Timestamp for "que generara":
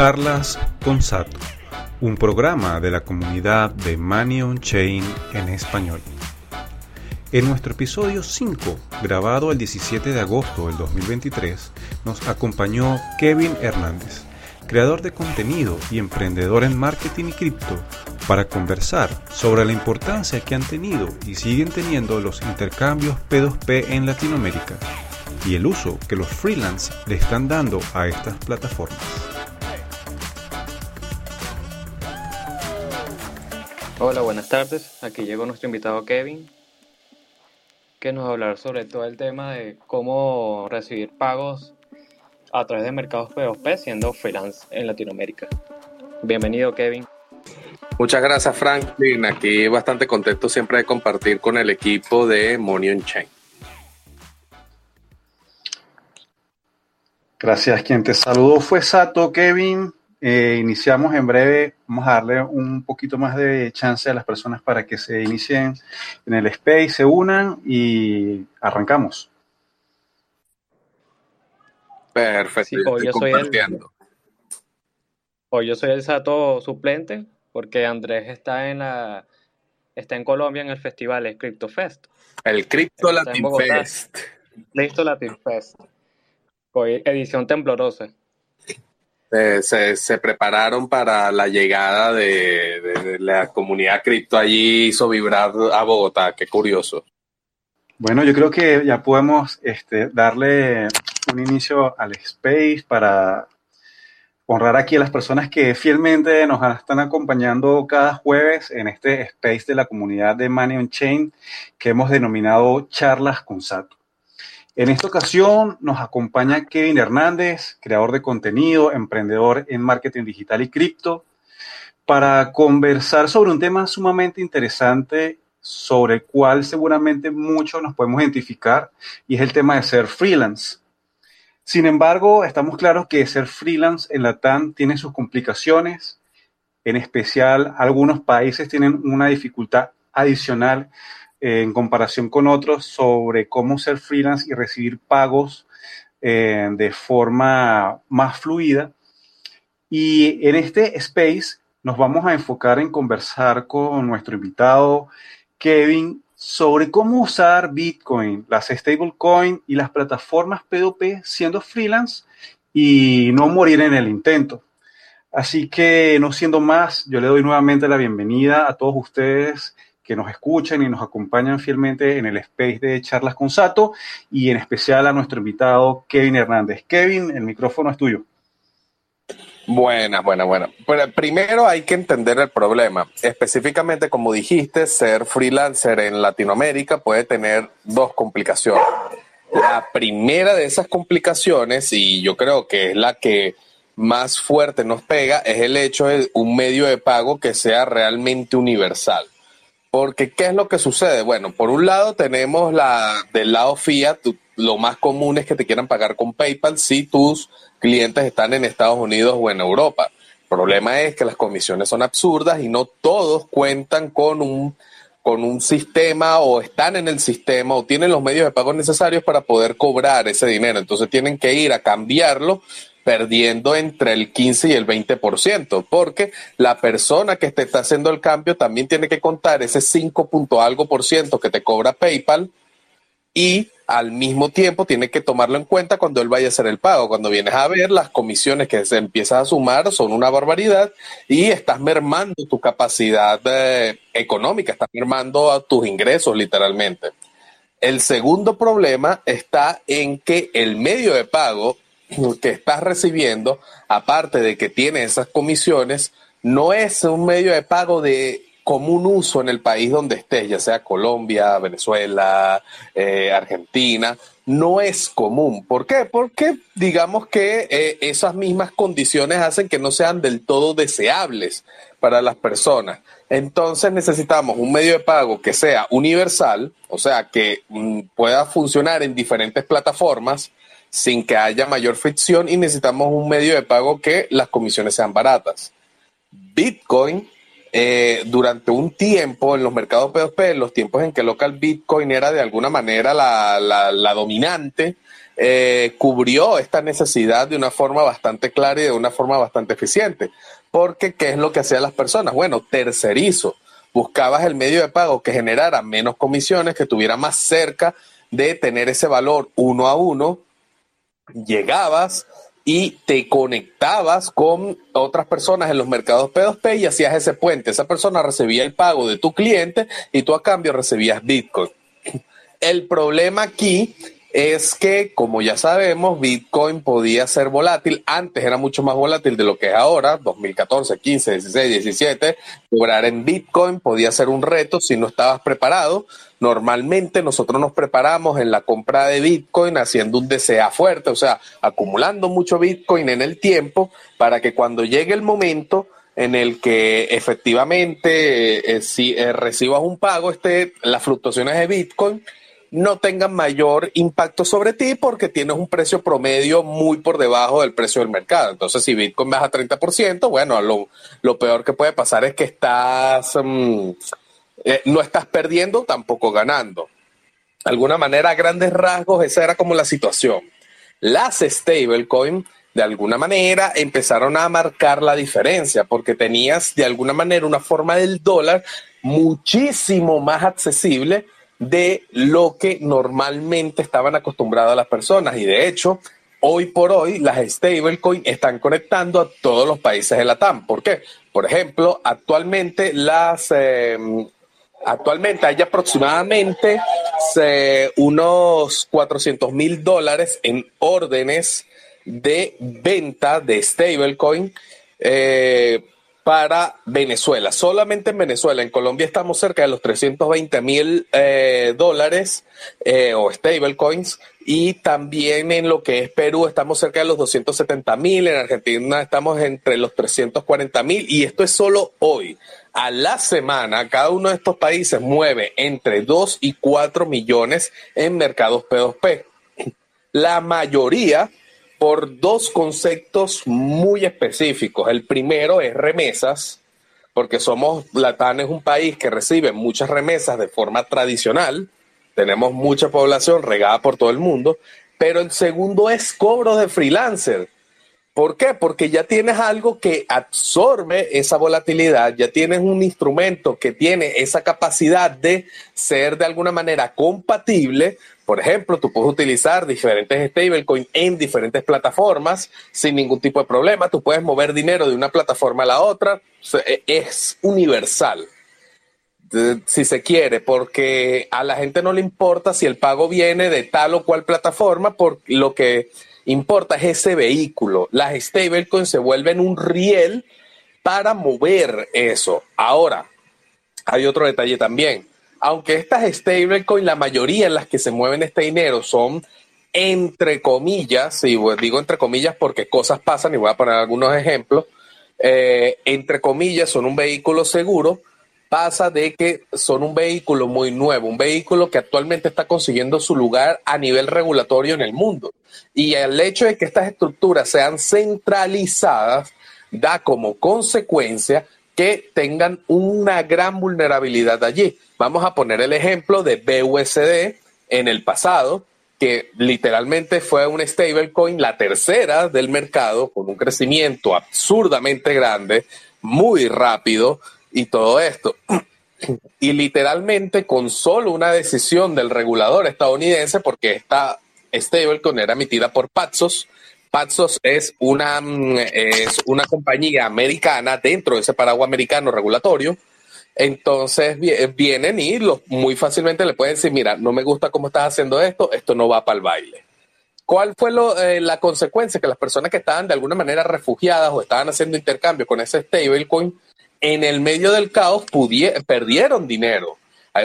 305.22-305.82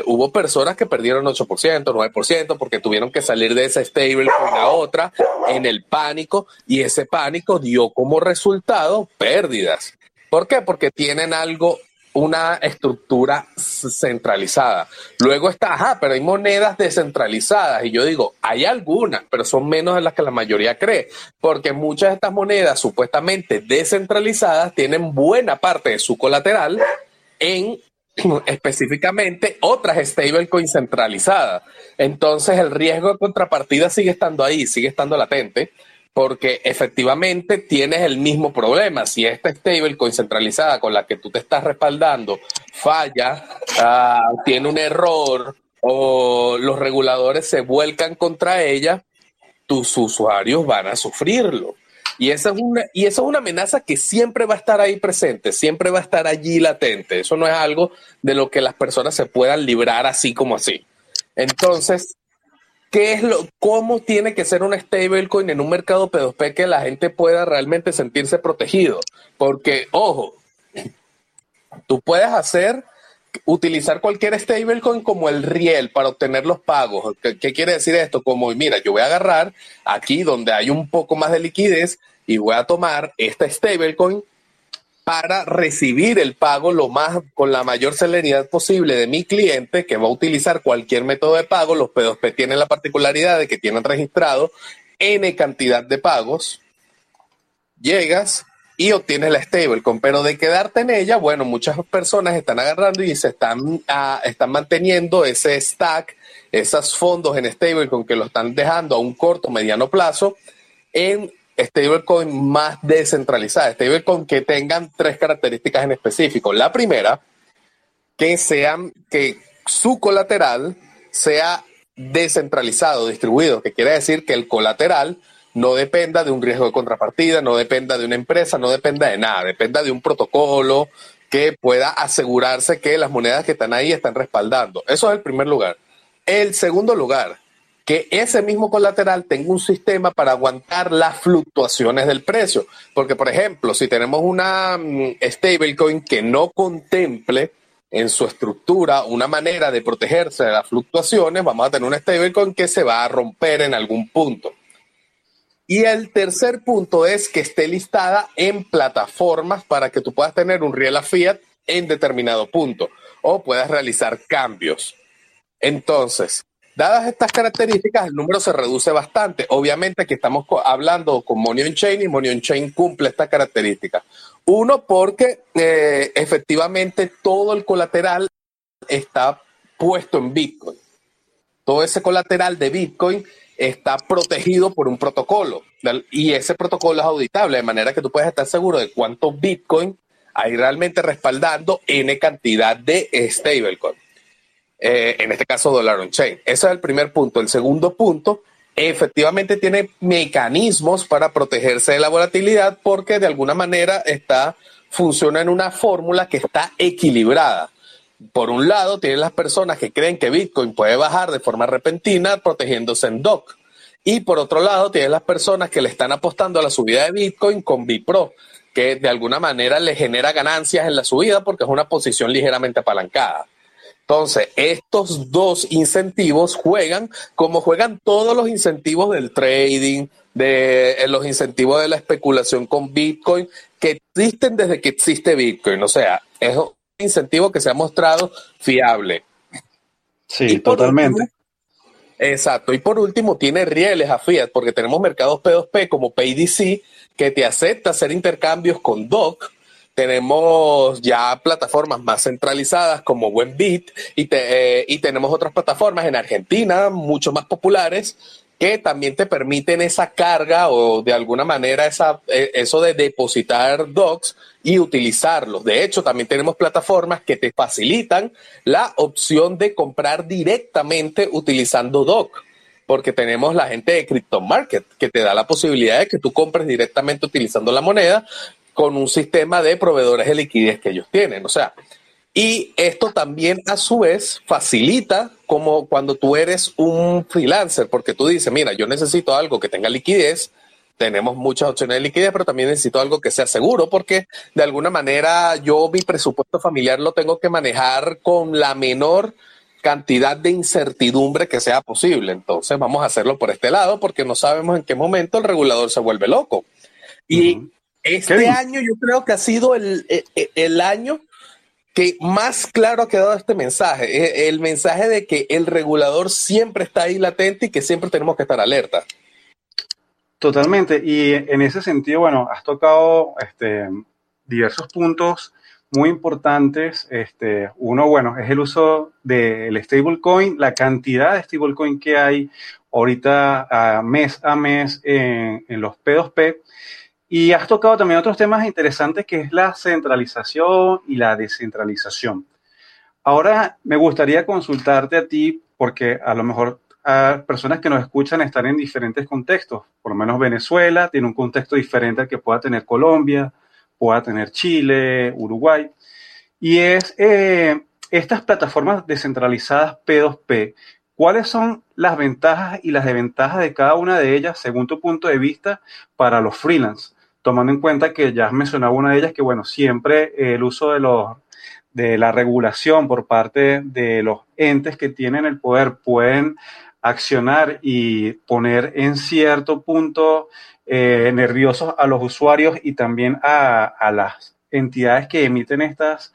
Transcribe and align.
hubo 0.06 0.32
personas 0.32 0.76
que 0.76 0.86
perdieron 0.86 1.26
8%, 1.26 1.84
9% 1.84 2.58
porque 2.58 2.80
tuvieron 2.80 3.12
que 3.12 3.22
salir 3.22 3.54
de 3.54 3.66
ese 3.66 3.84
stablecoin 3.86 4.30
a 4.54 4.68
otra 4.70 5.14
en 5.48 5.66
el 5.66 5.84
pánico 5.84 6.48
y 6.66 6.82
ese 6.82 7.06
pánico 7.06 7.60
dio 7.60 7.90
como 7.90 8.20
resultado 8.20 9.08
pérdidas. 9.18 9.94
¿Por 10.30 10.48
qué? 10.48 10.62
Porque 10.62 10.92
tienen 10.92 11.34
algo 11.34 11.78
una 12.16 12.56
estructura 12.56 13.46
centralizada. 13.58 14.88
Luego 15.20 15.50
está, 15.50 15.74
ajá, 15.74 15.98
pero 16.00 16.14
hay 16.14 16.22
monedas 16.22 16.78
descentralizadas. 16.78 17.84
Y 17.84 17.92
yo 17.92 18.06
digo, 18.06 18.36
hay 18.42 18.64
algunas, 18.64 19.24
pero 19.30 19.44
son 19.44 19.68
menos 19.68 19.96
de 19.96 20.02
las 20.02 20.14
que 20.14 20.22
la 20.22 20.32
mayoría 20.32 20.78
cree, 20.78 21.10
porque 21.42 21.74
muchas 21.74 22.10
de 22.10 22.16
estas 22.16 22.32
monedas 22.32 22.80
supuestamente 22.80 23.60
descentralizadas 23.60 24.74
tienen 24.74 25.14
buena 25.14 25.58
parte 25.58 25.90
de 25.90 26.00
su 26.00 26.18
colateral 26.18 26.82
en 27.38 27.80
específicamente 28.46 29.58
otras 29.60 30.08
stablecoins 30.08 30.72
centralizadas. 30.72 31.64
Entonces 31.98 32.58
el 32.58 32.72
riesgo 32.72 33.12
de 33.12 33.18
contrapartida 33.18 33.90
sigue 33.90 34.12
estando 34.12 34.46
ahí, 34.46 34.68
sigue 34.68 34.88
estando 34.88 35.18
latente, 35.18 35.74
porque 36.16 36.62
efectivamente 36.64 37.58
tienes 37.58 38.00
el 38.00 38.18
mismo 38.18 38.54
problema. 38.54 39.06
Si 39.06 39.26
esta 39.26 39.54
stablecoin 39.54 40.14
centralizada 40.14 40.80
con 40.80 40.94
la 40.94 41.06
que 41.06 41.18
tú 41.18 41.30
te 41.30 41.40
estás 41.40 41.66
respaldando 41.66 42.40
falla, 42.72 43.46
ah, 43.82 44.22
tiene 44.46 44.70
un 44.70 44.78
error 44.78 45.58
o 45.82 46.58
los 46.58 46.80
reguladores 46.80 47.50
se 47.50 47.60
vuelcan 47.60 48.16
contra 48.16 48.64
ella, 48.64 49.04
tus 49.66 49.98
usuarios 49.98 50.66
van 50.66 50.88
a 50.88 50.96
sufrirlo. 50.96 51.76
Y 52.18 52.32
esa, 52.32 52.52
es 52.52 52.62
una, 52.62 52.86
y 52.94 53.08
esa 53.08 53.22
es 53.22 53.28
una 53.28 53.40
amenaza 53.40 53.82
que 53.82 53.98
siempre 53.98 54.46
va 54.46 54.54
a 54.54 54.58
estar 54.58 54.80
ahí 54.80 54.96
presente, 54.96 55.52
siempre 55.52 55.90
va 55.90 56.00
a 56.00 56.04
estar 56.04 56.28
allí 56.28 56.62
latente. 56.62 57.20
Eso 57.20 57.36
no 57.36 57.46
es 57.46 57.54
algo 57.54 57.92
de 58.22 58.36
lo 58.36 58.50
que 58.50 58.62
las 58.62 58.76
personas 58.76 59.16
se 59.16 59.26
puedan 59.26 59.66
librar 59.66 60.06
así 60.06 60.34
como 60.34 60.56
así. 60.56 60.86
Entonces, 61.36 62.16
¿qué 62.96 63.12
es 63.12 63.24
lo, 63.24 63.46
¿cómo 63.60 64.00
tiene 64.00 64.34
que 64.34 64.46
ser 64.46 64.64
una 64.64 64.80
stablecoin 64.80 65.50
en 65.50 65.60
un 65.60 65.70
mercado 65.70 66.10
P2P 66.10 66.54
que 66.54 66.66
la 66.66 66.80
gente 66.80 67.10
pueda 67.10 67.44
realmente 67.44 67.92
sentirse 67.92 68.40
protegido? 68.40 69.02
Porque, 69.38 69.88
ojo, 69.92 70.34
tú 71.88 72.00
puedes 72.00 72.30
hacer 72.30 72.86
utilizar 73.44 74.00
cualquier 74.00 74.40
stablecoin 74.40 75.02
como 75.02 75.28
el 75.28 75.44
riel 75.44 75.92
para 75.92 76.08
obtener 76.08 76.46
los 76.46 76.62
pagos. 76.62 77.18
¿Qué, 77.22 77.52
quiere 77.52 77.74
decir 77.74 77.96
esto? 77.96 78.24
Como, 78.24 78.50
mira, 78.56 78.78
yo 78.82 78.94
voy 78.94 79.02
a 79.02 79.08
agarrar 79.08 79.54
aquí 79.84 80.24
donde 80.24 80.54
hay 80.54 80.70
un 80.70 80.90
poco 80.90 81.18
más 81.18 81.34
de 81.34 81.42
liquidez 81.42 82.00
y 82.26 82.38
voy 82.38 82.56
a 82.56 82.64
tomar 82.64 83.14
esta 83.18 83.50
stablecoin 83.50 84.24
para 85.06 85.46
recibir 85.46 86.20
el 86.20 86.36
pago 86.36 86.74
lo 86.74 86.90
más 86.90 87.20
con 87.34 87.52
la 87.52 87.64
mayor 87.64 87.94
celeridad 87.94 88.50
posible 88.50 88.96
de 88.96 89.08
mi 89.08 89.24
cliente 89.24 89.86
que 89.86 89.96
va 89.96 90.08
a 90.08 90.12
utilizar 90.12 90.62
cualquier 90.62 91.06
método 91.06 91.36
de 91.36 91.44
pago. 91.46 91.76
Los 91.76 91.92
P2P 91.92 92.36
tienen 92.36 92.60
la 92.60 92.66
particularidad 92.66 93.40
de 93.40 93.48
que 93.48 93.58
tienen 93.58 93.84
registrado 93.84 94.52
N 95.00 95.36
cantidad 95.36 95.84
de 95.84 96.00
pagos. 96.00 96.60
Llegas, 97.80 98.46
y 98.78 98.92
obtienes 98.92 99.32
la 99.32 99.42
stablecoin. 99.42 100.00
Pero 100.00 100.24
de 100.24 100.38
quedarte 100.38 100.82
en 100.82 100.90
ella, 100.90 101.18
bueno, 101.18 101.46
muchas 101.46 101.78
personas 101.90 102.36
están 102.36 102.60
agarrando 102.60 103.04
y 103.04 103.16
se 103.16 103.30
están, 103.30 103.82
ah, 103.88 104.22
están 104.24 104.52
manteniendo 104.52 105.26
ese 105.26 105.60
stack, 105.60 106.16
esos 106.52 106.96
fondos 106.96 107.38
en 107.38 107.52
stablecoin 107.52 108.06
que 108.06 108.16
lo 108.16 108.26
están 108.26 108.56
dejando 108.56 108.96
a 108.96 109.00
un 109.00 109.14
corto, 109.14 109.50
mediano 109.50 109.90
plazo 109.90 110.36
en 110.94 111.32
stablecoin 111.58 112.50
más 112.50 112.80
descentralizadas, 112.82 113.76
stablecoin 113.76 114.26
que 114.26 114.42
tengan 114.42 114.92
tres 114.96 115.18
características 115.18 115.84
en 115.84 115.92
específico. 115.94 116.54
La 116.54 116.72
primera, 116.72 117.22
que 118.18 118.38
sean, 118.38 118.94
que 119.10 119.40
su 119.66 120.00
colateral 120.00 120.76
sea 121.12 121.64
descentralizado, 121.96 123.08
distribuido, 123.08 123.62
que 123.62 123.74
quiere 123.74 123.92
decir 123.92 124.26
que 124.26 124.34
el 124.34 124.48
colateral 124.48 125.18
no 125.54 125.74
dependa 125.74 126.26
de 126.26 126.32
un 126.32 126.42
riesgo 126.42 126.66
de 126.66 126.74
contrapartida, 126.74 127.42
no 127.42 127.56
dependa 127.56 127.98
de 127.98 128.06
una 128.06 128.16
empresa, 128.16 128.58
no 128.58 128.70
dependa 128.70 129.08
de 129.08 129.18
nada, 129.18 129.46
dependa 129.46 129.82
de 129.82 129.92
un 129.92 130.02
protocolo 130.02 130.90
que 131.30 131.54
pueda 131.54 131.90
asegurarse 131.90 132.82
que 132.82 132.98
las 132.98 133.10
monedas 133.10 133.46
que 133.46 133.54
están 133.54 133.74
ahí 133.74 133.92
están 133.92 134.16
respaldando. 134.16 134.84
Eso 134.88 135.10
es 135.10 135.18
el 135.18 135.24
primer 135.24 135.48
lugar. 135.48 135.78
El 136.26 136.54
segundo 136.54 136.94
lugar, 136.96 137.40
que 137.86 138.08
ese 138.10 138.42
mismo 138.42 138.72
colateral 138.72 139.26
tenga 139.26 139.52
un 139.52 139.60
sistema 139.60 140.10
para 140.10 140.32
aguantar 140.32 140.92
las 140.92 141.18
fluctuaciones 141.20 142.08
del 142.08 142.24
precio. 142.24 142.66
Porque, 142.96 143.16
por 143.16 143.30
ejemplo, 143.30 143.76
si 143.76 143.88
tenemos 143.88 144.22
una 144.24 144.78
mm, 144.78 145.18
stablecoin 145.22 146.02
que 146.02 146.24
no 146.24 146.50
contemple 146.50 147.52
en 147.92 148.10
su 148.10 148.26
estructura 148.26 149.04
una 149.04 149.28
manera 149.28 149.70
de 149.72 149.84
protegerse 149.84 150.44
de 150.44 150.52
las 150.52 150.68
fluctuaciones, 150.68 151.44
vamos 151.44 151.68
a 151.68 151.70
tener 151.70 151.88
una 151.88 152.00
stablecoin 152.00 152.56
que 152.56 152.68
se 152.68 152.84
va 152.84 153.06
a 153.06 153.08
romper 153.08 153.62
en 153.62 153.76
algún 153.76 154.10
punto. 154.10 154.52
Y 155.68 155.84
el 155.84 156.12
tercer 156.12 156.64
punto 156.64 157.06
es 157.06 157.30
que 157.30 157.40
esté 157.40 157.68
listada 157.68 158.30
en 158.36 158.64
plataformas 158.64 159.64
para 159.64 159.92
que 159.92 160.02
tú 160.02 160.14
puedas 160.14 160.34
tener 160.34 160.64
un 160.64 160.74
real 160.74 160.98
a 160.98 161.04
fiat 161.04 161.40
en 161.68 161.88
determinado 161.88 162.48
punto 162.50 162.90
o 163.22 163.44
puedas 163.44 163.70
realizar 163.70 164.20
cambios. 164.28 164.96
Entonces, 165.60 166.46
dadas 166.76 167.08
estas 167.08 167.32
características, 167.32 168.08
el 168.08 168.14
número 168.14 168.40
se 168.40 168.54
reduce 168.54 168.92
bastante. 168.92 169.46
Obviamente 169.50 170.04
aquí 170.04 170.14
estamos 170.14 170.46
hablando 170.64 171.22
con 171.22 171.40
Money 171.40 171.64
on 171.66 171.74
Chain 171.74 172.02
y 172.02 172.08
Money 172.08 172.32
on 172.32 172.42
Chain 172.42 172.72
cumple 172.72 173.10
esta 173.10 173.28
característica. 173.28 174.04
Uno, 174.46 174.84
porque 174.84 175.44
eh, 175.54 176.12
efectivamente 176.16 177.12
todo 177.22 177.54
el 177.54 177.66
colateral 177.66 178.28
está 178.88 179.42
puesto 179.78 180.18
en 180.18 180.34
Bitcoin. 180.34 180.78
Todo 181.64 181.84
ese 181.84 182.02
colateral 182.02 182.60
de 182.60 182.70
Bitcoin 182.70 183.26
está 183.58 183.98
protegido 183.98 184.74
por 184.74 184.88
un 184.88 184.98
protocolo 184.98 185.64
y 186.12 186.34
ese 186.34 186.56
protocolo 186.56 187.00
es 187.00 187.06
auditable, 187.06 187.58
de 187.58 187.64
manera 187.64 187.94
que 187.94 188.02
tú 188.02 188.12
puedes 188.12 188.28
estar 188.30 188.46
seguro 188.46 188.80
de 188.80 188.92
cuánto 188.92 189.32
Bitcoin 189.32 189.98
hay 190.34 190.58
realmente 190.58 191.02
respaldando 191.02 191.80
N 191.88 192.20
cantidad 192.20 192.76
de 192.76 193.10
stablecoin. 193.32 193.96
Eh, 194.88 195.16
en 195.24 195.32
este 195.32 195.48
caso, 195.48 195.72
dólar 195.72 196.00
on 196.00 196.12
chain. 196.12 196.40
Ese 196.46 196.68
es 196.68 196.72
el 196.72 196.80
primer 196.80 197.12
punto. 197.12 197.40
El 197.40 197.50
segundo 197.50 197.96
punto, 197.96 198.44
efectivamente 198.76 199.58
tiene 199.58 199.90
mecanismos 200.00 201.06
para 201.06 201.34
protegerse 201.34 201.94
de 201.94 202.00
la 202.00 202.10
volatilidad 202.10 202.78
porque 202.84 203.18
de 203.18 203.26
alguna 203.26 203.56
manera 203.56 203.98
está, 204.06 204.56
funciona 204.92 205.42
en 205.42 205.50
una 205.50 205.72
fórmula 205.72 206.28
que 206.28 206.38
está 206.38 206.72
equilibrada 206.78 207.72
por 208.32 208.50
un 208.50 208.68
lado, 208.68 209.00
tienen 209.00 209.20
las 209.20 209.32
personas 209.32 209.78
que 209.78 209.92
creen 209.92 210.18
que 210.18 210.30
Bitcoin 210.30 210.74
puede 210.74 210.96
bajar 210.96 211.32
de 211.32 211.40
forma 211.40 211.66
repentina 211.66 212.38
protegiéndose 212.38 213.08
en 213.08 213.22
DOC. 213.22 213.58
Y 214.04 214.22
por 214.22 214.40
otro 214.40 214.62
lado, 214.62 214.92
tienen 214.92 215.12
las 215.12 215.24
personas 215.24 215.70
que 215.70 215.82
le 215.82 215.90
están 215.90 216.12
apostando 216.12 216.60
a 216.60 216.64
la 216.64 216.70
subida 216.70 217.06
de 217.06 217.12
Bitcoin 217.12 217.62
con 217.62 217.86
Bipro, 217.86 218.34
que 218.74 218.96
de 218.98 219.10
alguna 219.10 219.40
manera 219.40 219.80
le 219.80 219.96
genera 219.96 220.32
ganancias 220.32 220.88
en 220.88 220.96
la 220.96 221.04
subida 221.04 221.44
porque 221.44 221.64
es 221.64 221.70
una 221.70 221.90
posición 221.90 222.32
ligeramente 222.32 222.82
apalancada. 222.82 223.48
Entonces, 224.08 224.50
estos 224.56 225.32
dos 225.32 225.66
incentivos 225.72 226.56
juegan 226.56 227.10
como 227.34 227.60
juegan 227.60 228.00
todos 228.04 228.38
los 228.38 228.48
incentivos 228.48 229.10
del 229.16 229.32
trading, 229.32 230.08
de 230.36 230.92
eh, 230.92 231.08
los 231.08 231.26
incentivos 231.26 231.82
de 231.82 231.88
la 231.88 231.96
especulación 231.96 232.68
con 232.68 232.94
Bitcoin, 232.94 233.50
que 233.80 234.00
existen 234.14 234.56
desde 234.58 234.80
que 234.80 234.90
existe 234.90 235.34
Bitcoin. 235.34 235.82
O 235.82 235.88
sea, 235.88 236.22
es 236.40 236.56
incentivo 237.00 237.52
que 237.52 237.60
se 237.60 237.72
ha 237.72 237.74
mostrado 237.74 238.32
fiable. 238.60 239.24
Sí, 240.28 240.60
totalmente. 240.60 241.30
exacto. 242.20 242.74
Y 242.74 242.78
por 242.78 243.00
último, 243.00 243.38
tiene 243.38 243.66
rieles 243.66 244.12
a 244.12 244.20
Fiat, 244.20 244.50
porque 244.54 244.72
tenemos 244.72 245.00
mercados 245.00 245.42
P2P 245.42 245.90
como 245.90 246.14
PayDC 246.14 246.84
que 247.16 247.32
te 247.32 247.44
acepta 247.44 247.90
hacer 247.90 248.12
intercambios 248.12 248.80
con 248.82 249.10
DOC. 249.10 249.52
Tenemos 249.96 251.02
ya 251.02 251.40
plataformas 251.42 252.04
más 252.04 252.24
centralizadas 252.24 253.02
como 253.02 253.30
Wenbit 253.30 253.92
y, 254.18 254.26
te, 254.26 254.82
eh, 254.82 254.86
y 254.90 255.00
tenemos 255.00 255.32
otras 255.34 255.54
plataformas 255.54 256.06
en 256.06 256.18
Argentina, 256.18 256.90
mucho 256.90 257.32
más 257.32 257.46
populares, 257.46 258.18
que 258.60 258.78
también 258.78 259.16
te 259.16 259.26
permiten 259.26 259.82
esa 259.82 260.12
carga 260.12 260.70
o 260.70 261.02
de 261.02 261.14
alguna 261.14 261.46
manera 261.46 261.86
esa, 261.86 262.20
eh, 262.28 262.52
eso 262.54 262.82
de 262.82 262.94
depositar 262.94 263.94
docs 263.94 264.36
y 264.64 264.80
utilizarlos. 264.80 265.64
De 265.64 265.86
hecho, 265.86 266.04
también 266.04 266.28
tenemos 266.28 266.58
plataformas 266.58 267.22
que 267.22 267.38
te 267.38 267.54
facilitan 267.54 268.34
la 268.66 268.94
opción 268.98 269.58
de 269.58 269.74
comprar 269.76 270.28
directamente 270.28 271.30
utilizando 271.32 272.04
doc, 272.04 272.44
porque 272.86 273.14
tenemos 273.14 273.56
la 273.56 273.70
gente 273.70 273.94
de 273.94 274.06
Crypto 274.06 274.42
Market 274.42 274.86
que 274.98 275.10
te 275.10 275.22
da 275.22 275.34
la 275.34 275.48
posibilidad 275.48 276.00
de 276.00 276.08
que 276.08 276.20
tú 276.20 276.34
compres 276.34 276.68
directamente 276.68 277.26
utilizando 277.26 277.72
la 277.72 277.82
moneda 277.82 278.26
con 278.76 278.96
un 278.96 279.08
sistema 279.08 279.64
de 279.64 279.78
proveedores 279.78 280.28
de 280.28 280.36
liquidez 280.36 280.80
que 280.80 280.90
ellos 280.90 281.08
tienen. 281.10 281.44
O 281.46 281.50
sea, 281.50 281.74
y 282.34 282.74
esto 282.76 283.12
también 283.14 283.64
a 283.66 283.78
su 283.78 284.00
vez 284.00 284.42
facilita 284.46 285.32
como 285.48 285.88
cuando 285.88 286.16
tú 286.16 286.36
eres 286.36 286.74
un 286.76 287.26
freelancer, 287.26 287.88
porque 287.88 288.14
tú 288.14 288.28
dices, 288.28 288.52
mira, 288.52 288.74
yo 288.74 288.86
necesito 288.86 289.34
algo 289.34 289.60
que 289.60 289.70
tenga 289.70 289.88
liquidez, 289.88 290.52
tenemos 290.98 291.38
muchas 291.38 291.70
opciones 291.70 291.96
de 291.96 292.02
liquidez, 292.02 292.32
pero 292.34 292.44
también 292.44 292.68
necesito 292.68 293.00
algo 293.00 293.22
que 293.22 293.32
sea 293.32 293.48
seguro, 293.48 293.90
porque 293.90 294.28
de 294.54 294.64
alguna 294.64 294.90
manera 294.90 295.56
yo 295.56 295.90
mi 295.92 296.02
presupuesto 296.02 296.60
familiar 296.60 297.00
lo 297.00 297.14
tengo 297.14 297.40
que 297.40 297.50
manejar 297.50 298.20
con 298.22 298.60
la 298.60 298.76
menor 298.76 299.34
cantidad 299.82 300.36
de 300.36 300.50
incertidumbre 300.50 301.48
que 301.48 301.62
sea 301.62 301.80
posible. 301.82 302.34
Entonces 302.34 302.78
vamos 302.78 303.02
a 303.02 303.06
hacerlo 303.06 303.38
por 303.38 303.50
este 303.50 303.72
lado, 303.72 304.02
porque 304.02 304.26
no 304.26 304.36
sabemos 304.36 304.78
en 304.78 304.84
qué 304.84 304.96
momento 304.96 305.38
el 305.38 305.46
regulador 305.46 305.90
se 305.90 306.02
vuelve 306.02 306.28
loco. 306.28 306.66
Y 307.30 307.70
este 308.06 308.48
año 308.48 308.80
yo 308.80 308.96
creo 309.00 309.26
que 309.26 309.34
ha 309.34 309.38
sido 309.38 309.76
el, 309.76 310.06
el, 310.08 310.50
el 310.56 310.82
año 310.82 311.20
que 311.96 312.18
más 312.20 312.68
claro 312.68 313.04
ha 313.04 313.08
quedado 313.08 313.34
este 313.34 313.56
mensaje, 313.56 314.06
eh, 314.06 314.50
el 314.50 314.60
mensaje 314.60 315.08
de 315.08 315.26
que 315.26 315.48
el 315.50 315.66
regulador 315.66 316.30
siempre 316.30 316.84
está 316.84 317.04
ahí 317.04 317.18
latente 317.18 317.68
y 317.68 317.70
que 317.70 317.82
siempre 317.82 318.10
tenemos 318.10 318.36
que 318.36 318.44
estar 318.44 318.60
alerta. 318.60 319.04
Totalmente, 320.38 321.02
y 321.04 321.34
en 321.34 321.62
ese 321.62 321.82
sentido, 321.82 322.20
bueno, 322.20 322.50
has 322.52 322.64
tocado 322.64 323.34
este, 323.40 323.90
diversos 324.46 324.88
puntos 324.92 325.54
muy 325.92 326.10
importantes. 326.10 327.08
Este, 327.10 327.72
uno, 327.78 328.10
bueno, 328.10 328.38
es 328.38 328.50
el 328.50 328.60
uso 328.60 329.14
del 329.24 329.82
stablecoin, 329.82 330.60
la 330.60 330.74
cantidad 330.74 331.36
de 331.36 331.44
stablecoin 331.44 331.98
que 331.98 332.18
hay 332.18 332.50
ahorita 332.92 334.02
mes 334.04 334.40
a 334.44 334.56
mes 334.58 335.00
en, 335.04 335.66
en 335.68 335.82
los 335.82 335.96
P2P. 336.04 336.58
Y 337.38 337.52
has 337.52 337.68
tocado 337.68 337.98
también 337.98 338.18
otros 338.18 338.38
temas 338.38 338.66
interesantes 338.66 339.26
que 339.26 339.42
es 339.42 339.52
la 339.52 339.74
centralización 339.74 341.02
y 341.06 341.18
la 341.18 341.36
descentralización. 341.36 342.46
Ahora 343.26 343.78
me 343.84 343.98
gustaría 343.98 344.46
consultarte 344.46 345.18
a 345.18 345.28
ti 345.28 345.62
porque 345.76 346.18
a 346.26 346.34
lo 346.34 346.44
mejor 346.46 346.80
a 347.04 347.44
personas 347.46 347.82
que 347.82 347.90
nos 347.90 348.00
escuchan 348.00 348.40
están 348.40 348.68
en 348.68 348.78
diferentes 348.78 349.28
contextos. 349.28 349.82
Por 350.02 350.14
lo 350.14 350.16
menos 350.16 350.40
Venezuela 350.40 351.10
tiene 351.10 351.28
un 351.28 351.34
contexto 351.34 351.76
diferente 351.76 352.22
al 352.22 352.30
que 352.30 352.38
pueda 352.38 352.62
tener 352.62 352.86
Colombia, 352.86 353.52
pueda 353.98 354.24
tener 354.24 354.52
Chile, 354.52 355.34
Uruguay. 355.36 355.92
Y 356.62 356.78
es 356.78 357.16
eh, 357.18 357.82
estas 358.12 358.44
plataformas 358.44 359.06
descentralizadas 359.08 359.98
P2P. 360.08 360.74
¿Cuáles 361.16 361.50
son 361.50 361.84
las 361.96 362.16
ventajas 362.16 362.80
y 362.82 362.92
las 362.92 363.04
desventajas 363.04 363.60
de 363.60 363.74
cada 363.74 363.96
una 363.96 364.20
de 364.20 364.38
ellas 364.38 364.58
según 364.58 364.88
tu 364.88 365.02
punto 365.02 365.28
de 365.28 365.38
vista 365.38 365.82
para 366.16 366.40
los 366.40 366.56
freelance? 366.56 367.15
Tomando 367.46 367.72
en 367.72 367.80
cuenta 367.80 368.12
que 368.12 368.34
ya 368.34 368.48
has 368.48 368.54
mencionado 368.54 368.94
una 368.94 369.12
de 369.12 369.20
ellas 369.20 369.32
que, 369.32 369.44
bueno, 369.44 369.64
siempre 369.64 370.34
el 370.36 370.64
uso 370.64 370.94
de 370.94 371.00
los 371.00 371.38
de 371.94 372.18
la 372.18 372.32
regulación 372.32 373.08
por 373.08 373.28
parte 373.28 373.82
de 373.84 374.24
los 374.24 374.40
entes 374.58 374.98
que 374.98 375.10
tienen 375.10 375.46
el 375.46 375.60
poder 375.60 375.98
pueden 375.98 376.56
accionar 377.04 377.78
y 377.84 378.32
poner 378.34 378.94
en 378.96 379.16
cierto 379.16 379.84
punto 379.84 380.50
eh, 380.88 381.30
nerviosos 381.36 381.94
a 381.96 382.08
los 382.08 382.24
usuarios 382.24 382.80
y 382.82 382.94
también 382.94 383.38
a, 383.44 383.86
a 383.86 384.12
las 384.12 384.56
entidades 384.72 385.28
que 385.28 385.46
emiten 385.46 385.84
estas 385.84 386.34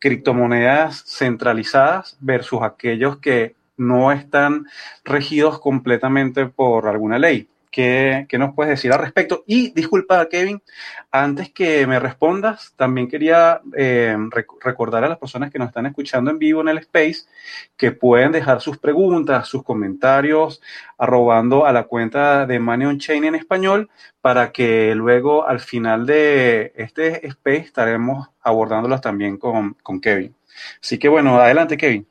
criptomonedas 0.00 1.04
centralizadas 1.06 2.16
versus 2.18 2.62
aquellos 2.62 3.18
que 3.18 3.54
no 3.76 4.10
están 4.10 4.66
regidos 5.04 5.60
completamente 5.60 6.46
por 6.46 6.88
alguna 6.88 7.20
ley. 7.20 7.48
¿Qué, 7.72 8.26
nos 8.38 8.54
puedes 8.54 8.72
decir 8.72 8.92
al 8.92 8.98
respecto? 8.98 9.44
Y 9.46 9.70
disculpa, 9.70 10.28
Kevin, 10.28 10.62
antes 11.10 11.50
que 11.52 11.86
me 11.86 11.98
respondas, 11.98 12.74
también 12.76 13.08
quería 13.08 13.62
eh, 13.74 14.14
recordar 14.60 15.04
a 15.04 15.08
las 15.08 15.16
personas 15.16 15.50
que 15.50 15.58
nos 15.58 15.68
están 15.68 15.86
escuchando 15.86 16.30
en 16.30 16.38
vivo 16.38 16.60
en 16.60 16.68
el 16.68 16.76
Space 16.78 17.22
que 17.78 17.90
pueden 17.90 18.30
dejar 18.30 18.60
sus 18.60 18.76
preguntas, 18.76 19.48
sus 19.48 19.62
comentarios, 19.62 20.60
arrobando 20.98 21.64
a 21.64 21.72
la 21.72 21.84
cuenta 21.84 22.44
de 22.44 22.60
Money 22.60 22.88
on 22.88 22.98
Chain 22.98 23.24
en 23.24 23.36
español, 23.36 23.88
para 24.20 24.52
que 24.52 24.94
luego 24.94 25.48
al 25.48 25.60
final 25.60 26.04
de 26.04 26.74
este 26.76 27.26
Space 27.26 27.64
estaremos 27.64 28.28
abordándolos 28.42 29.00
también 29.00 29.38
con, 29.38 29.74
Kevin. 30.02 30.34
Así 30.78 30.98
que 30.98 31.08
bueno, 31.08 31.40
adelante, 31.40 31.78
Kevin. 31.78 32.06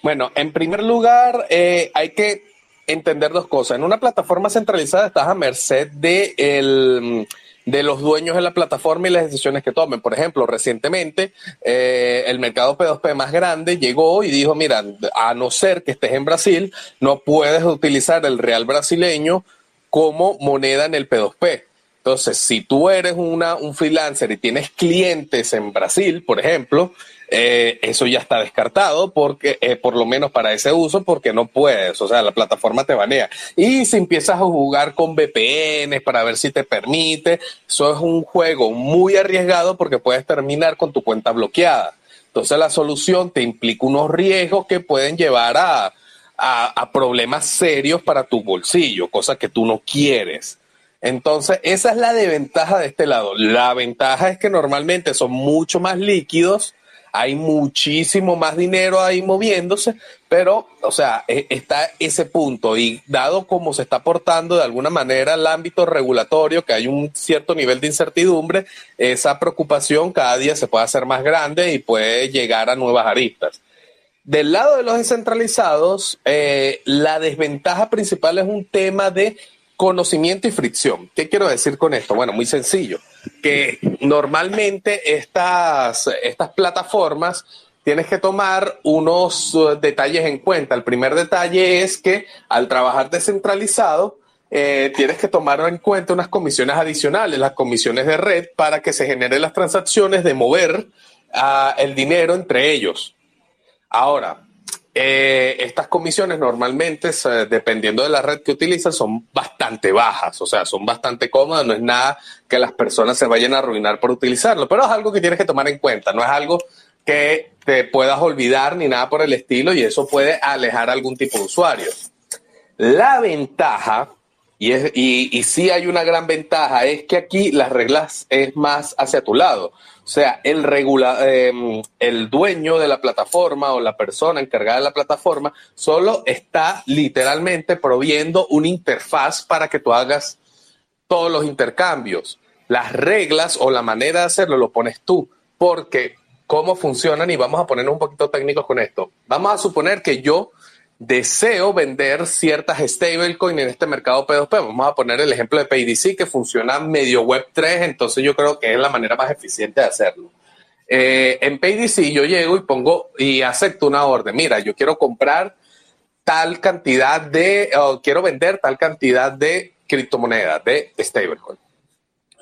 Bueno, 0.00 0.30
en 0.36 0.52
primer 0.52 0.84
lugar, 0.84 1.46
eh, 1.50 1.90
hay 1.92 2.10
que 2.10 2.53
entender 2.86 3.32
dos 3.32 3.46
cosas. 3.48 3.76
En 3.76 3.84
una 3.84 4.00
plataforma 4.00 4.50
centralizada 4.50 5.06
estás 5.06 5.28
a 5.28 5.34
merced 5.34 5.88
de, 5.92 6.34
el, 6.36 7.26
de 7.64 7.82
los 7.82 8.00
dueños 8.00 8.36
de 8.36 8.42
la 8.42 8.52
plataforma 8.52 9.08
y 9.08 9.10
las 9.10 9.24
decisiones 9.24 9.62
que 9.62 9.72
tomen. 9.72 10.00
Por 10.00 10.14
ejemplo, 10.14 10.46
recientemente 10.46 11.32
eh, 11.64 12.24
el 12.26 12.38
mercado 12.38 12.76
P2P 12.76 13.14
más 13.14 13.32
grande 13.32 13.78
llegó 13.78 14.22
y 14.22 14.30
dijo, 14.30 14.54
mira, 14.54 14.84
a 15.14 15.34
no 15.34 15.50
ser 15.50 15.82
que 15.82 15.92
estés 15.92 16.12
en 16.12 16.24
Brasil, 16.24 16.72
no 17.00 17.20
puedes 17.20 17.64
utilizar 17.64 18.24
el 18.26 18.38
real 18.38 18.64
brasileño 18.64 19.44
como 19.90 20.36
moneda 20.40 20.86
en 20.86 20.94
el 20.94 21.08
P2P. 21.08 21.62
Entonces, 22.04 22.36
si 22.36 22.60
tú 22.60 22.90
eres 22.90 23.14
una, 23.16 23.54
un 23.54 23.74
freelancer 23.74 24.30
y 24.30 24.36
tienes 24.36 24.68
clientes 24.68 25.54
en 25.54 25.72
Brasil, 25.72 26.22
por 26.22 26.38
ejemplo, 26.38 26.92
eh, 27.30 27.78
eso 27.80 28.04
ya 28.04 28.18
está 28.18 28.40
descartado 28.40 29.10
porque, 29.14 29.56
eh, 29.62 29.76
por 29.76 29.96
lo 29.96 30.04
menos 30.04 30.30
para 30.30 30.52
ese 30.52 30.70
uso, 30.70 31.02
porque 31.02 31.32
no 31.32 31.46
puedes, 31.46 31.98
o 32.02 32.06
sea, 32.06 32.20
la 32.20 32.32
plataforma 32.32 32.84
te 32.84 32.92
banea. 32.92 33.30
Y 33.56 33.86
si 33.86 33.96
empiezas 33.96 34.36
a 34.36 34.44
jugar 34.44 34.94
con 34.94 35.14
VPNs 35.16 36.02
para 36.02 36.22
ver 36.24 36.36
si 36.36 36.50
te 36.50 36.62
permite, 36.62 37.40
eso 37.66 37.94
es 37.94 37.98
un 37.98 38.22
juego 38.22 38.70
muy 38.70 39.16
arriesgado 39.16 39.78
porque 39.78 39.98
puedes 39.98 40.26
terminar 40.26 40.76
con 40.76 40.92
tu 40.92 41.02
cuenta 41.02 41.32
bloqueada. 41.32 41.94
Entonces 42.26 42.58
la 42.58 42.68
solución 42.68 43.30
te 43.30 43.40
implica 43.40 43.86
unos 43.86 44.10
riesgos 44.10 44.66
que 44.66 44.80
pueden 44.80 45.16
llevar 45.16 45.56
a, 45.56 45.94
a 46.36 46.92
problemas 46.92 47.46
serios 47.46 48.02
para 48.02 48.24
tu 48.24 48.42
bolsillo, 48.42 49.08
cosas 49.08 49.38
que 49.38 49.48
tú 49.48 49.64
no 49.64 49.80
quieres. 49.86 50.58
Entonces, 51.04 51.60
esa 51.62 51.90
es 51.92 51.96
la 51.96 52.12
desventaja 52.12 52.78
de 52.78 52.86
este 52.86 53.06
lado. 53.06 53.34
La 53.36 53.72
ventaja 53.74 54.30
es 54.30 54.38
que 54.38 54.50
normalmente 54.50 55.14
son 55.14 55.30
mucho 55.30 55.78
más 55.78 55.98
líquidos 55.98 56.74
hay 57.16 57.36
muchísimo 57.36 58.34
más 58.34 58.56
dinero 58.56 59.00
ahí 59.00 59.22
moviéndose, 59.22 59.94
pero, 60.28 60.66
o 60.82 60.90
sea, 60.90 61.24
e, 61.28 61.46
está 61.48 61.92
ese 62.00 62.24
punto 62.24 62.76
y 62.76 63.04
dado 63.06 63.46
como 63.46 63.72
se 63.72 63.82
está 63.82 63.98
aportando 63.98 64.56
de 64.56 64.64
alguna 64.64 64.90
manera 64.90 65.34
al 65.34 65.46
ámbito 65.46 65.86
regulatorio, 65.86 66.64
que 66.64 66.72
hay 66.72 66.88
un 66.88 67.12
cierto 67.14 67.54
nivel 67.54 67.80
de 67.80 67.86
incertidumbre, 67.86 68.66
esa 68.98 69.38
preocupación 69.38 70.12
cada 70.12 70.36
día 70.38 70.56
se 70.56 70.66
puede 70.66 70.86
hacer 70.86 71.06
más 71.06 71.22
grande 71.22 71.72
y 71.72 71.78
puede 71.78 72.30
llegar 72.30 72.68
a 72.68 72.74
nuevas 72.74 73.06
aristas. 73.06 73.60
Del 74.24 74.50
lado 74.50 74.78
de 74.78 74.82
los 74.82 74.98
descentralizados, 74.98 76.18
eh, 76.24 76.82
la 76.84 77.20
desventaja 77.20 77.90
principal 77.90 78.38
es 78.38 78.44
un 78.44 78.64
tema 78.64 79.12
de 79.12 79.36
conocimiento 79.76 80.48
y 80.48 80.52
fricción. 80.52 81.10
¿Qué 81.14 81.28
quiero 81.28 81.48
decir 81.48 81.78
con 81.78 81.94
esto? 81.94 82.14
Bueno, 82.14 82.32
muy 82.32 82.46
sencillo 82.46 82.98
que 83.42 83.78
normalmente 84.00 85.16
estas, 85.16 86.10
estas 86.22 86.50
plataformas 86.50 87.44
tienes 87.82 88.06
que 88.06 88.18
tomar 88.18 88.80
unos 88.82 89.54
uh, 89.54 89.78
detalles 89.78 90.24
en 90.24 90.38
cuenta. 90.38 90.74
El 90.74 90.84
primer 90.84 91.14
detalle 91.14 91.82
es 91.82 91.98
que 91.98 92.26
al 92.48 92.68
trabajar 92.68 93.10
descentralizado, 93.10 94.18
eh, 94.50 94.92
tienes 94.94 95.18
que 95.18 95.28
tomar 95.28 95.60
en 95.68 95.78
cuenta 95.78 96.12
unas 96.12 96.28
comisiones 96.28 96.76
adicionales, 96.76 97.38
las 97.38 97.52
comisiones 97.52 98.06
de 98.06 98.16
red, 98.16 98.46
para 98.56 98.80
que 98.80 98.92
se 98.92 99.06
generen 99.06 99.42
las 99.42 99.52
transacciones 99.52 100.24
de 100.24 100.34
mover 100.34 100.86
uh, 101.34 101.72
el 101.76 101.94
dinero 101.94 102.34
entre 102.34 102.70
ellos. 102.72 103.14
Ahora, 103.90 104.43
eh, 104.96 105.56
estas 105.58 105.88
comisiones 105.88 106.38
normalmente, 106.38 107.10
dependiendo 107.50 108.04
de 108.04 108.08
la 108.08 108.22
red 108.22 108.42
que 108.42 108.52
utilizas, 108.52 108.94
son 108.94 109.26
bastante 109.32 109.90
bajas, 109.90 110.40
o 110.40 110.46
sea, 110.46 110.64
son 110.64 110.86
bastante 110.86 111.28
cómodas, 111.28 111.66
no 111.66 111.72
es 111.72 111.82
nada 111.82 112.16
que 112.46 112.60
las 112.60 112.72
personas 112.72 113.18
se 113.18 113.26
vayan 113.26 113.54
a 113.54 113.58
arruinar 113.58 113.98
por 113.98 114.12
utilizarlo, 114.12 114.68
pero 114.68 114.84
es 114.84 114.90
algo 114.90 115.12
que 115.12 115.20
tienes 115.20 115.38
que 115.38 115.44
tomar 115.44 115.68
en 115.68 115.78
cuenta, 115.78 116.12
no 116.12 116.22
es 116.22 116.28
algo 116.28 116.58
que 117.04 117.54
te 117.64 117.82
puedas 117.84 118.20
olvidar 118.20 118.76
ni 118.76 118.86
nada 118.86 119.10
por 119.10 119.20
el 119.20 119.32
estilo 119.32 119.74
y 119.74 119.82
eso 119.82 120.06
puede 120.06 120.38
alejar 120.40 120.88
a 120.88 120.92
algún 120.92 121.16
tipo 121.16 121.38
de 121.38 121.44
usuario. 121.44 121.90
La 122.76 123.18
ventaja, 123.18 124.10
y, 124.60 124.72
es, 124.72 124.92
y, 124.94 125.36
y 125.36 125.42
sí 125.42 125.70
hay 125.70 125.88
una 125.88 126.04
gran 126.04 126.28
ventaja, 126.28 126.84
es 126.84 127.02
que 127.04 127.16
aquí 127.16 127.50
las 127.50 127.70
reglas 127.70 128.26
es 128.28 128.54
más 128.54 128.94
hacia 128.96 129.24
tu 129.24 129.34
lado. 129.34 129.72
O 130.04 130.06
sea, 130.06 130.40
el, 130.44 130.62
em, 131.20 131.82
el 131.98 132.28
dueño 132.28 132.78
de 132.78 132.88
la 132.88 133.00
plataforma 133.00 133.72
o 133.72 133.80
la 133.80 133.96
persona 133.96 134.40
encargada 134.40 134.78
de 134.78 134.84
la 134.84 134.92
plataforma 134.92 135.54
solo 135.74 136.22
está 136.26 136.82
literalmente 136.84 137.76
proviendo 137.76 138.46
una 138.48 138.68
interfaz 138.68 139.42
para 139.42 139.68
que 139.68 139.78
tú 139.78 139.94
hagas 139.94 140.38
todos 141.06 141.32
los 141.32 141.46
intercambios. 141.46 142.38
Las 142.68 142.92
reglas 142.92 143.56
o 143.58 143.70
la 143.70 143.80
manera 143.80 144.20
de 144.20 144.26
hacerlo 144.26 144.58
lo 144.58 144.72
pones 144.72 145.00
tú, 145.00 145.30
porque 145.56 146.16
cómo 146.46 146.76
funcionan, 146.76 147.30
y 147.30 147.36
vamos 147.36 147.60
a 147.60 147.66
ponernos 147.66 147.94
un 147.94 147.98
poquito 147.98 148.28
técnicos 148.28 148.66
con 148.66 148.78
esto. 148.78 149.10
Vamos 149.26 149.52
a 149.52 149.58
suponer 149.58 150.02
que 150.02 150.20
yo 150.20 150.52
deseo 150.98 151.72
vender 151.72 152.26
ciertas 152.26 152.78
stablecoins 152.80 153.60
en 153.60 153.68
este 153.68 153.86
mercado 153.86 154.26
P2P. 154.26 154.50
Vamos 154.50 154.86
a 154.86 154.94
poner 154.94 155.20
el 155.20 155.32
ejemplo 155.32 155.58
de 155.58 155.64
PayDC 155.64 156.16
que 156.16 156.26
funciona 156.26 156.78
medio 156.80 157.24
Web3, 157.24 157.84
entonces 157.84 158.24
yo 158.24 158.34
creo 158.34 158.58
que 158.58 158.72
es 158.72 158.78
la 158.78 158.88
manera 158.88 159.16
más 159.16 159.30
eficiente 159.30 159.80
de 159.80 159.86
hacerlo. 159.86 160.30
Eh, 160.86 161.38
en 161.40 161.58
PayDC 161.58 162.12
yo 162.12 162.24
llego 162.24 162.56
y 162.56 162.60
pongo 162.60 163.10
y 163.18 163.42
acepto 163.42 163.86
una 163.86 164.04
orden. 164.04 164.36
Mira, 164.36 164.58
yo 164.58 164.74
quiero 164.74 164.98
comprar 164.98 165.56
tal 166.24 166.60
cantidad 166.60 167.20
de, 167.20 167.70
o 167.76 168.00
quiero 168.00 168.22
vender 168.22 168.58
tal 168.58 168.78
cantidad 168.78 169.32
de 169.32 169.74
criptomonedas, 169.86 170.64
de 170.64 170.92
stablecoin. 170.98 171.58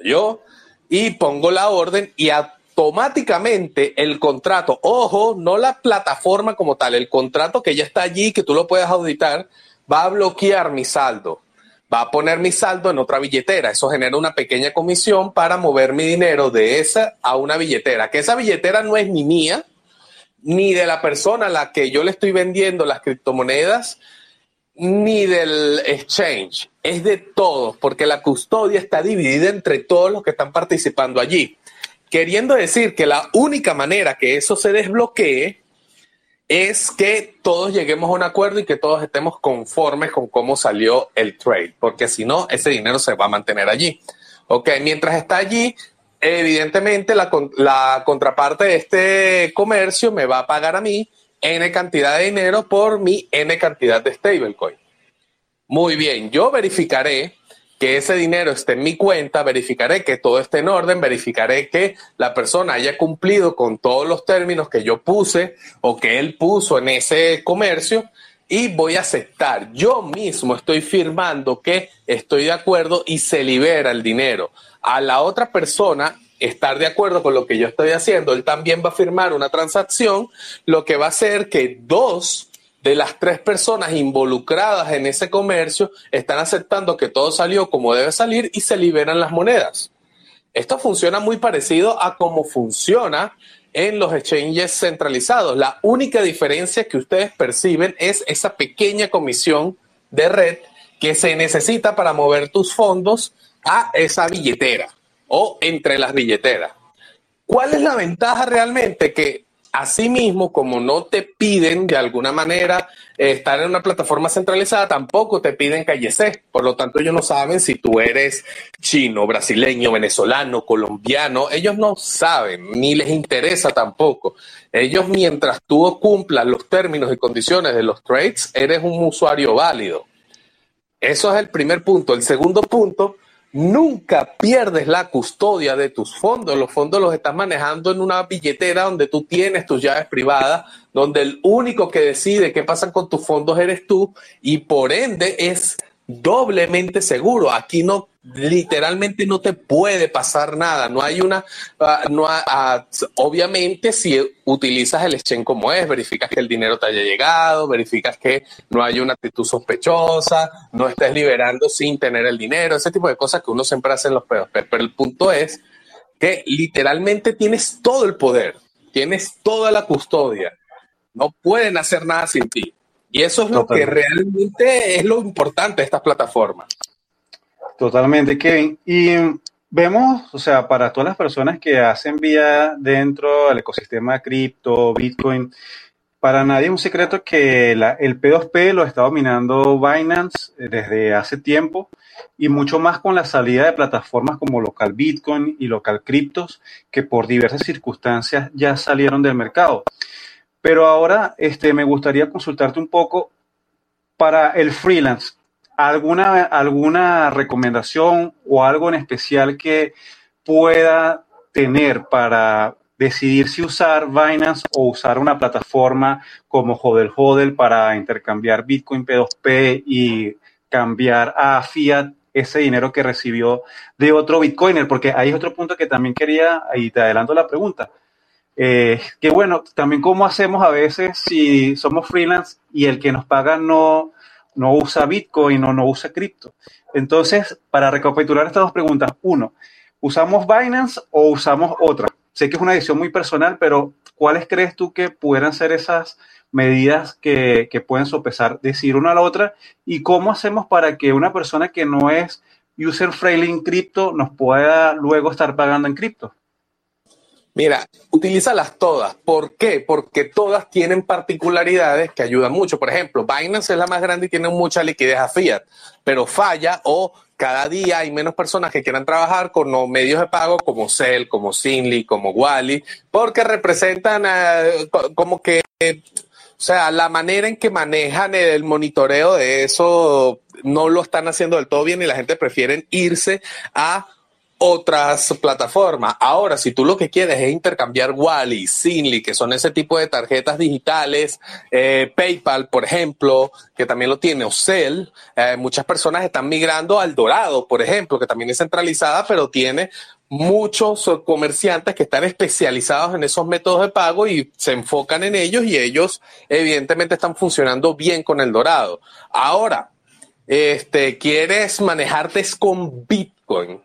Yo, 0.05 0.43
y 0.89 1.13
pongo 1.13 1.51
la 1.51 1.69
orden 1.69 2.13
y 2.17 2.31
a 2.31 2.55
automáticamente 2.75 3.93
el 4.03 4.19
contrato, 4.19 4.79
ojo, 4.83 5.37
no 5.39 5.59
la 5.59 5.81
plataforma 5.81 6.55
como 6.55 6.77
tal, 6.77 6.95
el 6.95 7.09
contrato 7.09 7.63
que 7.63 7.75
ya 7.75 7.85
está 7.85 8.03
allí, 8.03 8.33
que 8.33 8.43
tú 8.43 8.55
lo 8.55 8.67
puedes 8.67 8.87
auditar, 8.87 9.49
va 9.91 10.05
a 10.05 10.09
bloquear 10.09 10.73
mi 10.73 10.85
saldo. 10.85 11.41
Va 11.93 12.03
a 12.03 12.11
poner 12.11 12.39
mi 12.39 12.53
saldo 12.53 12.91
en 12.91 12.99
otra 12.99 13.19
billetera. 13.19 13.71
Eso 13.71 13.91
genera 13.91 14.17
una 14.17 14.35
pequeña 14.35 14.73
comisión 14.73 15.35
para 15.35 15.59
mover 15.59 15.93
mi 15.93 16.05
dinero 16.05 16.49
de 16.49 16.79
esa 16.79 17.19
a 17.21 17.37
una 17.37 17.59
billetera. 17.59 18.11
Que 18.11 18.21
esa 18.21 18.35
billetera 18.35 18.83
no 18.83 18.97
es 18.97 19.09
ni 19.09 19.25
mía, 19.25 19.67
ni 20.41 20.73
de 20.73 20.87
la 20.87 21.03
persona 21.03 21.47
a 21.47 21.51
la 21.51 21.71
que 21.71 21.91
yo 21.91 22.03
le 22.03 22.13
estoy 22.13 22.33
vendiendo 22.33 22.87
las 22.87 23.03
criptomonedas, 23.03 23.99
ni 24.75 25.27
del 25.27 25.83
exchange. 25.85 26.71
Es 26.83 27.05
de 27.05 27.19
todos, 27.19 27.77
porque 27.77 28.07
la 28.07 28.23
custodia 28.23 28.81
está 28.81 29.03
dividida 29.03 29.51
entre 29.51 29.81
todos 29.81 30.11
los 30.11 30.23
que 30.23 30.31
están 30.31 30.51
participando 30.51 31.21
allí. 31.21 31.59
Queriendo 32.13 32.55
decir 32.55 32.95
que 32.95 33.07
la 33.07 33.31
única 33.33 33.73
manera 33.73 34.19
que 34.19 34.37
eso 34.37 34.55
se 34.55 34.71
desbloquee 34.71 35.63
es 36.47 36.91
que 36.91 37.39
todos 37.41 37.73
lleguemos 37.73 38.11
a 38.11 38.13
un 38.13 38.23
acuerdo 38.23 38.61
y 38.61 38.67
que 38.67 38.77
todos 38.77 39.03
estemos 39.03 39.41
conformes 39.41 40.11
con 40.11 40.27
cómo 40.27 40.55
salió 40.55 41.09
el 41.15 41.39
trade, 41.39 41.75
porque 41.81 42.09
si 42.09 42.27
no, 42.27 42.47
ese 42.51 42.69
dinero 42.69 42.99
se 42.99 43.15
va 43.15 43.25
a 43.25 43.29
mantener 43.29 43.71
allí. 43.71 43.99
Ok, 44.49 44.69
mientras 44.83 45.15
está 45.15 45.39
allí, 45.39 45.75
evidentemente 46.21 47.15
la, 47.15 47.31
la 47.57 48.03
contraparte 48.05 48.65
de 48.65 48.77
este 48.77 49.53
comercio 49.55 50.13
me 50.13 50.27
va 50.27 50.41
a 50.41 50.47
pagar 50.47 50.77
a 50.77 50.83
mí 50.83 51.09
N 51.41 51.73
cantidad 51.73 52.19
de 52.19 52.27
dinero 52.27 52.69
por 52.69 53.01
mi 53.01 53.27
N 53.31 53.57
cantidad 53.57 54.03
de 54.03 54.13
stablecoin. 54.13 54.77
Muy 55.67 55.97
bien, 55.97 56.31
yo 56.31 56.51
verificaré 56.51 57.37
que 57.83 57.97
ese 57.97 58.15
dinero 58.15 58.53
esté 58.53 58.75
en 58.75 58.85
mi 58.85 58.97
cuenta, 58.97 59.43
verificaré 59.43 60.05
que 60.05 60.17
todo 60.17 60.39
esté 60.39 60.61
en 60.61 60.69
orden, 60.69 61.01
verificaré 61.01 61.69
que 61.69 61.97
la 62.17 62.33
persona 62.33 62.75
haya 62.75 62.97
cumplido 62.97 63.57
con 63.57 63.77
todos 63.77 64.07
los 64.07 64.25
términos 64.25 64.69
que 64.69 64.85
yo 64.85 65.03
puse 65.03 65.57
o 65.81 65.97
que 65.97 66.21
él 66.21 66.37
puso 66.37 66.79
en 66.79 66.91
ese 66.91 67.43
comercio 67.43 68.09
y 68.47 68.69
voy 68.69 68.95
a 68.95 69.01
aceptar. 69.01 69.73
Yo 69.73 70.01
mismo 70.01 70.55
estoy 70.55 70.81
firmando 70.81 71.61
que 71.61 71.91
estoy 72.07 72.45
de 72.45 72.53
acuerdo 72.53 73.03
y 73.05 73.19
se 73.19 73.43
libera 73.43 73.91
el 73.91 74.05
dinero. 74.05 74.53
A 74.81 75.01
la 75.01 75.21
otra 75.21 75.51
persona 75.51 76.21
estar 76.39 76.79
de 76.79 76.87
acuerdo 76.87 77.21
con 77.21 77.35
lo 77.35 77.49
que 77.49 77.59
yo 77.59 77.67
estoy 77.67 77.91
haciendo, 77.91 78.33
él 78.33 78.45
también 78.45 78.81
va 78.85 78.91
a 78.91 78.93
firmar 78.93 79.33
una 79.33 79.49
transacción, 79.49 80.29
lo 80.67 80.85
que 80.85 80.97
va 80.97 81.07
a 81.07 81.09
hacer 81.09 81.49
que 81.49 81.79
dos 81.81 82.52
de 82.83 82.95
las 82.97 83.19
tres 83.19 83.39
personas 83.39 83.93
involucradas 83.93 84.93
en 84.93 85.07
ese 85.07 85.31
comercio 85.31 85.91
están 86.11 86.39
aceptando 86.39 86.97
que 86.97 87.09
todo 87.09 87.31
salió 87.31 87.71
como 87.71 87.95
debe 87.95 88.13
salir 88.13 88.51
y 88.53 88.61
se 88.61 88.77
liberan 88.77 89.21
las 89.21 89.31
monedas. 89.31 89.93
Esto 90.53 90.79
funciona 90.79 91.21
muy 91.21 91.39
parecido 91.39 92.03
a 92.03 92.17
cómo 92.17 92.45
funciona 92.45 93.37
en 93.73 93.99
los 93.99 94.13
exchanges 94.13 94.73
centralizados. 94.73 95.57
La 95.57 95.79
única 95.83 96.23
diferencia 96.23 96.85
que 96.85 96.99
ustedes 96.99 97.33
perciben 97.33 97.95
es 97.99 98.25
esa 98.27 98.57
pequeña 98.57 99.09
comisión 99.09 99.79
de 100.11 100.29
red 100.29 100.59
que 101.01 101.15
se 101.15 101.35
necesita 101.37 101.97
para 101.97 102.13
mover 102.13 102.51
tus 102.51 102.75
fondos 102.75 103.33
a 103.65 103.91
esa 103.95 104.27
billetera 104.29 104.89
o 105.29 105.57
entre 105.61 105.99
las 105.99 106.13
billeteras. 106.13 106.73
¿Cuál 107.47 107.75
es 107.75 107.81
la 107.81 107.95
ventaja 107.95 108.45
realmente? 108.45 109.13
Que 109.13 109.42
Asimismo, 109.73 110.53
como 110.53 110.81
no 110.81 111.05
te 111.05 111.23
piden 111.23 111.87
de 111.87 111.97
alguna 111.97 112.31
manera 112.31 112.91
eh, 113.17 113.31
estar 113.31 113.59
en 113.59 113.71
una 113.71 113.83
plataforma 113.83 114.29
centralizada, 114.29 114.87
tampoco 114.87 115.41
te 115.41 115.55
piden 115.55 115.85
calle. 115.85 116.11
Por 116.51 116.63
lo 116.63 116.77
tanto, 116.77 117.01
ellos 117.01 117.15
no 117.15 117.23
saben 117.23 117.59
si 117.59 117.77
tú 117.77 117.99
eres 117.99 118.45
chino, 118.83 119.27
brasileño, 119.27 119.91
venezolano, 119.91 120.67
colombiano. 120.67 121.51
Ellos 121.51 121.79
no 121.79 121.97
saben, 121.97 122.71
ni 122.73 122.95
les 122.95 123.09
interesa 123.09 123.71
tampoco. 123.71 124.35
Ellos, 124.71 125.09
mientras 125.09 125.63
tú 125.67 125.99
cumplas 125.99 126.45
los 126.45 126.69
términos 126.69 127.11
y 127.11 127.17
condiciones 127.17 127.75
de 127.75 127.83
los 127.83 128.05
trades, 128.05 128.51
eres 128.53 128.81
un 128.83 129.03
usuario 129.07 129.55
válido. 129.55 130.05
Eso 131.01 131.33
es 131.33 131.41
el 131.41 131.49
primer 131.49 131.83
punto. 131.83 132.13
El 132.13 132.23
segundo 132.23 132.61
punto 132.61 133.17
Nunca 133.53 134.35
pierdes 134.39 134.89
la 134.89 135.11
custodia 135.11 135.77
de 135.77 135.91
tus 135.91 136.17
fondos. 136.17 136.57
Los 136.57 136.71
fondos 136.71 137.01
los 137.01 137.13
estás 137.13 137.35
manejando 137.35 137.91
en 137.91 138.01
una 138.01 138.23
billetera 138.23 138.85
donde 138.85 139.09
tú 139.09 139.25
tienes 139.25 139.67
tus 139.67 139.83
llaves 139.83 140.07
privadas, 140.07 140.65
donde 140.93 141.21
el 141.21 141.41
único 141.43 141.91
que 141.91 142.01
decide 142.01 142.53
qué 142.53 142.65
pasa 142.65 142.91
con 142.91 143.11
tus 143.11 143.27
fondos 143.27 143.59
eres 143.59 143.87
tú 143.87 144.15
y 144.41 144.59
por 144.59 144.91
ende 144.91 145.37
es 145.39 145.77
doblemente 146.21 147.01
seguro. 147.01 147.51
Aquí 147.51 147.83
no 147.83 148.09
literalmente 148.23 149.27
no 149.27 149.41
te 149.41 149.53
puede 149.53 150.09
pasar 150.09 150.57
nada. 150.57 150.89
No 150.89 151.03
hay 151.03 151.21
una, 151.21 151.45
ah, 151.81 152.03
no 152.09 152.27
ah, 152.29 152.87
obviamente 153.17 153.93
si 153.93 154.21
utilizas 154.45 155.05
el 155.05 155.15
exchange 155.15 155.45
como 155.45 155.73
es, 155.73 155.89
verificas 155.89 156.31
que 156.31 156.41
el 156.41 156.49
dinero 156.49 156.79
te 156.79 156.87
haya 156.87 157.03
llegado, 157.03 157.67
verificas 157.67 158.17
que 158.19 158.45
no 158.71 158.83
hay 158.83 159.01
una 159.01 159.15
actitud 159.15 159.45
sospechosa, 159.45 160.51
no 160.73 160.89
estés 160.89 161.13
liberando 161.13 161.69
sin 161.69 161.99
tener 161.99 162.25
el 162.27 162.39
dinero, 162.39 162.77
ese 162.77 162.93
tipo 162.93 163.09
de 163.09 163.17
cosas 163.17 163.43
que 163.43 163.51
uno 163.51 163.65
siempre 163.65 163.93
hace 163.93 164.09
en 164.09 164.15
los 164.15 164.25
pedos. 164.25 164.49
Pero 164.53 164.83
el 164.83 164.95
punto 164.95 165.33
es 165.33 165.61
que 166.19 166.45
literalmente 166.47 167.33
tienes 167.33 167.81
todo 167.83 168.05
el 168.05 168.15
poder, 168.15 168.57
tienes 168.93 169.39
toda 169.43 169.73
la 169.73 169.83
custodia. 169.83 170.53
No 171.15 171.35
pueden 171.43 171.77
hacer 171.77 172.07
nada 172.07 172.27
sin 172.27 172.49
ti. 172.49 172.73
Y 173.13 173.23
eso 173.23 173.43
es 173.43 173.51
lo 173.51 173.67
que 173.67 173.85
realmente 173.85 174.97
es 174.97 175.05
lo 175.05 175.21
importante 175.21 175.83
de 175.83 175.85
estas 175.85 176.01
plataformas. 176.01 176.67
Totalmente, 177.79 178.39
Kevin. 178.39 178.79
Y 178.87 179.11
vemos, 179.69 180.33
o 180.33 180.39
sea, 180.39 180.67
para 180.67 180.93
todas 180.93 181.09
las 181.09 181.17
personas 181.17 181.59
que 181.59 181.79
hacen 181.79 182.17
vía 182.17 182.75
dentro 182.79 183.49
del 183.49 183.59
ecosistema 183.59 184.19
cripto, 184.21 184.95
Bitcoin, 184.95 185.53
para 186.23 186.45
nadie 186.45 186.67
es 186.67 186.71
un 186.71 186.79
secreto 186.79 187.25
que 187.25 187.73
el 187.73 188.21
P2P 188.21 188.73
lo 188.73 188.85
está 188.85 189.03
dominando 189.03 189.79
Binance 189.81 190.53
eh, 190.57 190.69
desde 190.69 191.15
hace 191.15 191.37
tiempo 191.37 191.91
y 192.39 192.49
mucho 192.49 192.79
más 192.79 193.01
con 193.01 193.17
la 193.17 193.25
salida 193.25 193.67
de 193.67 193.73
plataformas 193.73 194.39
como 194.39 194.61
Local 194.61 194.93
Bitcoin 194.93 195.57
y 195.59 195.67
Local 195.67 196.03
Cryptos 196.05 196.61
que 196.93 197.03
por 197.03 197.27
diversas 197.27 197.63
circunstancias 197.65 198.51
ya 198.55 198.77
salieron 198.77 199.21
del 199.21 199.35
mercado. 199.35 199.83
Pero 200.63 200.87
ahora 200.87 201.35
este, 201.37 201.75
me 201.75 201.85
gustaría 201.85 202.31
consultarte 202.31 202.79
un 202.79 202.89
poco 202.89 203.31
para 204.17 204.53
el 204.53 204.71
freelance. 204.71 205.35
¿Alguna, 205.77 206.45
¿Alguna 206.45 207.29
recomendación 207.31 208.33
o 208.49 208.65
algo 208.65 208.89
en 208.89 208.95
especial 208.95 209.57
que 209.57 209.93
pueda 210.45 211.25
tener 211.53 212.05
para 212.05 212.77
decidir 212.97 213.49
si 213.49 213.63
usar 213.63 214.07
Binance 214.09 214.65
o 214.77 214.91
usar 214.91 215.19
una 215.19 215.39
plataforma 215.39 216.25
como 216.47 216.75
Hodel 216.75 217.11
Hodel 217.15 217.55
para 217.55 217.97
intercambiar 217.97 218.65
Bitcoin 218.65 219.05
P2P 219.05 219.83
y 219.85 220.37
cambiar 220.69 221.35
a 221.37 221.61
fiat 221.63 222.13
ese 222.33 222.61
dinero 222.61 222.93
que 222.93 223.03
recibió 223.03 223.63
de 223.99 224.13
otro 224.13 224.39
Bitcoiner? 224.39 224.87
Porque 224.87 225.13
ahí 225.15 225.31
es 225.31 225.35
otro 225.35 225.53
punto 225.53 225.77
que 225.77 225.87
también 225.87 226.15
quería, 226.15 226.63
y 226.75 226.91
te 226.91 227.01
adelanto 227.01 227.35
la 227.35 227.47
pregunta. 227.47 227.91
Eh, 228.57 229.01
que 229.21 229.31
bueno, 229.31 229.65
también 229.75 230.03
cómo 230.03 230.27
hacemos 230.27 230.63
a 230.63 230.69
veces 230.69 231.19
si 231.19 231.75
somos 231.77 232.07
freelance 232.07 232.59
y 232.73 232.85
el 232.85 232.99
que 232.99 233.13
nos 233.13 233.25
paga 233.25 233.57
no, 233.57 234.13
no 234.55 234.75
usa 234.75 235.07
Bitcoin 235.07 235.65
o 235.65 235.73
no 235.73 235.87
usa 235.87 236.13
cripto. 236.13 236.55
Entonces, 236.95 237.59
para 237.71 237.91
recapitular 237.91 238.47
estas 238.47 238.65
dos 238.65 238.73
preguntas, 238.73 239.13
uno, 239.23 239.55
¿usamos 240.01 240.47
Binance 240.47 241.01
o 241.11 241.31
usamos 241.31 241.75
otra? 241.81 242.09
Sé 242.33 242.49
que 242.49 242.57
es 242.57 242.63
una 242.63 242.73
decisión 242.73 242.99
muy 242.99 243.11
personal, 243.11 243.59
pero 243.59 243.95
¿cuáles 244.15 244.47
crees 244.47 244.77
tú 244.77 244.93
que 244.93 245.11
pudieran 245.11 245.53
ser 245.53 245.73
esas 245.73 246.19
medidas 246.51 247.15
que, 247.15 247.69
que 247.71 247.81
pueden 247.81 248.07
sopesar, 248.07 248.61
decir 248.61 248.97
una 248.97 249.13
a 249.13 249.15
la 249.15 249.21
otra? 249.23 249.55
¿Y 249.85 250.03
cómo 250.03 250.31
hacemos 250.31 250.67
para 250.67 250.99
que 250.99 251.13
una 251.13 251.33
persona 251.33 251.69
que 251.69 251.85
no 251.87 252.11
es 252.11 252.43
user 252.77 253.13
friendly 253.13 253.51
en 253.51 253.61
cripto 253.61 254.13
nos 254.13 254.31
pueda 254.31 254.95
luego 254.95 255.31
estar 255.31 255.57
pagando 255.57 255.89
en 255.89 255.95
cripto? 255.95 256.35
Mira, 257.55 257.87
utilízalas 258.11 258.79
todas. 258.79 259.15
¿Por 259.15 259.57
qué? 259.57 259.81
Porque 259.81 260.25
todas 260.25 260.71
tienen 260.71 261.03
particularidades 261.03 262.11
que 262.13 262.23
ayudan 262.23 262.53
mucho. 262.53 262.79
Por 262.79 262.89
ejemplo, 262.89 263.27
Binance 263.27 263.75
es 263.75 263.79
la 263.79 263.87
más 263.87 264.01
grande 264.01 264.27
y 264.27 264.29
tiene 264.31 264.49
mucha 264.49 264.83
liquidez 264.83 265.19
a 265.19 265.29
fiat, 265.29 265.63
pero 266.03 266.27
falla 266.27 266.81
o 266.85 267.13
cada 267.37 267.69
día 267.69 267.99
hay 267.99 268.11
menos 268.11 268.35
personas 268.35 268.71
que 268.71 268.83
quieran 268.83 269.05
trabajar 269.05 269.53
con 269.53 269.71
los 269.71 269.89
medios 269.89 270.21
de 270.21 270.29
pago 270.29 270.59
como 270.59 270.89
Cell, 270.89 271.29
como 271.29 271.53
Sinly, 271.53 272.05
como 272.05 272.31
Wally, 272.31 272.85
porque 273.11 273.45
representan 273.45 274.25
eh, 274.27 274.89
como 275.15 275.43
que, 275.43 275.61
o 275.81 276.55
sea, 276.57 276.91
la 276.91 277.09
manera 277.09 277.49
en 277.49 277.57
que 277.57 277.69
manejan 277.69 278.35
el 278.35 278.63
monitoreo 278.63 279.35
de 279.35 279.65
eso 279.65 280.41
no 280.63 280.89
lo 280.89 281.03
están 281.03 281.27
haciendo 281.29 281.57
del 281.57 281.67
todo 281.67 281.85
bien 281.85 282.01
y 282.01 282.07
la 282.07 282.15
gente 282.15 282.37
prefiere 282.37 282.87
irse 282.91 283.43
a 283.75 284.07
otras 284.65 285.35
plataformas. 285.41 286.15
Ahora, 286.21 286.57
si 286.57 286.71
tú 286.71 286.85
lo 286.85 286.97
que 286.97 287.11
quieres 287.11 287.41
es 287.41 287.51
intercambiar 287.51 288.13
Wally, 288.13 288.69
Sinly, 288.69 289.21
que 289.21 289.35
son 289.35 289.53
ese 289.53 289.73
tipo 289.73 289.99
de 289.99 290.07
tarjetas 290.07 290.57
digitales, 290.57 291.41
eh, 291.73 292.13
PayPal, 292.15 292.69
por 292.69 292.85
ejemplo, 292.85 293.51
que 293.77 293.87
también 293.87 294.09
lo 294.09 294.21
tiene, 294.21 294.45
o 294.45 294.53
eh, 294.69 295.57
muchas 295.59 295.85
personas 295.85 296.25
están 296.25 296.49
migrando 296.49 297.01
al 297.01 297.17
Dorado, 297.17 297.67
por 297.67 297.83
ejemplo, 297.83 298.21
que 298.21 298.27
también 298.29 298.51
es 298.51 298.59
centralizada, 298.59 299.27
pero 299.27 299.51
tiene 299.51 299.91
muchos 300.29 301.11
comerciantes 301.25 301.97
que 301.97 302.05
están 302.05 302.23
especializados 302.23 303.17
en 303.17 303.25
esos 303.25 303.45
métodos 303.45 303.81
de 303.81 303.89
pago 303.89 304.29
y 304.29 304.53
se 304.57 304.71
enfocan 304.71 305.25
en 305.25 305.35
ellos 305.35 305.65
y 305.65 305.77
ellos 305.77 306.23
evidentemente 306.49 307.17
están 307.17 307.35
funcionando 307.35 307.97
bien 307.97 308.23
con 308.23 308.41
el 308.41 308.53
Dorado. 308.53 309.01
Ahora, 309.29 309.91
este, 310.47 311.19
quieres 311.19 311.81
manejarte 311.81 312.47
con 312.61 313.09
Bitcoin 313.09 313.83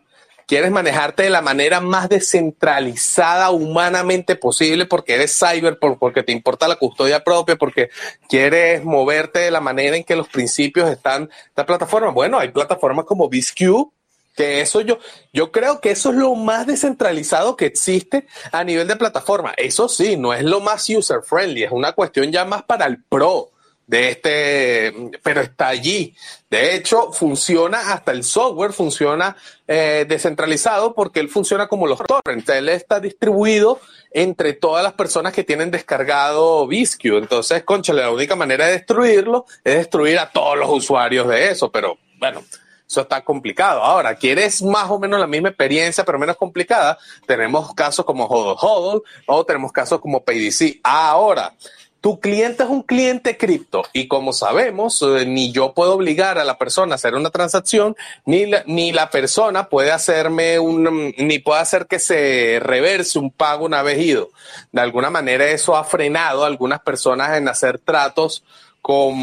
quieres 0.48 0.70
manejarte 0.70 1.24
de 1.24 1.30
la 1.30 1.42
manera 1.42 1.80
más 1.80 2.08
descentralizada 2.08 3.50
humanamente 3.50 4.34
posible 4.34 4.86
porque 4.86 5.14
eres 5.14 5.38
cyber, 5.38 5.78
porque 5.78 6.22
te 6.22 6.32
importa 6.32 6.66
la 6.66 6.76
custodia 6.76 7.22
propia, 7.22 7.56
porque 7.56 7.90
quieres 8.30 8.82
moverte 8.82 9.40
de 9.40 9.50
la 9.50 9.60
manera 9.60 9.94
en 9.94 10.04
que 10.04 10.16
los 10.16 10.26
principios 10.28 10.90
están 10.90 11.30
la 11.54 11.66
plataforma. 11.66 12.10
Bueno, 12.10 12.38
hay 12.38 12.48
plataformas 12.48 13.04
como 13.04 13.28
BizQ 13.28 13.92
Que 14.34 14.62
eso 14.62 14.80
yo, 14.80 14.98
yo 15.34 15.52
creo 15.52 15.82
que 15.82 15.90
eso 15.90 16.10
es 16.10 16.16
lo 16.16 16.34
más 16.34 16.66
descentralizado 16.66 17.54
que 17.54 17.66
existe 17.66 18.26
a 18.50 18.64
nivel 18.64 18.88
de 18.88 18.96
plataforma. 18.96 19.52
Eso 19.58 19.86
sí, 19.86 20.16
no 20.16 20.32
es 20.32 20.42
lo 20.42 20.60
más 20.60 20.88
user 20.88 21.20
friendly, 21.22 21.64
es 21.64 21.72
una 21.72 21.92
cuestión 21.92 22.32
ya 22.32 22.46
más 22.46 22.62
para 22.62 22.86
el 22.86 23.02
pro 23.04 23.50
de 23.88 24.10
este, 24.10 24.94
pero 25.22 25.40
está 25.40 25.68
allí. 25.68 26.14
De 26.48 26.76
hecho, 26.76 27.10
funciona 27.10 27.92
hasta 27.92 28.12
el 28.12 28.22
software, 28.22 28.72
funciona 28.72 29.34
eh, 29.66 30.04
descentralizado 30.06 30.94
porque 30.94 31.20
él 31.20 31.30
funciona 31.30 31.66
como 31.66 31.86
los 31.86 31.98
torrents. 32.00 32.48
Él 32.50 32.68
está 32.68 33.00
distribuido 33.00 33.80
entre 34.12 34.52
todas 34.52 34.84
las 34.84 34.92
personas 34.92 35.32
que 35.32 35.42
tienen 35.42 35.70
descargado 35.70 36.66
Viscu. 36.66 37.16
Entonces, 37.16 37.64
conchale, 37.64 38.02
la 38.02 38.12
única 38.12 38.36
manera 38.36 38.66
de 38.66 38.72
destruirlo 38.72 39.46
es 39.64 39.76
destruir 39.76 40.18
a 40.18 40.30
todos 40.30 40.58
los 40.58 40.68
usuarios 40.68 41.26
de 41.26 41.50
eso. 41.50 41.72
Pero 41.72 41.96
bueno, 42.18 42.44
eso 42.86 43.00
está 43.00 43.22
complicado. 43.22 43.82
Ahora, 43.82 44.16
¿quieres 44.16 44.62
más 44.62 44.90
o 44.90 44.98
menos 44.98 45.18
la 45.18 45.26
misma 45.26 45.48
experiencia, 45.48 46.04
pero 46.04 46.18
menos 46.18 46.36
complicada? 46.36 46.98
Tenemos 47.26 47.74
casos 47.74 48.04
como 48.04 48.26
Hodl 48.26 48.56
Hodl 48.60 49.02
o 49.26 49.44
tenemos 49.46 49.72
casos 49.72 49.98
como 49.98 50.22
PayDC. 50.22 50.80
Ahora, 50.82 51.54
tu 52.00 52.20
cliente 52.20 52.62
es 52.62 52.68
un 52.68 52.82
cliente 52.82 53.36
cripto 53.36 53.82
y 53.92 54.06
como 54.06 54.32
sabemos, 54.32 55.02
eh, 55.02 55.26
ni 55.26 55.52
yo 55.52 55.72
puedo 55.74 55.94
obligar 55.94 56.38
a 56.38 56.44
la 56.44 56.56
persona 56.56 56.94
a 56.94 56.96
hacer 56.96 57.14
una 57.14 57.30
transacción, 57.30 57.96
ni 58.24 58.46
la, 58.46 58.62
ni 58.66 58.92
la 58.92 59.10
persona 59.10 59.68
puede 59.68 59.90
hacerme 59.90 60.58
un, 60.58 61.12
ni 61.16 61.38
puede 61.40 61.60
hacer 61.60 61.86
que 61.86 61.98
se 61.98 62.60
reverse 62.62 63.18
un 63.18 63.30
pago 63.30 63.64
una 63.64 63.82
vez 63.82 63.98
ido. 63.98 64.30
De 64.70 64.80
alguna 64.80 65.10
manera 65.10 65.46
eso 65.46 65.76
ha 65.76 65.84
frenado 65.84 66.44
a 66.44 66.46
algunas 66.46 66.80
personas 66.80 67.36
en 67.36 67.48
hacer 67.48 67.78
tratos 67.78 68.44
con 68.80 69.14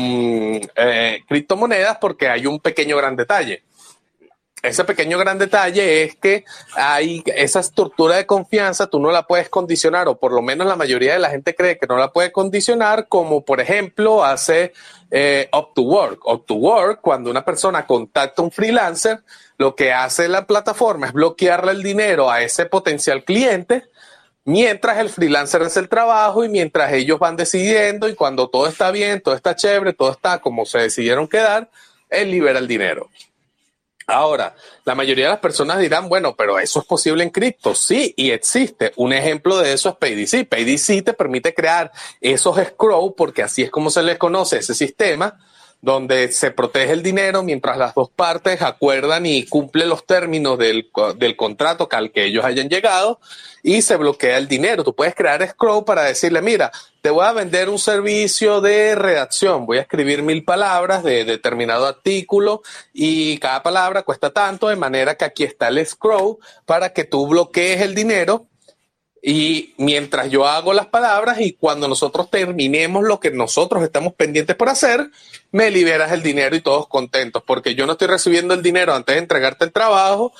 eh, 0.76 1.22
criptomonedas 1.28 1.98
porque 2.00 2.30
hay 2.30 2.46
un 2.46 2.60
pequeño 2.60 2.98
gran 2.98 3.16
detalle 3.16 3.64
ese 4.68 4.84
pequeño 4.84 5.18
gran 5.18 5.38
detalle 5.38 6.04
es 6.04 6.16
que 6.16 6.46
hay 6.76 7.24
esa 7.26 7.60
estructura 7.60 8.16
de 8.16 8.26
confianza, 8.26 8.88
tú 8.88 9.00
no 9.00 9.12
la 9.12 9.24
puedes 9.28 9.50
condicionar, 9.50 10.08
o 10.08 10.18
por 10.18 10.32
lo 10.32 10.42
menos 10.42 10.68
la 10.68 10.76
mayoría 10.76 11.14
de 11.14 11.20
la 11.20 11.30
gente 11.30 11.56
cree 11.56 11.78
que 11.78 11.88
no 11.88 11.98
la 11.98 12.12
puede 12.12 12.32
condicionar, 12.32 13.08
como 13.08 13.44
por 13.46 13.62
ejemplo 13.62 14.24
hace 14.24 14.74
eh, 15.12 15.50
Up 15.54 15.74
to 15.74 15.82
Work. 15.84 16.28
Up 16.28 16.46
to 16.46 16.56
Work, 16.56 17.02
cuando 17.02 17.30
una 17.30 17.46
persona 17.46 17.86
contacta 17.86 18.42
a 18.42 18.46
un 18.46 18.52
freelancer, 18.52 19.24
lo 19.58 19.76
que 19.76 19.94
hace 19.94 20.28
la 20.28 20.46
plataforma 20.46 21.08
es 21.08 21.14
bloquearle 21.14 21.72
el 21.72 21.84
dinero 21.84 22.30
a 22.30 22.42
ese 22.42 22.66
potencial 22.66 23.24
cliente 23.24 23.84
mientras 24.46 25.00
el 25.00 25.10
freelancer 25.10 25.62
hace 25.64 25.80
el 25.80 25.90
trabajo 25.90 26.46
y 26.46 26.50
mientras 26.50 26.94
ellos 26.94 27.20
van 27.20 27.36
decidiendo 27.36 28.08
y 28.08 28.16
cuando 28.16 28.48
todo 28.48 28.68
está 28.68 28.92
bien, 28.92 29.20
todo 29.22 29.36
está 29.36 29.56
chévere, 29.56 29.94
todo 29.94 30.12
está 30.12 30.40
como 30.40 30.66
se 30.66 30.80
decidieron 30.80 31.28
quedar, 31.28 31.70
él 32.10 32.32
libera 32.32 32.60
el 32.60 32.68
dinero. 32.68 33.10
Ahora, 34.08 34.56
la 34.84 34.94
mayoría 34.94 35.26
de 35.26 35.32
las 35.32 35.40
personas 35.40 35.80
dirán, 35.80 36.08
bueno, 36.08 36.36
pero 36.36 36.60
eso 36.60 36.80
es 36.80 36.86
posible 36.86 37.24
en 37.24 37.32
cripto. 37.32 37.74
Sí, 37.74 38.14
y 38.16 38.32
existe. 38.32 38.94
Un 38.98 39.14
ejemplo 39.14 39.58
de 39.58 39.74
eso 39.74 39.90
es 39.90 39.96
PayDC. 39.96 40.48
PayDC 40.48 41.04
te 41.04 41.14
permite 41.14 41.54
crear 41.56 41.92
esos 42.22 42.58
scroll, 42.58 43.16
porque 43.16 43.42
así 43.42 43.64
es 43.64 43.72
como 43.72 43.90
se 43.90 44.04
les 44.04 44.18
conoce 44.18 44.58
ese 44.58 44.76
sistema, 44.76 45.40
donde 45.82 46.32
se 46.32 46.52
protege 46.52 46.92
el 46.94 47.04
dinero 47.04 47.44
mientras 47.44 47.78
las 47.78 47.94
dos 47.94 48.10
partes 48.10 48.62
acuerdan 48.62 49.26
y 49.26 49.46
cumplen 49.46 49.90
los 49.90 50.06
términos 50.06 50.58
del, 50.58 50.90
del 51.18 51.36
contrato 51.36 51.88
al 51.92 52.12
que 52.12 52.26
ellos 52.26 52.44
hayan 52.44 52.70
llegado 52.70 53.20
y 53.62 53.82
se 53.82 53.96
bloquea 53.96 54.38
el 54.38 54.48
dinero. 54.48 54.84
Tú 54.84 54.96
puedes 54.96 55.16
crear 55.16 55.48
scroll 55.48 55.86
para 55.86 56.04
decirle, 56.04 56.42
mira, 56.42 56.72
te 57.02 57.10
voy 57.12 57.26
a 57.26 57.34
vender 57.34 57.70
un 57.70 57.78
servicio 57.78 58.62
de 58.62 58.96
redacción, 58.96 59.66
voy 59.66 59.78
a 59.78 59.82
escribir 59.82 60.24
mil 60.24 60.44
palabras 60.44 61.04
de 61.04 61.24
determinado 61.24 61.86
artículo 61.86 62.64
y 62.92 63.38
cada 63.38 63.62
palabra 63.62 64.02
cuesta 64.02 64.32
tanto, 64.32 64.70
de 64.70 64.76
manera 64.76 65.16
que 65.16 65.26
aquí 65.26 65.44
está 65.44 65.68
el 65.68 65.86
scroll 65.86 66.38
para 66.66 66.94
que 66.94 67.04
tú 67.04 67.28
bloquees 67.28 67.82
el 67.82 67.94
dinero 67.94 68.48
y 69.28 69.74
mientras 69.78 70.30
yo 70.30 70.46
hago 70.46 70.72
las 70.72 70.86
palabras 70.86 71.42
y 71.42 71.54
cuando 71.54 71.88
nosotros 71.88 72.30
terminemos 72.30 73.04
lo 73.04 73.20
que 73.20 73.32
nosotros 73.32 73.82
estamos 73.82 74.14
pendientes 74.14 74.56
por 74.56 74.70
hacer, 74.70 75.10
me 75.52 75.72
liberas 75.72 76.12
el 76.12 76.22
dinero 76.22 76.56
y 76.56 76.62
todos 76.62 76.88
contentos, 76.88 77.42
porque 77.44 77.74
yo 77.74 77.88
no 77.88 77.94
estoy 77.94 78.08
recibiendo 78.08 78.54
el 78.54 78.62
dinero 78.62 78.94
antes 78.94 79.16
de 79.16 79.22
entregarte 79.22 79.66
el 79.66 79.72
trabajo, 79.72 80.32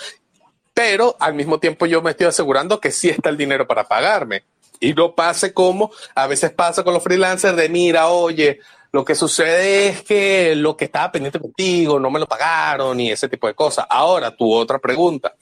pero 0.76 1.18
al 1.20 1.34
mismo 1.34 1.60
tiempo 1.60 1.88
yo 1.88 2.04
me 2.04 2.12
estoy 2.12 2.28
asegurando 2.28 2.80
que 2.80 2.92
sí 2.92 3.10
está 3.10 3.30
el 3.30 3.38
dinero 3.38 3.66
para 3.66 3.86
pagarme. 3.86 4.44
Y 4.80 4.94
no 4.94 5.16
pase 5.16 5.52
como 5.52 5.90
a 6.14 6.28
veces 6.28 6.52
pasa 6.52 6.84
con 6.84 6.94
los 6.94 7.02
freelancers 7.02 7.58
de 7.58 7.70
mira, 7.70 8.10
oye, 8.10 8.60
lo 8.92 9.04
que 9.04 9.16
sucede 9.16 9.88
es 9.88 10.04
que 10.04 10.54
lo 10.56 10.78
que 10.78 10.86
estaba 10.86 11.12
pendiente 11.12 11.40
contigo 11.40 12.00
no 12.00 12.12
me 12.12 12.20
lo 12.20 12.28
pagaron 12.28 13.00
y 13.00 13.10
ese 13.10 13.28
tipo 13.30 13.48
de 13.48 13.56
cosas. 13.56 13.88
Ahora, 13.90 14.30
tu 14.30 14.54
otra 14.54 14.78
pregunta 14.78 15.34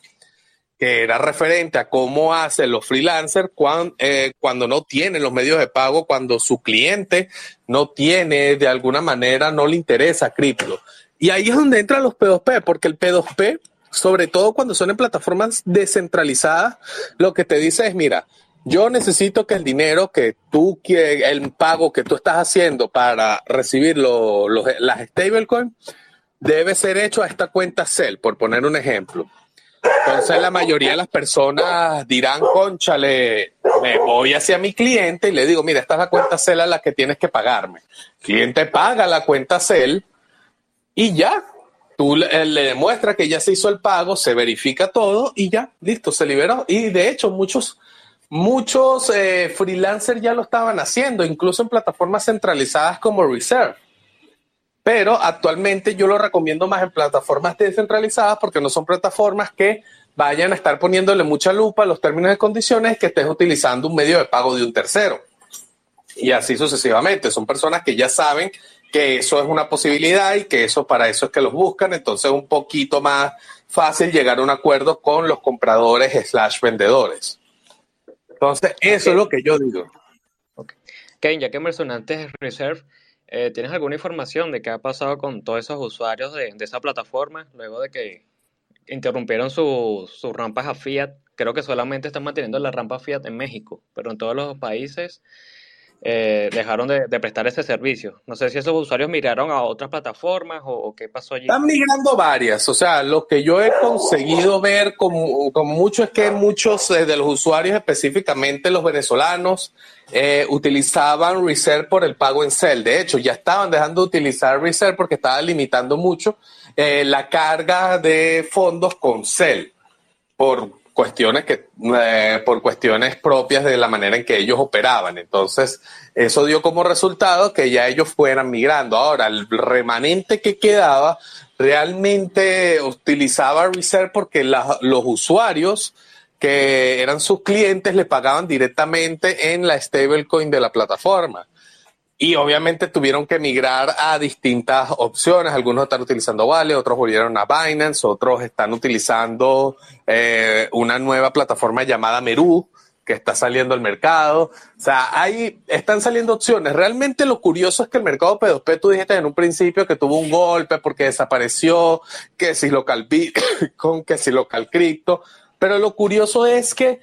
que 0.83 1.01
era 1.01 1.17
referente 1.17 1.77
a 1.77 1.87
cómo 1.87 2.33
hacen 2.33 2.69
los 2.69 2.85
freelancers 2.85 3.47
cuando, 3.55 3.95
eh, 3.99 4.33
cuando 4.37 4.67
no 4.67 4.83
tienen 4.83 5.23
los 5.23 5.31
medios 5.31 5.57
de 5.57 5.67
pago, 5.67 6.05
cuando 6.05 6.39
su 6.39 6.61
cliente 6.61 7.29
no 7.67 7.91
tiene, 7.91 8.57
de 8.57 8.67
alguna 8.67 8.99
manera, 8.99 9.49
no 9.49 9.65
le 9.65 9.77
interesa 9.77 10.31
cripto. 10.31 10.81
Y 11.17 11.29
ahí 11.29 11.47
es 11.47 11.55
donde 11.55 11.79
entran 11.79 12.03
los 12.03 12.17
P2P, 12.17 12.65
porque 12.65 12.89
el 12.89 12.99
P2P, 12.99 13.61
sobre 13.91 14.27
todo 14.27 14.51
cuando 14.51 14.75
son 14.75 14.89
en 14.89 14.97
plataformas 14.97 15.61
descentralizadas, 15.63 16.75
lo 17.17 17.33
que 17.33 17.45
te 17.45 17.59
dice 17.59 17.87
es, 17.87 17.95
mira, 17.95 18.27
yo 18.65 18.89
necesito 18.89 19.47
que 19.47 19.53
el 19.53 19.63
dinero 19.63 20.11
que 20.11 20.35
tú, 20.51 20.81
el 20.83 21.53
pago 21.53 21.93
que 21.93 22.03
tú 22.03 22.15
estás 22.15 22.35
haciendo 22.35 22.89
para 22.89 23.41
recibir 23.45 23.97
lo, 23.97 24.49
las 24.49 25.07
stablecoins, 25.07 25.71
debe 26.41 26.75
ser 26.75 26.97
hecho 26.97 27.23
a 27.23 27.27
esta 27.27 27.47
cuenta 27.47 27.85
Cell, 27.85 28.17
por 28.17 28.37
poner 28.37 28.65
un 28.65 28.75
ejemplo. 28.75 29.29
Entonces 29.83 30.41
la 30.41 30.49
mayoría 30.49 30.91
de 30.91 30.97
las 30.97 31.07
personas 31.07 32.07
dirán, 32.07 32.39
conchale, 32.39 33.53
me 33.81 33.97
voy 33.97 34.33
hacia 34.33 34.57
mi 34.57 34.73
cliente 34.73 35.29
y 35.29 35.31
le 35.31 35.45
digo, 35.45 35.61
mira, 35.61 35.81
esta 35.81 35.95
es 35.95 35.99
la 35.99 36.09
cuenta 36.09 36.37
CEL 36.37 36.61
a 36.61 36.67
la 36.67 36.79
que 36.79 36.93
tienes 36.93 37.17
que 37.17 37.27
pagarme. 37.27 37.79
El 37.79 38.25
cliente 38.25 38.65
paga 38.65 39.05
la 39.07 39.25
cuenta 39.25 39.59
CEL 39.59 40.05
y 40.95 41.13
ya, 41.13 41.43
tú 41.97 42.15
le, 42.15 42.45
le 42.45 42.63
demuestras 42.63 43.15
que 43.17 43.27
ya 43.27 43.39
se 43.39 43.51
hizo 43.51 43.67
el 43.67 43.81
pago, 43.81 44.15
se 44.15 44.33
verifica 44.33 44.87
todo 44.87 45.33
y 45.35 45.49
ya, 45.49 45.69
listo, 45.81 46.11
se 46.11 46.25
liberó. 46.25 46.63
Y 46.67 46.89
de 46.89 47.09
hecho 47.09 47.29
muchos, 47.29 47.77
muchos 48.29 49.09
eh, 49.09 49.53
freelancers 49.53 50.21
ya 50.21 50.33
lo 50.33 50.43
estaban 50.43 50.79
haciendo, 50.79 51.25
incluso 51.25 51.61
en 51.61 51.69
plataformas 51.69 52.23
centralizadas 52.23 52.99
como 52.99 53.25
Reserve 53.25 53.82
pero 54.83 55.17
actualmente 55.19 55.95
yo 55.95 56.07
lo 56.07 56.17
recomiendo 56.17 56.67
más 56.67 56.83
en 56.83 56.91
plataformas 56.91 57.57
descentralizadas 57.57 58.37
porque 58.39 58.59
no 58.59 58.69
son 58.69 58.85
plataformas 58.85 59.51
que 59.51 59.83
vayan 60.15 60.51
a 60.51 60.55
estar 60.55 60.77
poniéndole 60.77 61.23
mucha 61.23 61.53
lupa 61.53 61.83
a 61.83 61.85
los 61.85 62.01
términos 62.01 62.33
y 62.33 62.37
condiciones 62.37 62.99
que 62.99 63.07
estés 63.07 63.25
utilizando 63.25 63.87
un 63.87 63.95
medio 63.95 64.17
de 64.17 64.25
pago 64.25 64.55
de 64.55 64.63
un 64.63 64.73
tercero. 64.73 65.23
Y 66.15 66.31
así 66.31 66.57
sucesivamente. 66.57 67.31
Son 67.31 67.45
personas 67.45 67.81
que 67.83 67.95
ya 67.95 68.09
saben 68.09 68.51
que 68.91 69.17
eso 69.17 69.41
es 69.41 69.47
una 69.47 69.67
posibilidad 69.67 70.35
y 70.35 70.43
que 70.43 70.65
eso 70.65 70.85
para 70.85 71.09
eso 71.09 71.25
es 71.27 71.31
que 71.31 71.41
los 71.41 71.53
buscan. 71.53 71.93
Entonces 71.93 72.25
es 72.25 72.31
un 72.31 72.47
poquito 72.47 73.01
más 73.01 73.33
fácil 73.67 74.11
llegar 74.11 74.37
a 74.37 74.43
un 74.43 74.49
acuerdo 74.49 74.99
con 74.99 75.27
los 75.27 75.39
compradores 75.39 76.29
slash 76.29 76.59
vendedores. 76.61 77.39
Entonces, 78.29 78.75
eso 78.81 79.09
es 79.09 79.15
lo 79.15 79.29
que 79.29 79.41
yo 79.41 79.57
digo. 79.57 79.89
Okay. 80.55 80.77
Kevin, 81.19 81.39
ya 81.39 81.49
que 81.49 81.59
mencionaste 81.59 82.29
Reserve, 82.39 82.83
eh, 83.33 83.49
¿Tienes 83.49 83.71
alguna 83.71 83.95
información 83.95 84.51
de 84.51 84.61
qué 84.61 84.69
ha 84.69 84.77
pasado 84.77 85.17
con 85.17 85.43
todos 85.43 85.59
esos 85.59 85.79
usuarios 85.79 86.33
de, 86.33 86.53
de 86.53 86.65
esa 86.65 86.79
plataforma 86.79 87.47
luego 87.55 87.81
de 87.81 87.89
que 87.89 88.27
interrumpieron 88.85 89.49
sus 89.49 90.21
rampas 90.33 90.67
a 90.67 90.75
Fiat? 90.75 91.15
Creo 91.35 91.55
que 91.55 91.63
solamente 91.63 92.07
están 92.07 92.23
manteniendo 92.23 92.59
la 92.59 92.69
rampa 92.69 92.99
Fiat 92.99 93.25
en 93.25 93.35
México, 93.35 93.83
pero 93.95 94.11
en 94.11 94.19
todos 94.19 94.35
los 94.35 94.59
países 94.59 95.23
eh, 96.05 96.49
dejaron 96.51 96.89
de, 96.89 97.19
prestar 97.21 97.47
ese 97.47 97.63
servicio. 97.63 98.21
No 98.27 98.35
sé 98.35 98.49
si 98.49 98.57
esos 98.57 98.73
usuarios 98.73 99.09
migraron 99.09 99.51
a 99.51 99.61
otras 99.61 99.89
plataformas 99.89 100.61
o, 100.65 100.73
o, 100.73 100.93
qué 100.93 101.07
pasó 101.07 101.35
allí. 101.35 101.45
Están 101.45 101.65
migrando 101.65 102.17
varias. 102.17 102.67
O 102.67 102.73
sea, 102.73 103.01
lo 103.03 103.25
que 103.25 103.41
yo 103.41 103.61
he 103.61 103.71
conseguido 103.79 104.59
ver 104.59 104.95
con, 104.95 105.13
con 105.51 105.67
mucho 105.67 106.03
es 106.03 106.09
que 106.09 106.29
muchos 106.29 106.91
eh, 106.91 107.05
de 107.05 107.15
los 107.15 107.27
usuarios, 107.27 107.77
específicamente 107.77 108.69
los 108.69 108.83
venezolanos, 108.83 109.73
eh, 110.11 110.45
utilizaban 110.49 111.45
Reserve 111.45 111.85
por 111.85 112.03
el 112.03 112.17
pago 112.17 112.43
en 112.43 112.51
Cell. 112.51 112.83
De 112.83 112.99
hecho, 112.99 113.17
ya 113.17 113.31
estaban 113.31 113.71
dejando 113.71 114.01
de 114.01 114.07
utilizar 114.07 114.61
Reserve 114.61 114.97
porque 114.97 115.15
estaba 115.15 115.41
limitando 115.41 115.95
mucho 115.95 116.37
eh, 116.75 117.05
la 117.05 117.29
carga 117.29 117.97
de 117.97 118.45
fondos 118.51 118.95
con 118.95 119.23
Cell 119.23 119.67
por 120.35 120.82
cuestiones 120.93 121.43
que 121.43 121.69
eh, 121.95 122.41
por 122.45 122.61
cuestiones 122.61 123.15
propias 123.15 123.63
de 123.63 123.77
la 123.77 123.87
manera 123.87 124.15
en 124.15 124.25
que 124.25 124.37
ellos 124.37 124.59
operaban. 124.59 125.17
Entonces, 125.17 125.81
eso 126.13 126.45
dio 126.45 126.61
como 126.61 126.83
resultado 126.83 127.51
que 127.51 127.69
ya 127.69 127.87
ellos 127.87 128.09
fueran 128.09 128.49
migrando. 128.49 128.95
Ahora, 128.95 129.27
el 129.27 129.47
remanente 129.49 130.39
que 130.39 130.57
quedaba 130.57 131.17
realmente 131.57 132.81
utilizaba 132.81 133.69
Reserve 133.69 134.11
porque 134.13 134.43
la, 134.43 134.77
los 134.81 135.01
usuarios 135.05 135.93
que 136.37 137.01
eran 137.01 137.19
sus 137.19 137.41
clientes 137.41 137.95
le 137.95 138.05
pagaban 138.05 138.47
directamente 138.47 139.53
en 139.53 139.65
la 139.65 139.79
stablecoin 139.79 140.51
de 140.51 140.59
la 140.59 140.71
plataforma. 140.71 141.47
Y 142.23 142.37
obviamente 142.37 142.87
tuvieron 142.87 143.27
que 143.27 143.37
migrar 143.37 143.93
a 143.99 144.17
distintas 144.17 144.89
opciones. 144.97 145.51
Algunos 145.51 145.83
están 145.83 145.99
utilizando 145.99 146.47
Vale, 146.47 146.73
otros 146.73 146.97
volvieron 146.97 147.37
a 147.37 147.45
Binance, 147.45 148.07
otros 148.07 148.41
están 148.41 148.71
utilizando 148.71 149.75
eh, 150.07 150.69
una 150.71 150.99
nueva 150.99 151.33
plataforma 151.33 151.83
llamada 151.83 152.21
Meru, 152.21 152.69
que 153.03 153.11
está 153.11 153.35
saliendo 153.35 153.73
al 153.73 153.81
mercado. 153.81 154.51
O 154.53 154.81
sea, 154.81 155.09
ahí 155.11 155.61
están 155.67 155.99
saliendo 155.99 156.35
opciones. 156.35 156.71
Realmente 156.71 157.25
lo 157.25 157.41
curioso 157.41 157.83
es 157.83 157.89
que 157.89 157.97
el 157.97 158.05
mercado 158.05 158.39
P2P, 158.39 158.79
tú 158.79 158.91
dijiste 158.91 159.15
en 159.15 159.25
un 159.25 159.33
principio 159.33 159.85
que 159.85 159.97
tuvo 159.97 160.17
un 160.17 160.31
golpe 160.31 160.77
porque 160.77 161.03
desapareció, 161.03 162.03
que 162.37 162.55
si 162.55 162.69
local 162.69 163.05
Bitcoin, 163.09 164.01
que 164.07 164.17
si 164.17 164.31
local 164.31 164.69
cripto. 164.71 165.23
Pero 165.59 165.77
lo 165.77 165.93
curioso 165.93 166.45
es 166.45 166.73
que 166.73 167.01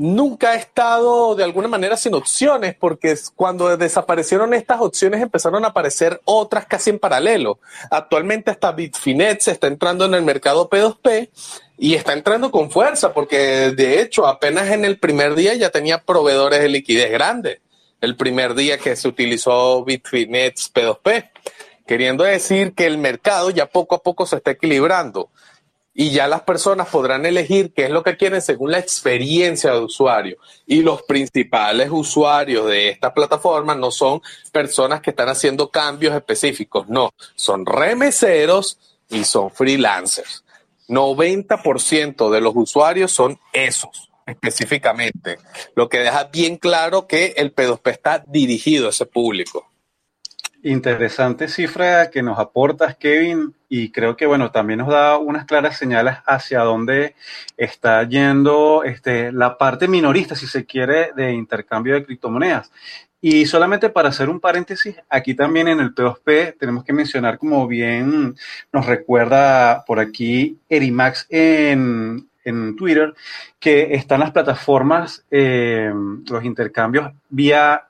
nunca 0.00 0.52
ha 0.52 0.54
estado 0.54 1.34
de 1.34 1.44
alguna 1.44 1.68
manera 1.68 1.94
sin 1.94 2.14
opciones, 2.14 2.74
porque 2.74 3.14
cuando 3.36 3.76
desaparecieron 3.76 4.54
estas 4.54 4.80
opciones 4.80 5.20
empezaron 5.20 5.62
a 5.62 5.68
aparecer 5.68 6.22
otras 6.24 6.64
casi 6.64 6.88
en 6.88 6.98
paralelo. 6.98 7.58
Actualmente 7.90 8.50
hasta 8.50 8.72
Bitfinet 8.72 9.42
se 9.42 9.50
está 9.50 9.66
entrando 9.66 10.06
en 10.06 10.14
el 10.14 10.22
mercado 10.22 10.70
P2P 10.70 11.28
y 11.76 11.96
está 11.96 12.14
entrando 12.14 12.50
con 12.50 12.70
fuerza, 12.70 13.12
porque 13.12 13.72
de 13.76 14.00
hecho 14.00 14.26
apenas 14.26 14.70
en 14.70 14.86
el 14.86 14.98
primer 14.98 15.34
día 15.34 15.52
ya 15.52 15.68
tenía 15.68 16.02
proveedores 16.02 16.62
de 16.62 16.70
liquidez 16.70 17.10
grandes. 17.10 17.60
El 18.00 18.16
primer 18.16 18.54
día 18.54 18.78
que 18.78 18.96
se 18.96 19.06
utilizó 19.06 19.84
Bitfinet 19.84 20.56
P2P, 20.56 21.30
queriendo 21.86 22.24
decir 22.24 22.72
que 22.72 22.86
el 22.86 22.96
mercado 22.96 23.50
ya 23.50 23.66
poco 23.66 23.96
a 23.96 24.02
poco 24.02 24.24
se 24.24 24.36
está 24.36 24.52
equilibrando 24.52 25.28
y 25.92 26.10
ya 26.10 26.28
las 26.28 26.42
personas 26.42 26.88
podrán 26.88 27.26
elegir 27.26 27.72
qué 27.74 27.84
es 27.84 27.90
lo 27.90 28.02
que 28.02 28.16
quieren 28.16 28.40
según 28.40 28.70
la 28.70 28.78
experiencia 28.78 29.72
de 29.72 29.80
usuario. 29.80 30.36
Y 30.66 30.82
los 30.82 31.02
principales 31.02 31.88
usuarios 31.90 32.66
de 32.66 32.90
esta 32.90 33.12
plataforma 33.12 33.74
no 33.74 33.90
son 33.90 34.22
personas 34.52 35.00
que 35.00 35.10
están 35.10 35.28
haciendo 35.28 35.70
cambios 35.70 36.14
específicos, 36.14 36.88
no, 36.88 37.10
son 37.34 37.66
remeseros 37.66 38.78
y 39.08 39.24
son 39.24 39.50
freelancers. 39.50 40.44
90% 40.88 42.30
de 42.30 42.40
los 42.40 42.54
usuarios 42.56 43.12
son 43.12 43.38
esos 43.52 44.10
específicamente, 44.26 45.38
lo 45.74 45.88
que 45.88 45.98
deja 45.98 46.24
bien 46.24 46.56
claro 46.56 47.06
que 47.06 47.34
el 47.36 47.54
P2P 47.54 47.90
está 47.90 48.24
dirigido 48.26 48.86
a 48.86 48.90
ese 48.90 49.06
público. 49.06 49.69
Interesante 50.62 51.48
cifra 51.48 52.10
que 52.10 52.22
nos 52.22 52.38
aportas, 52.38 52.94
Kevin, 52.96 53.54
y 53.66 53.90
creo 53.90 54.14
que, 54.14 54.26
bueno, 54.26 54.50
también 54.50 54.80
nos 54.80 54.88
da 54.88 55.16
unas 55.16 55.46
claras 55.46 55.78
señales 55.78 56.16
hacia 56.26 56.60
dónde 56.60 57.14
está 57.56 58.06
yendo 58.06 58.84
este, 58.84 59.32
la 59.32 59.56
parte 59.56 59.88
minorista, 59.88 60.34
si 60.34 60.46
se 60.46 60.66
quiere, 60.66 61.12
de 61.16 61.32
intercambio 61.32 61.94
de 61.94 62.04
criptomonedas. 62.04 62.70
Y 63.22 63.46
solamente 63.46 63.88
para 63.88 64.10
hacer 64.10 64.28
un 64.28 64.38
paréntesis, 64.38 64.96
aquí 65.08 65.34
también 65.34 65.68
en 65.68 65.80
el 65.80 65.94
P2P 65.94 66.58
tenemos 66.58 66.84
que 66.84 66.92
mencionar, 66.92 67.38
como 67.38 67.66
bien 67.66 68.34
nos 68.70 68.84
recuerda 68.84 69.82
por 69.86 69.98
aquí 69.98 70.58
Erimax 70.68 71.26
en, 71.30 72.28
en 72.44 72.76
Twitter, 72.76 73.14
que 73.58 73.94
están 73.94 74.20
las 74.20 74.30
plataformas, 74.30 75.24
eh, 75.30 75.90
los 76.28 76.44
intercambios 76.44 77.12
vía 77.30 77.82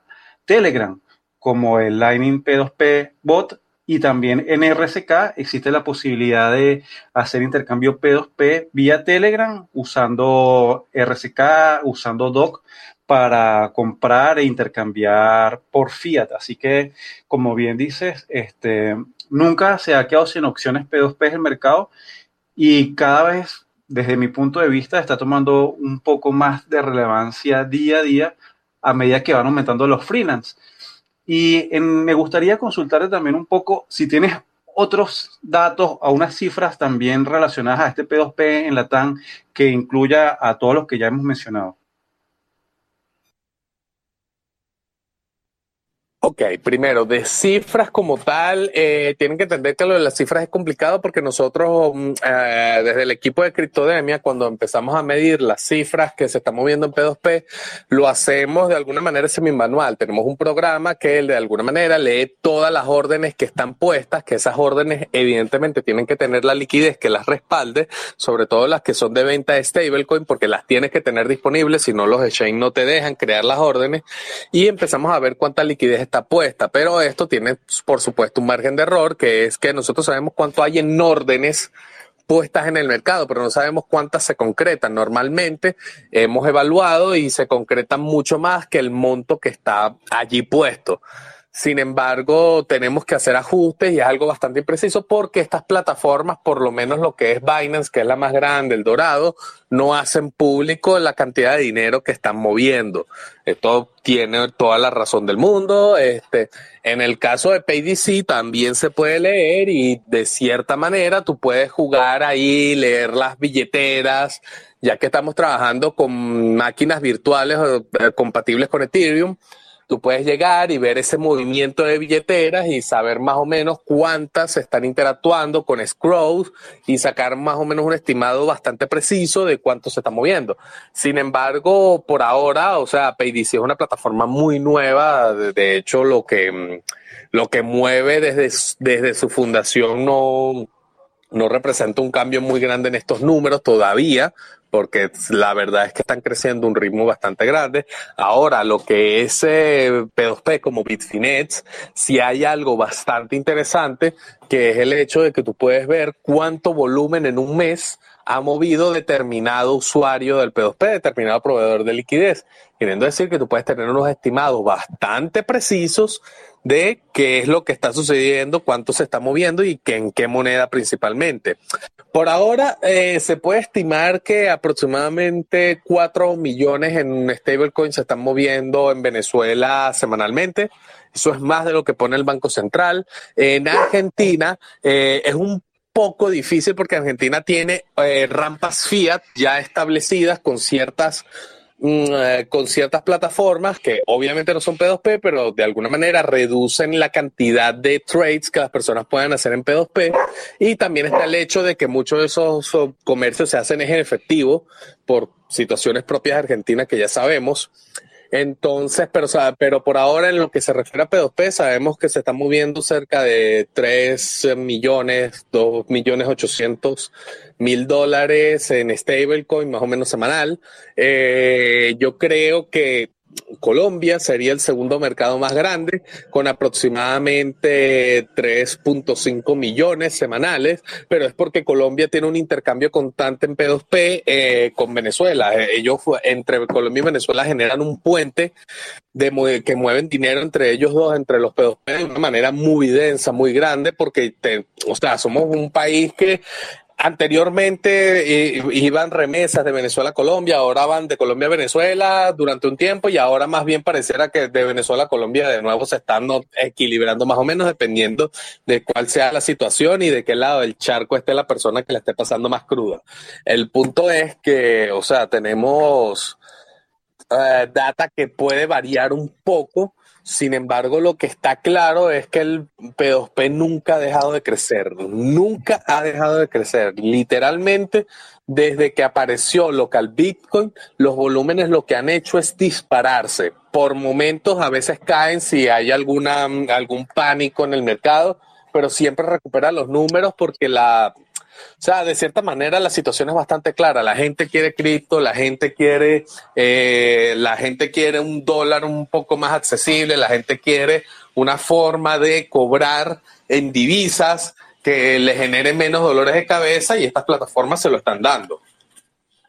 Telegram 0.45 0.97
como 1.41 1.79
el 1.79 1.97
Lightning 1.97 2.43
P2P 2.43 3.13
bot 3.23 3.59
y 3.87 3.99
también 3.99 4.45
en 4.47 4.61
RSK 4.63 5.33
existe 5.37 5.71
la 5.71 5.83
posibilidad 5.83 6.51
de 6.51 6.83
hacer 7.15 7.41
intercambio 7.41 7.99
P2P 7.99 8.69
vía 8.71 9.03
Telegram 9.03 9.65
usando 9.73 10.87
RSK, 10.93 11.81
usando 11.83 12.29
Doc 12.29 12.63
para 13.07 13.71
comprar 13.73 14.37
e 14.37 14.43
intercambiar 14.43 15.61
por 15.71 15.89
fiat. 15.89 16.31
Así 16.31 16.55
que, 16.55 16.93
como 17.27 17.55
bien 17.55 17.75
dices, 17.75 18.27
este, 18.29 18.95
nunca 19.31 19.79
se 19.79 19.95
ha 19.95 20.07
quedado 20.07 20.27
sin 20.27 20.45
opciones 20.45 20.87
P2P 20.87 21.27
en 21.27 21.33
el 21.33 21.39
mercado 21.39 21.89
y 22.55 22.93
cada 22.93 23.23
vez, 23.31 23.65
desde 23.87 24.15
mi 24.15 24.27
punto 24.27 24.59
de 24.59 24.69
vista, 24.69 24.99
está 24.99 25.17
tomando 25.17 25.71
un 25.71 26.01
poco 26.01 26.31
más 26.31 26.69
de 26.69 26.83
relevancia 26.83 27.63
día 27.63 27.97
a 27.97 28.03
día 28.03 28.35
a 28.83 28.93
medida 28.93 29.23
que 29.23 29.33
van 29.33 29.47
aumentando 29.47 29.87
los 29.87 30.05
freelance. 30.05 30.55
Y 31.25 31.69
me 31.79 32.13
gustaría 32.13 32.57
consultarte 32.57 33.07
también 33.07 33.35
un 33.35 33.45
poco 33.45 33.85
si 33.89 34.07
tienes 34.07 34.33
otros 34.75 35.39
datos 35.41 35.97
o 36.01 36.11
unas 36.11 36.35
cifras 36.35 36.77
también 36.77 37.25
relacionadas 37.25 37.81
a 37.81 37.87
este 37.89 38.07
P2P 38.07 38.67
en 38.67 38.75
la 38.75 38.87
TAN 38.87 39.17
que 39.53 39.67
incluya 39.69 40.37
a 40.39 40.57
todos 40.57 40.75
los 40.75 40.87
que 40.87 40.97
ya 40.97 41.07
hemos 41.07 41.23
mencionado. 41.23 41.77
Ok, 46.23 46.43
primero, 46.61 47.05
de 47.05 47.25
cifras 47.25 47.89
como 47.89 48.15
tal, 48.15 48.69
eh, 48.75 49.15
tienen 49.17 49.39
que 49.39 49.45
entender 49.45 49.75
que 49.75 49.85
lo 49.85 49.95
de 49.95 50.01
las 50.01 50.15
cifras 50.15 50.43
es 50.43 50.49
complicado 50.49 51.01
porque 51.01 51.19
nosotros, 51.19 51.93
mm, 51.95 52.11
eh, 52.23 52.81
desde 52.83 53.01
el 53.01 53.09
equipo 53.09 53.41
de 53.41 53.51
Criptodemia, 53.51 54.19
cuando 54.21 54.45
empezamos 54.45 54.93
a 54.93 55.01
medir 55.01 55.41
las 55.41 55.63
cifras 55.63 56.13
que 56.15 56.29
se 56.29 56.37
están 56.37 56.53
moviendo 56.53 56.85
en 56.85 56.91
P2P, 56.91 57.45
lo 57.89 58.07
hacemos 58.07 58.69
de 58.69 58.75
alguna 58.75 59.01
manera 59.01 59.27
semi-manual. 59.27 59.97
Tenemos 59.97 60.23
un 60.27 60.37
programa 60.37 60.93
que 60.93 61.23
de 61.23 61.35
alguna 61.35 61.63
manera 61.63 61.97
lee 61.97 62.31
todas 62.39 62.71
las 62.71 62.85
órdenes 62.85 63.33
que 63.33 63.45
están 63.45 63.73
puestas, 63.73 64.23
que 64.23 64.35
esas 64.35 64.59
órdenes 64.59 65.07
evidentemente 65.13 65.81
tienen 65.81 66.05
que 66.05 66.17
tener 66.17 66.45
la 66.45 66.53
liquidez 66.53 66.99
que 66.99 67.09
las 67.09 67.25
respalde, 67.25 67.87
sobre 68.15 68.45
todo 68.45 68.67
las 68.67 68.83
que 68.83 68.93
son 68.93 69.15
de 69.15 69.23
venta 69.23 69.53
de 69.53 69.63
stablecoin, 69.63 70.25
porque 70.25 70.47
las 70.47 70.67
tienes 70.67 70.91
que 70.91 71.01
tener 71.01 71.27
disponibles, 71.27 71.81
si 71.81 71.93
no 71.93 72.05
los 72.05 72.23
exchange 72.23 72.59
no 72.59 72.69
te 72.69 72.85
dejan 72.85 73.15
crear 73.15 73.43
las 73.43 73.57
órdenes, 73.57 74.03
y 74.51 74.67
empezamos 74.67 75.11
a 75.11 75.17
ver 75.17 75.35
cuánta 75.35 75.63
liquidez 75.63 76.10
está 76.11 76.25
puesta, 76.25 76.67
pero 76.67 76.99
esto 76.99 77.25
tiene, 77.25 77.55
por 77.85 78.01
supuesto, 78.01 78.41
un 78.41 78.47
margen 78.47 78.75
de 78.75 78.83
error, 78.83 79.15
que 79.15 79.45
es 79.45 79.57
que 79.57 79.71
nosotros 79.71 80.05
sabemos 80.05 80.33
cuánto 80.35 80.61
hay 80.61 80.77
en 80.77 80.99
órdenes 80.99 81.71
puestas 82.27 82.67
en 82.67 82.75
el 82.75 82.85
mercado, 82.89 83.27
pero 83.27 83.41
no 83.41 83.49
sabemos 83.49 83.85
cuántas 83.87 84.23
se 84.23 84.35
concretan. 84.35 84.93
Normalmente 84.93 85.77
hemos 86.11 86.45
evaluado 86.45 87.15
y 87.15 87.29
se 87.29 87.47
concretan 87.47 88.01
mucho 88.01 88.39
más 88.39 88.67
que 88.67 88.79
el 88.79 88.91
monto 88.91 89.37
que 89.37 89.47
está 89.47 89.95
allí 90.09 90.41
puesto. 90.41 91.01
Sin 91.53 91.79
embargo, 91.79 92.63
tenemos 92.63 93.03
que 93.03 93.15
hacer 93.15 93.35
ajustes 93.35 93.91
y 93.91 93.99
es 93.99 94.05
algo 94.05 94.25
bastante 94.25 94.61
impreciso 94.61 95.05
porque 95.05 95.41
estas 95.41 95.63
plataformas, 95.63 96.37
por 96.41 96.61
lo 96.61 96.71
menos 96.71 96.99
lo 96.99 97.17
que 97.17 97.33
es 97.33 97.41
Binance, 97.41 97.89
que 97.91 97.99
es 97.99 98.05
la 98.05 98.15
más 98.15 98.31
grande, 98.31 98.73
el 98.73 98.85
Dorado, 98.85 99.35
no 99.69 99.93
hacen 99.93 100.31
público 100.31 100.97
la 100.97 101.11
cantidad 101.11 101.57
de 101.57 101.63
dinero 101.63 102.03
que 102.03 102.13
están 102.13 102.37
moviendo. 102.37 103.05
Esto 103.43 103.89
tiene 104.01 104.47
toda 104.55 104.77
la 104.77 104.91
razón 104.91 105.25
del 105.25 105.35
mundo. 105.35 105.97
Este, 105.97 106.49
en 106.83 107.01
el 107.01 107.19
caso 107.19 107.51
de 107.51 107.59
PayDC 107.59 108.25
también 108.25 108.73
se 108.73 108.89
puede 108.89 109.19
leer 109.19 109.67
y 109.67 110.01
de 110.07 110.25
cierta 110.25 110.77
manera 110.77 111.25
tú 111.25 111.37
puedes 111.37 111.69
jugar 111.69 112.23
ahí, 112.23 112.75
leer 112.75 113.13
las 113.13 113.37
billeteras, 113.37 114.41
ya 114.79 114.95
que 114.95 115.07
estamos 115.07 115.35
trabajando 115.35 115.95
con 115.95 116.55
máquinas 116.55 117.01
virtuales 117.01 117.57
eh, 117.99 118.11
compatibles 118.15 118.69
con 118.69 118.83
Ethereum 118.83 119.35
tú 119.91 119.99
puedes 119.99 120.25
llegar 120.25 120.71
y 120.71 120.77
ver 120.77 120.97
ese 120.97 121.17
movimiento 121.17 121.83
de 121.83 121.97
billeteras 121.97 122.65
y 122.65 122.81
saber 122.81 123.19
más 123.19 123.35
o 123.35 123.45
menos 123.45 123.79
cuántas 123.83 124.55
están 124.55 124.85
interactuando 124.85 125.65
con 125.65 125.85
Scrolls 125.85 126.49
y 126.87 126.97
sacar 126.97 127.35
más 127.35 127.57
o 127.57 127.65
menos 127.65 127.83
un 127.83 127.91
estimado 127.91 128.45
bastante 128.45 128.87
preciso 128.87 129.43
de 129.43 129.57
cuánto 129.57 129.89
se 129.89 129.99
está 129.99 130.09
moviendo. 130.09 130.55
Sin 130.93 131.17
embargo, 131.17 132.05
por 132.07 132.21
ahora, 132.21 132.79
o 132.79 132.87
sea, 132.87 133.17
PayDC 133.17 133.55
es 133.55 133.59
una 133.59 133.75
plataforma 133.75 134.25
muy 134.27 134.59
nueva. 134.59 135.33
De 135.33 135.75
hecho, 135.75 136.05
lo 136.05 136.25
que, 136.25 136.83
lo 137.31 137.49
que 137.49 137.61
mueve 137.61 138.21
desde, 138.21 138.75
desde 138.79 139.13
su 139.13 139.27
fundación 139.27 140.05
no, 140.05 140.69
no 141.31 141.49
representa 141.49 142.01
un 142.01 142.11
cambio 142.11 142.39
muy 142.39 142.61
grande 142.61 142.87
en 142.87 142.95
estos 142.95 143.19
números 143.19 143.61
todavía, 143.61 144.33
porque 144.71 145.11
la 145.29 145.53
verdad 145.53 145.85
es 145.85 145.93
que 145.93 146.01
están 146.01 146.21
creciendo 146.21 146.65
un 146.65 146.75
ritmo 146.75 147.05
bastante 147.05 147.45
grande. 147.45 147.85
Ahora, 148.17 148.63
lo 148.63 148.83
que 148.83 149.21
es 149.21 149.43
eh, 149.43 150.05
P2P 150.15 150.61
como 150.61 150.83
Bitfinex, 150.83 151.63
si 151.93 152.19
hay 152.19 152.45
algo 152.45 152.77
bastante 152.77 153.35
interesante, 153.35 154.15
que 154.49 154.71
es 154.71 154.77
el 154.77 154.93
hecho 154.93 155.21
de 155.21 155.33
que 155.33 155.43
tú 155.43 155.53
puedes 155.53 155.85
ver 155.85 156.15
cuánto 156.21 156.73
volumen 156.73 157.25
en 157.25 157.37
un 157.37 157.57
mes 157.57 157.99
ha 158.25 158.39
movido 158.39 158.93
determinado 158.93 159.75
usuario 159.75 160.37
del 160.37 160.53
P2P, 160.53 160.91
determinado 160.91 161.41
proveedor 161.41 161.83
de 161.83 161.93
liquidez. 161.93 162.45
Queriendo 162.81 163.05
decir 163.05 163.29
que 163.29 163.37
tú 163.37 163.47
puedes 163.47 163.63
tener 163.63 163.87
unos 163.87 164.09
estimados 164.09 164.63
bastante 164.63 165.43
precisos 165.43 166.23
de 166.63 166.99
qué 167.13 167.37
es 167.37 167.47
lo 167.47 167.63
que 167.63 167.73
está 167.73 167.93
sucediendo, 167.93 168.61
cuánto 168.61 168.91
se 168.91 169.03
está 169.03 169.19
moviendo 169.19 169.63
y 169.63 169.79
en 169.85 170.11
qué 170.11 170.27
moneda 170.27 170.67
principalmente. 170.67 171.57
Por 172.11 172.27
ahora 172.27 172.79
eh, 172.81 173.19
se 173.19 173.37
puede 173.37 173.59
estimar 173.59 174.23
que 174.23 174.49
aproximadamente 174.49 175.79
4 175.83 176.35
millones 176.37 176.97
en 176.97 177.29
stablecoins 177.29 177.93
se 177.93 178.01
están 178.01 178.21
moviendo 178.21 178.91
en 178.91 179.03
Venezuela 179.03 179.91
semanalmente. 179.93 180.71
Eso 181.13 181.35
es 181.35 181.39
más 181.39 181.65
de 181.65 181.73
lo 181.73 181.83
que 181.83 181.93
pone 181.93 182.15
el 182.15 182.23
Banco 182.23 182.49
Central. 182.49 183.05
En 183.35 183.67
Argentina 183.67 184.57
eh, 184.81 185.21
es 185.23 185.35
un 185.35 185.61
poco 185.93 186.31
difícil 186.31 186.73
porque 186.73 186.95
Argentina 186.95 187.41
tiene 187.41 187.85
eh, 187.97 188.25
rampas 188.27 188.87
fiat 188.87 189.21
ya 189.35 189.59
establecidas 189.59 190.39
con 190.39 190.57
ciertas 190.57 191.25
con 192.49 192.67
ciertas 192.67 193.01
plataformas 193.01 193.79
que 193.79 194.01
obviamente 194.05 194.53
no 194.53 194.61
son 194.61 194.77
P2P, 194.77 195.19
pero 195.19 195.51
de 195.51 195.63
alguna 195.63 195.89
manera 195.89 196.21
reducen 196.21 196.99
la 196.99 197.09
cantidad 197.09 197.73
de 197.73 197.99
trades 197.99 198.51
que 198.51 198.59
las 198.59 198.69
personas 198.69 199.07
pueden 199.07 199.33
hacer 199.33 199.53
en 199.53 199.65
P2P. 199.65 200.15
Y 200.59 200.75
también 200.75 201.07
está 201.07 201.25
el 201.25 201.33
hecho 201.33 201.63
de 201.63 201.75
que 201.75 201.87
muchos 201.87 202.19
de 202.19 202.25
esos 202.27 202.71
comercios 203.03 203.49
se 203.49 203.57
hacen 203.57 203.81
en 203.81 203.99
efectivo 203.99 204.67
por 205.07 205.29
situaciones 205.49 206.03
propias 206.03 206.35
de 206.35 206.39
Argentina 206.39 206.85
que 206.85 206.99
ya 206.99 207.07
sabemos. 207.07 207.71
Entonces, 208.31 209.09
pero, 209.11 209.27
pero 209.59 209.83
por 209.83 209.97
ahora 209.97 210.29
en 210.29 210.37
lo 210.37 210.51
que 210.51 210.61
se 210.61 210.71
refiere 210.71 211.03
a 211.03 211.09
P2P, 211.09 211.51
sabemos 211.51 211.97
que 211.97 212.07
se 212.07 212.19
está 212.19 212.31
moviendo 212.31 212.81
cerca 212.81 213.23
de 213.23 213.67
3 213.73 214.55
millones, 214.55 215.45
2 215.51 215.89
millones 215.89 216.27
800 216.29 217.11
mil 217.61 217.85
dólares 217.85 218.71
en 218.71 218.95
stablecoin, 218.97 219.69
más 219.69 219.83
o 219.83 219.87
menos 219.87 220.09
semanal. 220.09 220.59
Eh, 220.95 221.95
yo 221.99 222.17
creo 222.17 222.69
que 222.69 223.11
Colombia 223.59 224.19
sería 224.19 224.51
el 224.51 224.59
segundo 224.59 224.99
mercado 224.99 225.37
más 225.37 225.53
grande, 225.53 226.01
con 226.29 226.47
aproximadamente 226.47 228.27
3.5 228.35 229.55
millones 229.55 230.15
semanales, 230.15 230.83
pero 231.07 231.25
es 231.25 231.33
porque 231.33 231.63
Colombia 231.63 232.07
tiene 232.07 232.27
un 232.27 232.35
intercambio 232.35 232.91
constante 232.91 233.45
en 233.45 233.55
P2P 233.55 234.23
eh, 234.25 234.71
con 234.75 234.93
Venezuela. 234.93 235.53
Eh, 235.55 235.77
ellos 235.77 235.99
entre 236.23 236.65
Colombia 236.67 237.01
y 237.01 237.05
Venezuela 237.05 237.45
generan 237.45 237.81
un 237.81 237.99
puente 237.99 238.53
de 239.13 239.63
que 239.63 239.75
mueven 239.75 240.07
dinero 240.07 240.41
entre 240.41 240.71
ellos 240.71 240.93
dos, 240.93 241.15
entre 241.15 241.39
los 241.39 241.53
P2P, 241.53 241.97
de 241.97 242.03
una 242.05 242.19
manera 242.19 242.51
muy 242.51 242.87
densa, 242.87 243.31
muy 243.31 243.53
grande, 243.53 243.93
porque 243.93 244.35
o 244.87 244.95
sea, 244.95 245.17
somos 245.17 245.43
un 245.45 245.69
país 245.71 246.13
que 246.13 246.41
anteriormente 247.03 248.61
iban 248.73 249.09
remesas 249.09 249.65
de 249.65 249.71
Venezuela 249.71 250.11
a 250.11 250.13
Colombia, 250.13 250.57
ahora 250.57 250.85
van 250.85 251.07
de 251.07 251.17
Colombia 251.17 251.47
a 251.47 251.51
Venezuela 251.51 252.31
durante 252.31 252.67
un 252.67 252.77
tiempo 252.77 253.09
y 253.09 253.17
ahora 253.17 253.47
más 253.47 253.65
bien 253.65 253.81
pareciera 253.81 254.29
que 254.29 254.49
de 254.49 254.63
Venezuela 254.63 255.03
a 255.03 255.07
Colombia 255.07 255.49
de 255.49 255.61
nuevo 255.63 255.85
se 255.85 255.95
están 255.95 256.27
equilibrando 256.61 257.25
más 257.25 257.39
o 257.39 257.43
menos 257.43 257.65
dependiendo 257.65 258.31
de 258.67 258.83
cuál 258.83 259.07
sea 259.07 259.31
la 259.31 259.41
situación 259.41 260.03
y 260.03 260.09
de 260.09 260.23
qué 260.23 260.35
lado 260.35 260.61
del 260.61 260.77
charco 260.77 261.17
esté 261.17 261.33
la 261.33 261.47
persona 261.47 261.81
que 261.81 261.93
le 261.93 261.99
esté 261.99 262.13
pasando 262.13 262.49
más 262.49 262.65
cruda. 262.65 263.01
El 263.45 263.71
punto 263.71 264.11
es 264.11 264.35
que, 264.35 264.91
o 264.91 265.01
sea, 265.01 265.27
tenemos 265.27 266.37
eh, 267.31 267.67
data 267.73 268.09
que 268.15 268.27
puede 268.27 268.67
variar 268.67 269.11
un 269.11 269.29
poco 269.43 269.95
sin 270.23 270.53
embargo, 270.53 270.99
lo 270.99 271.15
que 271.15 271.25
está 271.25 271.57
claro 271.57 272.11
es 272.11 272.27
que 272.27 272.39
el 272.39 272.67
P2P 272.77 273.51
nunca 273.51 273.95
ha 273.95 273.99
dejado 273.99 274.31
de 274.31 274.43
crecer, 274.43 274.95
nunca 274.95 275.83
ha 275.87 276.03
dejado 276.03 276.37
de 276.37 276.47
crecer. 276.47 276.93
Literalmente, 276.97 278.05
desde 278.45 278.93
que 278.93 279.03
apareció 279.03 279.71
local 279.71 280.09
Bitcoin, 280.09 280.73
los 280.97 281.15
volúmenes 281.15 281.69
lo 281.69 281.85
que 281.85 281.95
han 281.95 282.09
hecho 282.09 282.37
es 282.37 282.55
dispararse. 282.55 283.53
Por 283.71 283.95
momentos 283.95 284.59
a 284.59 284.69
veces 284.69 284.99
caen 284.99 285.41
si 285.41 285.69
hay 285.69 285.91
alguna, 285.91 286.45
algún 286.45 287.07
pánico 287.07 287.65
en 287.65 287.73
el 287.73 287.81
mercado, 287.81 288.39
pero 288.71 288.89
siempre 288.89 289.25
recupera 289.25 289.71
los 289.71 289.89
números 289.89 290.33
porque 290.37 290.69
la, 290.69 291.15
o 291.77 291.81
sea, 291.81 292.03
de 292.03 292.15
cierta 292.15 292.41
manera 292.41 292.79
la 292.79 292.89
situación 292.89 293.29
es 293.29 293.35
bastante 293.35 293.73
clara. 293.73 294.03
La 294.03 294.15
gente 294.15 294.47
quiere 294.47 294.73
cripto, 294.73 295.19
la 295.19 295.33
gente 295.33 295.73
quiere, 295.73 296.25
eh, 296.55 297.33
la 297.37 297.57
gente 297.57 297.91
quiere 297.91 298.19
un 298.19 298.45
dólar 298.45 298.85
un 298.85 299.07
poco 299.07 299.37
más 299.37 299.53
accesible, 299.53 300.17
la 300.17 300.27
gente 300.27 300.59
quiere 300.59 301.03
una 301.35 301.57
forma 301.57 302.19
de 302.19 302.49
cobrar 302.49 303.21
en 303.47 303.71
divisas 303.71 304.55
que 304.83 305.19
le 305.19 305.35
genere 305.35 305.73
menos 305.73 306.01
dolores 306.01 306.33
de 306.33 306.45
cabeza 306.45 306.97
y 306.97 307.05
estas 307.05 307.23
plataformas 307.23 307.81
se 307.81 307.89
lo 307.89 307.97
están 307.97 308.21
dando. 308.21 308.61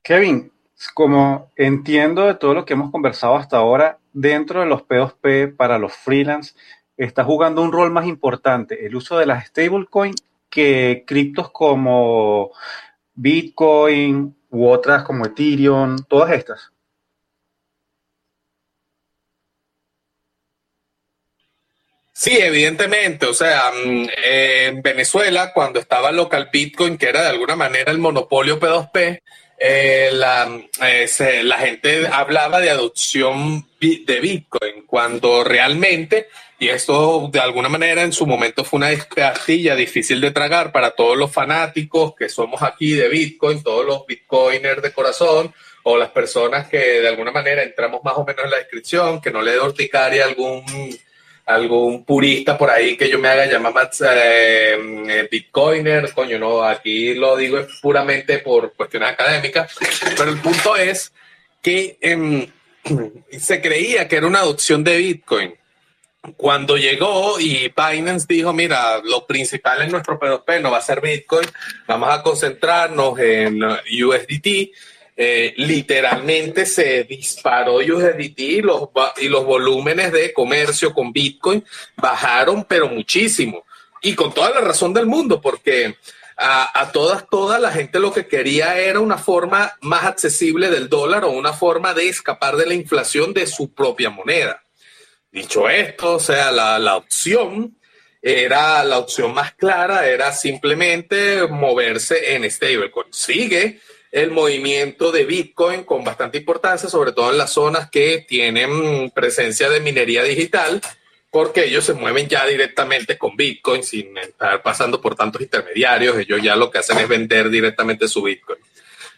Kevin, 0.02 0.52
como 0.94 1.50
entiendo 1.56 2.26
de 2.26 2.34
todo 2.34 2.54
lo 2.54 2.64
que 2.64 2.74
hemos 2.74 2.90
conversado 2.90 3.36
hasta 3.36 3.56
ahora, 3.56 3.98
dentro 4.12 4.60
de 4.60 4.66
los 4.66 4.82
P2P 4.82 5.56
para 5.56 5.78
los 5.78 5.92
freelance, 5.92 6.54
está 6.96 7.24
jugando 7.24 7.62
un 7.62 7.72
rol 7.72 7.90
más 7.90 8.06
importante 8.06 8.86
el 8.86 8.94
uso 8.94 9.18
de 9.18 9.26
las 9.26 9.46
stablecoins 9.46 10.22
que 10.52 11.04
criptos 11.06 11.50
como 11.50 12.52
Bitcoin 13.14 14.36
u 14.50 14.68
otras 14.68 15.02
como 15.02 15.24
Ethereum, 15.26 15.96
todas 16.08 16.32
estas? 16.32 16.70
Sí, 22.12 22.36
evidentemente. 22.38 23.26
O 23.26 23.34
sea, 23.34 23.72
mm, 23.72 24.06
en 24.24 24.82
Venezuela, 24.82 25.52
cuando 25.52 25.80
estaba 25.80 26.12
local 26.12 26.50
Bitcoin, 26.52 26.98
que 26.98 27.08
era 27.08 27.22
de 27.22 27.30
alguna 27.30 27.56
manera 27.56 27.90
el 27.90 27.98
monopolio 27.98 28.60
P2P, 28.60 29.22
eh, 29.58 30.10
la, 30.12 30.60
eh, 30.82 31.42
la 31.44 31.58
gente 31.58 32.06
hablaba 32.06 32.60
de 32.60 32.70
adopción 32.70 33.66
de 33.80 34.20
Bitcoin, 34.20 34.86
cuando 34.86 35.42
realmente 35.44 36.28
y 36.62 36.68
esto 36.68 37.28
de 37.32 37.40
alguna 37.40 37.68
manera 37.68 38.04
en 38.04 38.12
su 38.12 38.24
momento 38.24 38.62
fue 38.62 38.76
una 38.76 38.90
pastilla 39.16 39.74
difícil 39.74 40.20
de 40.20 40.30
tragar 40.30 40.70
para 40.70 40.92
todos 40.92 41.16
los 41.16 41.32
fanáticos 41.32 42.14
que 42.14 42.28
somos 42.28 42.62
aquí 42.62 42.92
de 42.92 43.08
Bitcoin, 43.08 43.64
todos 43.64 43.84
los 43.84 44.06
Bitcoiners 44.06 44.80
de 44.80 44.92
corazón 44.92 45.52
o 45.82 45.96
las 45.96 46.10
personas 46.10 46.68
que 46.68 46.78
de 46.78 47.08
alguna 47.08 47.32
manera 47.32 47.64
entramos 47.64 48.04
más 48.04 48.14
o 48.16 48.24
menos 48.24 48.44
en 48.44 48.50
la 48.52 48.58
descripción, 48.58 49.20
que 49.20 49.32
no 49.32 49.42
le 49.42 49.50
dé 49.50 49.58
horticaria 49.58 50.24
algún 50.24 50.62
algún 51.46 52.04
purista 52.04 52.56
por 52.56 52.70
ahí 52.70 52.96
que 52.96 53.10
yo 53.10 53.18
me 53.18 53.26
haga 53.26 53.46
llamar 53.46 53.74
más 53.74 54.00
eh, 54.08 55.26
Bitcoiner, 55.28 56.12
coño, 56.12 56.38
no, 56.38 56.62
aquí 56.62 57.14
lo 57.14 57.36
digo 57.36 57.58
puramente 57.80 58.38
por 58.38 58.72
cuestiones 58.74 59.08
académicas, 59.08 59.76
pero 60.16 60.30
el 60.30 60.38
punto 60.38 60.76
es 60.76 61.12
que 61.60 61.98
em, 62.00 62.46
se 63.36 63.60
creía 63.60 64.06
que 64.06 64.14
era 64.14 64.28
una 64.28 64.38
adopción 64.38 64.84
de 64.84 64.96
Bitcoin 64.98 65.54
cuando 66.36 66.76
llegó 66.76 67.40
y 67.40 67.72
Binance 67.76 68.26
dijo, 68.28 68.52
mira, 68.52 69.00
lo 69.02 69.26
principal 69.26 69.82
en 69.82 69.90
nuestro 69.90 70.18
P2P 70.20 70.60
no 70.60 70.70
va 70.70 70.78
a 70.78 70.82
ser 70.82 71.00
Bitcoin, 71.00 71.46
vamos 71.86 72.10
a 72.10 72.22
concentrarnos 72.22 73.18
en 73.18 73.62
USDT, 73.62 74.70
eh, 75.16 75.52
literalmente 75.56 76.64
se 76.64 77.04
disparó 77.04 77.76
USDT 77.76 78.38
y 78.38 78.62
los, 78.62 78.88
y 79.20 79.28
los 79.28 79.44
volúmenes 79.44 80.12
de 80.12 80.32
comercio 80.32 80.94
con 80.94 81.12
Bitcoin 81.12 81.64
bajaron, 81.96 82.64
pero 82.64 82.88
muchísimo. 82.88 83.64
Y 84.00 84.14
con 84.14 84.32
toda 84.32 84.50
la 84.50 84.60
razón 84.60 84.94
del 84.94 85.06
mundo, 85.06 85.40
porque 85.40 85.96
a, 86.36 86.80
a, 86.80 86.92
todas, 86.92 87.28
toda 87.28 87.58
la 87.58 87.72
gente 87.72 87.98
lo 87.98 88.12
que 88.12 88.26
quería 88.26 88.78
era 88.78 89.00
una 89.00 89.18
forma 89.18 89.76
más 89.80 90.04
accesible 90.04 90.70
del 90.70 90.88
dólar 90.88 91.24
o 91.24 91.30
una 91.30 91.52
forma 91.52 91.94
de 91.94 92.08
escapar 92.08 92.56
de 92.56 92.66
la 92.66 92.74
inflación 92.74 93.34
de 93.34 93.46
su 93.46 93.72
propia 93.72 94.08
moneda. 94.08 94.62
Dicho 95.32 95.66
esto, 95.66 96.16
o 96.16 96.20
sea, 96.20 96.52
la, 96.52 96.94
opción 96.94 97.74
era 98.20 98.84
la 98.84 98.98
opción 98.98 99.32
más 99.32 99.54
clara, 99.54 100.06
era 100.06 100.30
simplemente 100.30 101.48
moverse 101.48 102.34
en 102.34 102.48
stablecoin. 102.50 103.06
Sigue 103.10 103.80
el 104.10 104.30
movimiento 104.30 105.10
de 105.10 105.24
Bitcoin 105.24 105.84
con 105.84 106.04
bastante 106.04 106.36
importancia, 106.36 106.90
sobre 106.90 107.12
todo 107.12 107.30
en 107.30 107.38
las 107.38 107.50
zonas 107.50 107.88
que 107.90 108.26
tienen 108.28 109.10
presencia 109.10 109.70
de 109.70 109.80
minería 109.80 110.22
digital, 110.22 110.82
porque 111.30 111.64
ellos 111.64 111.86
se 111.86 111.94
mueven 111.94 112.28
ya 112.28 112.44
directamente 112.44 113.16
con 113.16 113.34
Bitcoin 113.34 113.82
sin 113.82 114.18
estar 114.18 114.62
pasando 114.62 115.00
por 115.00 115.16
tantos 115.16 115.40
intermediarios. 115.40 116.18
Ellos 116.18 116.42
ya 116.42 116.56
lo 116.56 116.70
que 116.70 116.78
hacen 116.78 116.98
es 116.98 117.08
vender 117.08 117.48
directamente 117.48 118.06
su 118.06 118.22
Bitcoin. 118.22 118.58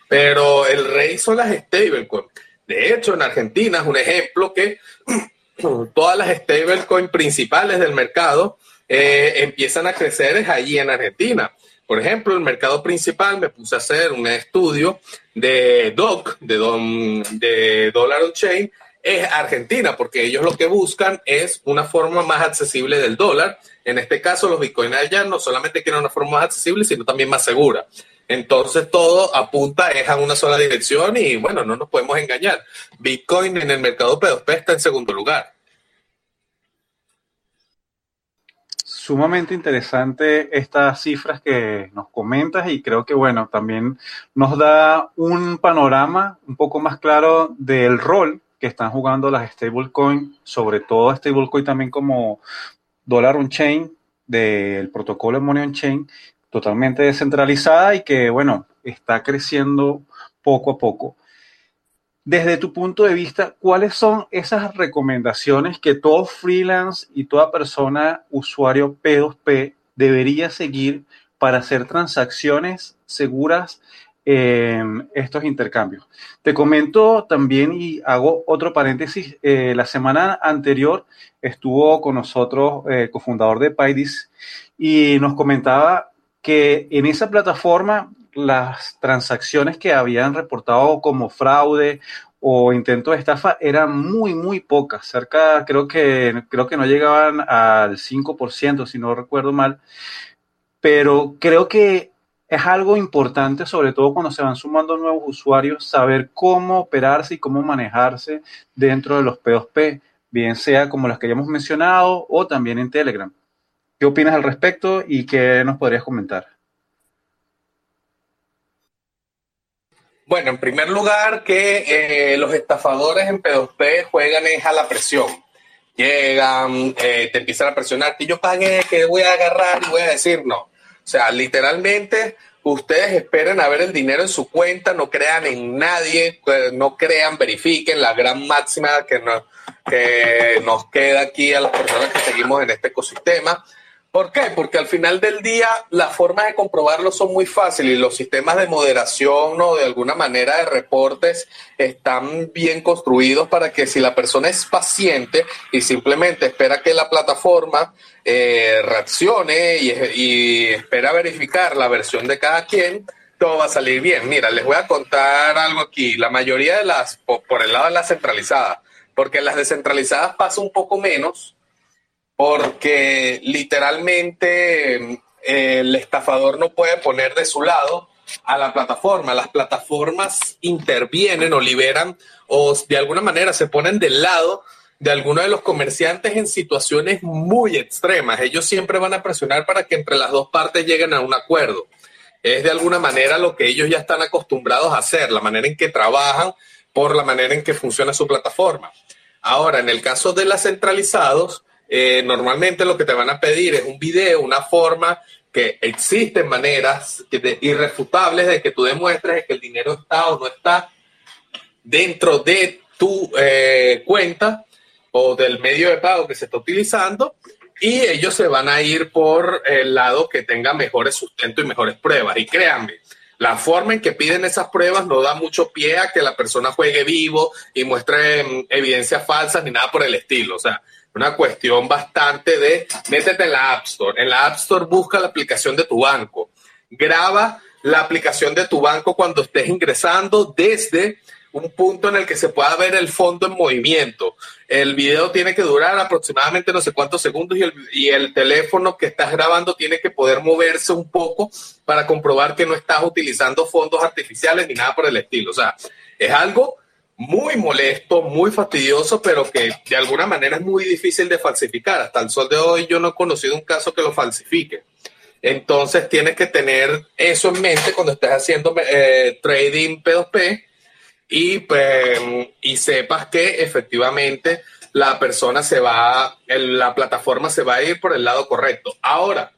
Pero 0.08 0.64
el 0.64 0.84
rey 0.84 1.18
son 1.18 1.38
las 1.38 1.52
stablecoins. 1.52 2.28
De 2.68 2.94
hecho, 2.94 3.14
en 3.14 3.22
Argentina 3.22 3.78
es 3.78 3.84
un 3.84 3.96
ejemplo 3.96 4.54
que 4.54 4.78
todas 5.56 6.18
las 6.18 6.36
stablecoins 6.36 7.10
principales 7.10 7.78
del 7.78 7.94
mercado 7.94 8.58
eh, 8.88 9.34
empiezan 9.36 9.86
a 9.86 9.92
crecer 9.92 10.36
es 10.36 10.48
allí 10.48 10.78
en 10.78 10.90
Argentina. 10.90 11.52
Por 11.86 12.00
ejemplo, 12.00 12.34
el 12.34 12.40
mercado 12.40 12.82
principal 12.82 13.38
me 13.38 13.50
puse 13.50 13.74
a 13.74 13.78
hacer 13.78 14.12
un 14.12 14.26
estudio 14.26 15.00
de 15.34 15.92
DOC, 15.94 16.38
de, 16.40 17.22
de 17.32 17.90
Dollar 17.92 18.22
on 18.22 18.32
Chain, 18.32 18.72
es 19.02 19.30
Argentina, 19.30 19.96
porque 19.96 20.24
ellos 20.24 20.42
lo 20.42 20.56
que 20.56 20.66
buscan 20.66 21.20
es 21.26 21.60
una 21.64 21.84
forma 21.84 22.22
más 22.22 22.40
accesible 22.40 22.98
del 22.98 23.16
dólar. 23.16 23.58
En 23.84 23.98
este 23.98 24.22
caso, 24.22 24.48
los 24.48 24.58
bitcoins 24.58 24.96
allá 24.96 25.24
no 25.24 25.38
solamente 25.38 25.82
quieren 25.82 26.00
una 26.00 26.08
forma 26.08 26.32
más 26.32 26.44
accesible, 26.44 26.84
sino 26.84 27.04
también 27.04 27.28
más 27.28 27.44
segura. 27.44 27.86
Entonces 28.28 28.90
todo 28.90 29.34
apunta 29.34 29.90
es 29.90 30.08
a 30.08 30.16
una 30.16 30.34
sola 30.34 30.56
dirección 30.56 31.16
y 31.16 31.36
bueno, 31.36 31.64
no 31.64 31.76
nos 31.76 31.88
podemos 31.88 32.18
engañar. 32.18 32.62
Bitcoin 32.98 33.56
en 33.58 33.70
el 33.70 33.80
mercado 33.80 34.18
P2P 34.18 34.54
está 34.54 34.72
en 34.72 34.80
segundo 34.80 35.12
lugar. 35.12 35.52
Sumamente 38.82 39.52
interesante 39.52 40.56
estas 40.56 41.02
cifras 41.02 41.42
que 41.42 41.90
nos 41.92 42.08
comentas 42.08 42.70
y 42.70 42.80
creo 42.80 43.04
que 43.04 43.12
bueno, 43.12 43.48
también 43.52 43.98
nos 44.34 44.56
da 44.56 45.10
un 45.16 45.58
panorama 45.58 46.38
un 46.46 46.56
poco 46.56 46.80
más 46.80 46.98
claro 46.98 47.54
del 47.58 47.98
rol 47.98 48.40
que 48.58 48.66
están 48.66 48.90
jugando 48.90 49.30
las 49.30 49.52
stablecoin, 49.52 50.38
sobre 50.42 50.80
todo 50.80 51.14
stablecoin 51.14 51.66
también 51.66 51.90
como 51.90 52.40
Dollar 53.04 53.36
on 53.36 53.50
Chain 53.50 53.94
del 54.26 54.90
protocolo 54.90 55.38
Money 55.38 55.64
on 55.64 55.72
Chain 55.74 56.10
totalmente 56.54 57.02
descentralizada 57.02 57.96
y 57.96 58.04
que, 58.04 58.30
bueno, 58.30 58.68
está 58.84 59.24
creciendo 59.24 60.02
poco 60.40 60.70
a 60.70 60.78
poco. 60.78 61.16
desde 62.24 62.56
tu 62.58 62.72
punto 62.72 63.02
de 63.02 63.12
vista, 63.12 63.56
¿cuáles 63.58 63.94
son 63.94 64.26
esas 64.30 64.76
recomendaciones 64.76 65.80
que 65.80 65.96
todo 65.96 66.24
freelance 66.24 67.08
y 67.12 67.24
toda 67.24 67.50
persona 67.50 68.22
usuario 68.30 68.96
P2P 69.02 69.74
debería 69.96 70.48
seguir 70.48 71.04
para 71.38 71.58
hacer 71.58 71.86
transacciones 71.86 72.96
seguras 73.04 73.82
en 74.24 75.10
estos 75.12 75.42
intercambios? 75.42 76.08
Te 76.40 76.54
comento 76.54 77.24
también 77.28 77.72
y 77.72 78.00
hago 78.06 78.44
otro 78.46 78.72
paréntesis. 78.72 79.36
Eh, 79.42 79.74
la 79.74 79.86
semana 79.86 80.38
anterior 80.40 81.04
estuvo 81.42 82.00
con 82.00 82.14
nosotros 82.14 82.84
eh, 82.88 83.10
cofundador 83.12 83.58
de 83.58 83.72
Paidis 83.72 84.30
y 84.78 85.18
nos 85.20 85.34
comentaba 85.34 86.13
que 86.44 86.86
en 86.90 87.06
esa 87.06 87.30
plataforma 87.30 88.12
las 88.34 88.98
transacciones 89.00 89.78
que 89.78 89.94
habían 89.94 90.34
reportado 90.34 91.00
como 91.00 91.30
fraude 91.30 92.00
o 92.38 92.72
intento 92.74 93.12
de 93.12 93.16
estafa 93.16 93.56
eran 93.60 93.96
muy, 93.96 94.34
muy 94.34 94.60
pocas, 94.60 95.06
cerca, 95.06 95.64
creo 95.64 95.88
que, 95.88 96.44
creo 96.50 96.66
que 96.66 96.76
no 96.76 96.84
llegaban 96.84 97.40
al 97.40 97.96
5%, 97.96 98.86
si 98.86 98.98
no 98.98 99.14
recuerdo 99.14 99.52
mal, 99.52 99.80
pero 100.80 101.36
creo 101.40 101.66
que 101.66 102.12
es 102.46 102.66
algo 102.66 102.98
importante, 102.98 103.64
sobre 103.64 103.94
todo 103.94 104.12
cuando 104.12 104.30
se 104.30 104.42
van 104.42 104.54
sumando 104.54 104.98
nuevos 104.98 105.22
usuarios, 105.26 105.86
saber 105.86 106.30
cómo 106.34 106.80
operarse 106.80 107.34
y 107.34 107.38
cómo 107.38 107.62
manejarse 107.62 108.42
dentro 108.74 109.16
de 109.16 109.22
los 109.22 109.42
P2P, 109.42 110.02
bien 110.30 110.56
sea 110.56 110.90
como 110.90 111.08
los 111.08 111.18
que 111.18 111.26
ya 111.26 111.32
hemos 111.32 111.46
mencionado 111.46 112.26
o 112.28 112.46
también 112.46 112.78
en 112.78 112.90
Telegram. 112.90 113.32
¿Qué 114.04 114.08
opinas 114.08 114.34
al 114.34 114.42
respecto 114.42 115.02
y 115.08 115.24
qué 115.24 115.64
nos 115.64 115.78
podrías 115.78 116.04
comentar? 116.04 116.46
Bueno, 120.26 120.50
en 120.50 120.58
primer 120.58 120.90
lugar, 120.90 121.42
que 121.42 122.32
eh, 122.32 122.36
los 122.36 122.52
estafadores 122.52 123.26
en 123.26 123.42
P2P 123.42 124.04
juegan 124.10 124.46
es 124.46 124.62
a 124.66 124.74
la 124.74 124.86
presión. 124.86 125.24
Llegan, 125.96 126.94
eh, 126.98 127.30
te 127.32 127.38
empiezan 127.38 127.68
a 127.68 127.74
presionar, 127.74 128.18
que 128.18 128.26
yo 128.26 128.38
pagué, 128.38 128.82
que 128.90 129.06
voy 129.06 129.22
a 129.22 129.32
agarrar 129.32 129.80
y 129.86 129.88
voy 129.88 130.02
a 130.02 130.10
decir 130.10 130.42
no. 130.44 130.58
O 130.58 130.70
sea, 131.02 131.30
literalmente, 131.30 132.36
ustedes 132.62 133.10
esperen 133.12 133.58
a 133.58 133.68
ver 133.68 133.80
el 133.80 133.92
dinero 133.94 134.20
en 134.20 134.28
su 134.28 134.50
cuenta, 134.50 134.92
no 134.92 135.08
crean 135.08 135.46
en 135.46 135.78
nadie, 135.78 136.42
eh, 136.46 136.70
no 136.74 136.98
crean, 136.98 137.38
verifiquen 137.38 138.02
la 138.02 138.12
gran 138.12 138.46
máxima 138.46 139.06
que 139.06 139.18
nos, 139.20 139.44
que 139.88 140.60
nos 140.62 140.90
queda 140.90 141.22
aquí 141.22 141.54
a 141.54 141.62
las 141.62 141.70
personas 141.70 142.12
que 142.12 142.18
seguimos 142.18 142.62
en 142.62 142.68
este 142.68 142.88
ecosistema 142.88 143.64
¿Por 144.14 144.30
qué? 144.30 144.52
Porque 144.54 144.78
al 144.78 144.86
final 144.86 145.18
del 145.18 145.42
día 145.42 145.68
las 145.90 146.14
formas 146.14 146.46
de 146.46 146.54
comprobarlo 146.54 147.10
son 147.10 147.32
muy 147.32 147.46
fáciles 147.46 147.96
y 147.96 147.98
los 147.98 148.16
sistemas 148.16 148.56
de 148.56 148.68
moderación 148.68 149.60
o 149.60 149.74
de 149.74 149.84
alguna 149.84 150.14
manera 150.14 150.58
de 150.58 150.66
reportes 150.66 151.48
están 151.76 152.52
bien 152.54 152.80
construidos 152.80 153.48
para 153.48 153.72
que 153.72 153.88
si 153.88 153.98
la 153.98 154.14
persona 154.14 154.48
es 154.48 154.66
paciente 154.66 155.44
y 155.72 155.80
simplemente 155.80 156.46
espera 156.46 156.80
que 156.80 156.94
la 156.94 157.10
plataforma 157.10 157.92
eh, 158.24 158.82
reaccione 158.84 159.78
y, 159.78 160.66
espera 160.66 161.10
verificar 161.10 161.76
la 161.76 161.88
versión 161.88 162.28
de 162.28 162.38
cada 162.38 162.66
quien, 162.66 163.04
todo 163.36 163.58
va 163.58 163.64
a 163.64 163.68
salir 163.68 164.00
bien. 164.00 164.28
Mira, 164.28 164.48
les 164.48 164.64
voy 164.64 164.76
a 164.76 164.86
contar 164.86 165.58
algo 165.58 165.80
aquí. 165.80 166.16
La 166.18 166.30
mayoría 166.30 166.78
de 166.78 166.84
las, 166.84 167.16
por, 167.16 167.62
el 167.62 167.72
lado 167.72 167.86
de 167.86 167.90
las 167.90 168.06
centralizadas, 168.06 168.78
porque 169.12 169.40
las 169.40 169.56
descentralizadas 169.56 170.36
pasa 170.36 170.60
un 170.60 170.70
poco 170.70 170.98
menos 170.98 171.56
porque 172.36 173.40
literalmente 173.44 174.96
eh, 175.42 175.80
el 175.80 175.94
estafador 175.94 176.58
no 176.58 176.70
puede 176.70 176.96
poner 176.98 177.34
de 177.34 177.44
su 177.44 177.62
lado 177.62 178.08
a 178.44 178.58
la 178.58 178.72
plataforma. 178.72 179.34
Las 179.34 179.48
plataformas 179.48 180.56
intervienen 180.60 181.52
o 181.52 181.60
liberan 181.60 182.18
o 182.48 182.76
de 182.88 182.96
alguna 182.96 183.20
manera 183.20 183.52
se 183.52 183.68
ponen 183.68 183.98
del 183.98 184.22
lado 184.22 184.64
de 184.98 185.10
algunos 185.10 185.44
de 185.44 185.50
los 185.50 185.60
comerciantes 185.60 186.36
en 186.36 186.46
situaciones 186.46 187.22
muy 187.22 187.76
extremas. 187.76 188.40
Ellos 188.40 188.64
siempre 188.64 188.98
van 188.98 189.12
a 189.12 189.22
presionar 189.22 189.66
para 189.66 189.84
que 189.84 189.96
entre 189.96 190.16
las 190.16 190.30
dos 190.30 190.48
partes 190.50 190.86
lleguen 190.86 191.12
a 191.12 191.20
un 191.20 191.34
acuerdo. 191.34 191.86
Es 192.42 192.62
de 192.62 192.70
alguna 192.70 192.98
manera 192.98 193.38
lo 193.38 193.56
que 193.56 193.66
ellos 193.66 193.88
ya 193.88 193.98
están 193.98 194.22
acostumbrados 194.22 194.92
a 194.92 194.98
hacer, 194.98 195.30
la 195.30 195.40
manera 195.40 195.66
en 195.66 195.76
que 195.76 195.88
trabajan 195.88 196.54
por 196.92 197.14
la 197.16 197.24
manera 197.24 197.54
en 197.54 197.64
que 197.64 197.74
funciona 197.74 198.14
su 198.14 198.26
plataforma. 198.26 198.92
Ahora, 199.42 199.80
en 199.80 199.88
el 199.88 200.00
caso 200.00 200.32
de 200.32 200.44
las 200.44 200.62
centralizados, 200.62 201.64
eh, 201.96 202.24
normalmente 202.24 202.84
lo 202.84 202.96
que 202.96 203.04
te 203.04 203.12
van 203.12 203.30
a 203.30 203.38
pedir 203.38 203.76
es 203.76 203.84
un 203.84 204.00
video, 204.00 204.40
una 204.40 204.60
forma 204.62 205.22
que 205.52 205.78
existen 205.80 206.48
maneras 206.48 207.24
irrefutables 207.60 208.48
de 208.48 208.60
que 208.60 208.72
tú 208.72 208.82
demuestres 208.82 209.44
que 209.46 209.52
el 209.52 209.60
dinero 209.60 209.92
está 209.92 210.26
o 210.26 210.40
no 210.40 210.48
está 210.48 210.90
dentro 211.84 212.40
de 212.40 212.80
tu 212.98 213.30
eh, 213.38 214.02
cuenta 214.04 214.64
o 215.12 215.36
del 215.36 215.60
medio 215.60 215.88
de 215.88 215.98
pago 215.98 216.26
que 216.26 216.34
se 216.34 216.46
está 216.46 216.56
utilizando 216.56 217.36
y 217.80 218.00
ellos 218.00 218.34
se 218.34 218.48
van 218.48 218.68
a 218.68 218.82
ir 218.82 219.12
por 219.12 219.62
el 219.64 219.94
lado 219.94 220.28
que 220.28 220.42
tenga 220.42 220.74
mejores 220.74 221.14
sustento 221.14 221.60
y 221.60 221.64
mejores 221.64 221.96
pruebas. 221.96 222.36
Y 222.38 222.46
créanme, 222.46 222.94
la 223.38 223.56
forma 223.56 223.94
en 223.94 224.00
que 224.00 224.10
piden 224.10 224.44
esas 224.44 224.68
pruebas 224.68 225.06
no 225.06 225.22
da 225.22 225.36
mucho 225.36 225.70
pie 225.70 225.98
a 225.98 226.10
que 226.10 226.22
la 226.22 226.34
persona 226.34 226.72
juegue 226.72 227.04
vivo 227.04 227.52
y 227.72 227.84
muestre 227.84 228.42
mm, 228.42 228.66
evidencias 228.68 229.24
falsas 229.24 229.62
ni 229.62 229.70
nada 229.70 229.92
por 229.92 230.02
el 230.02 230.16
estilo. 230.16 230.56
O 230.56 230.58
sea, 230.58 230.82
una 231.14 231.36
cuestión 231.36 231.86
bastante 231.86 232.58
de 232.58 232.88
métete 233.08 233.44
en 233.44 233.52
la 233.52 233.72
App 233.72 233.86
Store. 233.86 234.20
En 234.20 234.28
la 234.28 234.46
App 234.46 234.56
Store 234.56 234.84
busca 234.84 235.20
la 235.20 235.28
aplicación 235.28 235.76
de 235.76 235.84
tu 235.84 236.00
banco. 236.00 236.50
Graba 236.90 237.62
la 237.82 238.00
aplicación 238.00 238.54
de 238.54 238.66
tu 238.66 238.80
banco 238.80 239.14
cuando 239.14 239.42
estés 239.42 239.68
ingresando 239.68 240.52
desde 240.56 241.18
un 241.52 241.70
punto 241.70 242.08
en 242.08 242.16
el 242.16 242.26
que 242.26 242.34
se 242.34 242.48
pueda 242.48 242.74
ver 242.74 242.96
el 242.96 243.08
fondo 243.08 243.46
en 243.46 243.52
movimiento. 243.52 244.36
El 244.66 244.96
video 244.96 245.30
tiene 245.30 245.54
que 245.54 245.62
durar 245.62 245.96
aproximadamente 246.00 246.72
no 246.72 246.80
sé 246.80 246.90
cuántos 246.90 247.22
segundos 247.22 247.56
y 247.56 247.62
el, 247.62 247.72
y 247.92 248.08
el, 248.08 248.34
teléfono 248.34 248.96
que 248.96 249.06
estás 249.06 249.30
grabando 249.30 249.74
tiene 249.74 250.00
que 250.00 250.10
poder 250.10 250.42
moverse 250.42 250.92
un 250.92 251.08
poco 251.08 251.50
para 251.84 252.08
comprobar 252.08 252.56
que 252.56 252.66
no 252.66 252.74
estás 252.74 253.04
utilizando 253.04 253.66
fondos 253.66 254.02
artificiales 254.02 254.66
ni 254.66 254.74
nada 254.74 254.96
por 254.96 255.06
el 255.06 255.16
estilo. 255.16 255.52
O 255.52 255.54
sea, 255.54 255.76
es 256.18 256.30
algo 256.32 256.78
muy 257.16 257.56
molesto, 257.56 258.22
muy 258.22 258.50
fastidioso, 258.50 259.22
pero 259.22 259.48
que 259.50 259.70
de 259.88 259.96
alguna 259.96 260.26
manera 260.26 260.56
es 260.56 260.62
muy 260.62 260.84
difícil 260.84 261.28
de 261.28 261.38
falsificar. 261.38 262.00
Hasta 262.00 262.20
el 262.20 262.30
sol 262.30 262.48
de 262.48 262.56
hoy 262.56 262.86
yo 262.86 262.98
no 262.98 263.08
he 263.08 263.14
conocido 263.14 263.54
un 263.54 263.60
caso 263.62 263.94
que 263.94 264.02
lo 264.02 264.12
falsifique. 264.12 264.82
Entonces 265.40 266.08
tienes 266.08 266.34
que 266.36 266.46
tener 266.46 267.06
eso 267.16 267.48
en 267.50 267.60
mente 267.60 267.92
cuando 267.92 268.12
estés 268.14 268.30
haciendo 268.30 268.74
eh, 268.90 269.38
trading 269.42 270.02
P2P 270.02 270.64
y, 271.28 271.58
pues, 271.60 272.20
y 272.60 272.76
sepas 272.76 273.26
que 273.26 273.62
efectivamente 273.62 274.62
la 274.92 275.18
persona 275.18 275.62
se 275.62 275.80
va, 275.80 276.38
la 276.46 276.94
plataforma 276.94 277.50
se 277.50 277.62
va 277.62 277.74
a 277.74 277.82
ir 277.82 278.00
por 278.00 278.14
el 278.14 278.24
lado 278.24 278.48
correcto. 278.48 278.96
Ahora, 279.02 279.52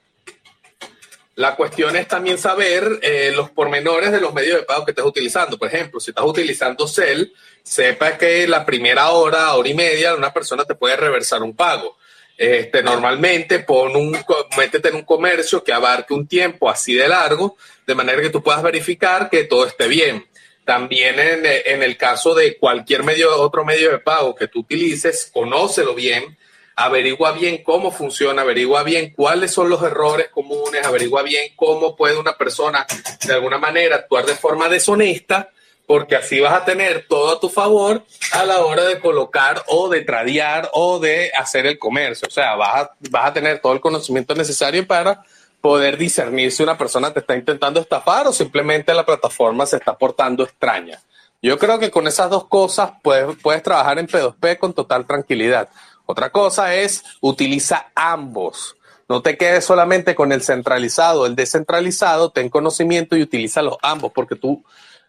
la 1.37 1.55
cuestión 1.55 1.95
es 1.97 2.09
también 2.09 2.39
saber 2.39 2.99
eh, 3.03 3.30
los 3.37 3.51
pormenores 3.51 4.11
de 4.11 4.22
los 4.22 4.32
medios 4.32 4.59
de 4.59 4.64
pago 4.64 4.87
que 4.87 4.93
estés 4.93 5.05
utilizando. 5.05 5.59
Por 5.59 5.68
ejemplo, 5.68 6.01
si 6.01 6.11
estás 6.11 6.24
utilizando 6.24 6.89
Cell, 6.89 7.26
sepa 7.62 8.16
que 8.16 8.49
la 8.49 8.64
primera 8.64 9.11
hora, 9.11 9.55
hora 9.55 9.68
y 9.68 9.74
media, 9.74 10.14
una 10.14 10.32
persona 10.32 10.64
te 10.64 10.74
puede 10.74 10.97
reversar 10.97 11.43
un 11.43 11.55
pago. 11.55 11.99
Este, 12.39 12.82
normalmente 12.82 13.59
pon 13.61 13.95
un, 13.97 14.18
métete 14.57 14.89
en 14.89 14.97
un 14.97 15.03
comercio 15.03 15.62
que 15.62 15.74
abarque 15.74 16.14
un 16.14 16.26
tiempo 16.26 16.70
así 16.70 16.95
de 16.95 17.07
largo, 17.07 17.57
de 17.87 17.95
manera 17.95 18.22
que 18.22 18.30
tú 18.30 18.43
puedas 18.43 18.62
verificar 18.62 19.28
que 19.28 19.45
todo 19.45 19.66
esté 19.66 19.89
bien. 19.89 20.26
También 20.64 21.20
en, 21.20 21.43
en 21.45 21.82
el 21.82 21.99
caso 21.99 22.34
de 22.34 22.57
cualquier 22.57 23.05
medio, 23.05 23.39
otro 23.43 23.62
medio 23.62 23.91
de 23.91 23.99
pago 23.99 24.34
que 24.34 24.49
tú 24.49 24.61
utilices, 24.61 25.30
conócelo 25.32 25.95
bien 25.95 26.37
averigua 26.77 27.33
bien 27.33 27.62
cómo 27.64 27.91
funciona, 27.91 28.43
averigua 28.43 28.83
bien 28.83 29.12
cuáles 29.16 29.51
son 29.51 29.70
los 29.70 29.83
errores 29.83 30.29
comunes, 30.29 30.85
averigua 30.85 31.22
bien 31.22 31.53
cómo 31.57 31.97
puede 31.97 32.18
una 32.18 32.37
persona 32.37 32.87
de 33.27 33.33
alguna 33.33 33.57
manera 33.57 33.97
actuar 33.97 34.27
de 34.27 34.35
forma 34.35 34.68
deshonesta, 34.68 35.49
porque 35.87 36.16
así 36.16 36.39
vas 36.41 36.53
a 36.53 36.64
tener 36.64 37.07
todo 37.09 37.37
a 37.37 37.41
tu 37.41 37.49
favor 37.49 38.05
a 38.33 38.45
la 38.45 38.61
hora 38.61 38.85
de 38.85 39.01
colocar 39.01 39.64
o 39.68 39.89
de 39.89 40.03
tradear 40.03 40.68
o 40.74 40.99
de 40.99 41.33
hacer 41.35 41.64
el 41.66 41.79
comercio. 41.79 42.29
O 42.29 42.31
sea, 42.31 42.55
vas 42.57 42.83
a, 42.83 42.91
vas 43.11 43.27
a 43.27 43.33
tener 43.33 43.61
todo 43.61 43.72
el 43.72 43.81
conocimiento 43.81 44.35
necesario 44.35 44.87
para 44.87 45.22
poder 45.62 45.97
discernir 45.97 46.53
si 46.53 46.62
una 46.62 46.77
persona 46.77 47.12
te 47.12 47.20
está 47.20 47.35
intentando 47.35 47.81
estafar 47.81 48.27
o 48.27 48.33
simplemente 48.33 48.93
la 48.93 49.07
plataforma 49.07 49.64
se 49.64 49.77
está 49.77 49.97
portando 49.97 50.45
extraña. 50.45 51.01
Yo 51.41 51.59
creo 51.59 51.79
que 51.79 51.91
con 51.91 52.07
esas 52.07 52.29
dos 52.29 52.47
cosas 52.49 52.91
puedes, 53.03 53.37
puedes 53.41 53.62
trabajar 53.62 53.99
en 53.99 54.09
P2P 54.09 54.59
con 54.59 54.74
total 54.74 55.07
tranquilidad. 55.07 55.68
Otra 56.07 56.30
cosa 56.30 56.74
es, 56.74 57.04
utiliza 57.20 57.90
ambos. 57.94 58.76
No 59.09 59.22
te 59.22 59.36
quedes 59.36 59.64
solamente 59.64 60.14
con 60.14 60.32
el 60.32 60.42
centralizado, 60.42 61.26
el 61.26 61.36
descentralizado, 61.36 62.30
ten 62.30 62.48
conocimiento 62.48 63.16
y 63.16 63.22
utiliza 63.22 63.62
los 63.62 63.76
ambos, 63.82 64.12
porque 64.12 64.34
tú 64.34 64.64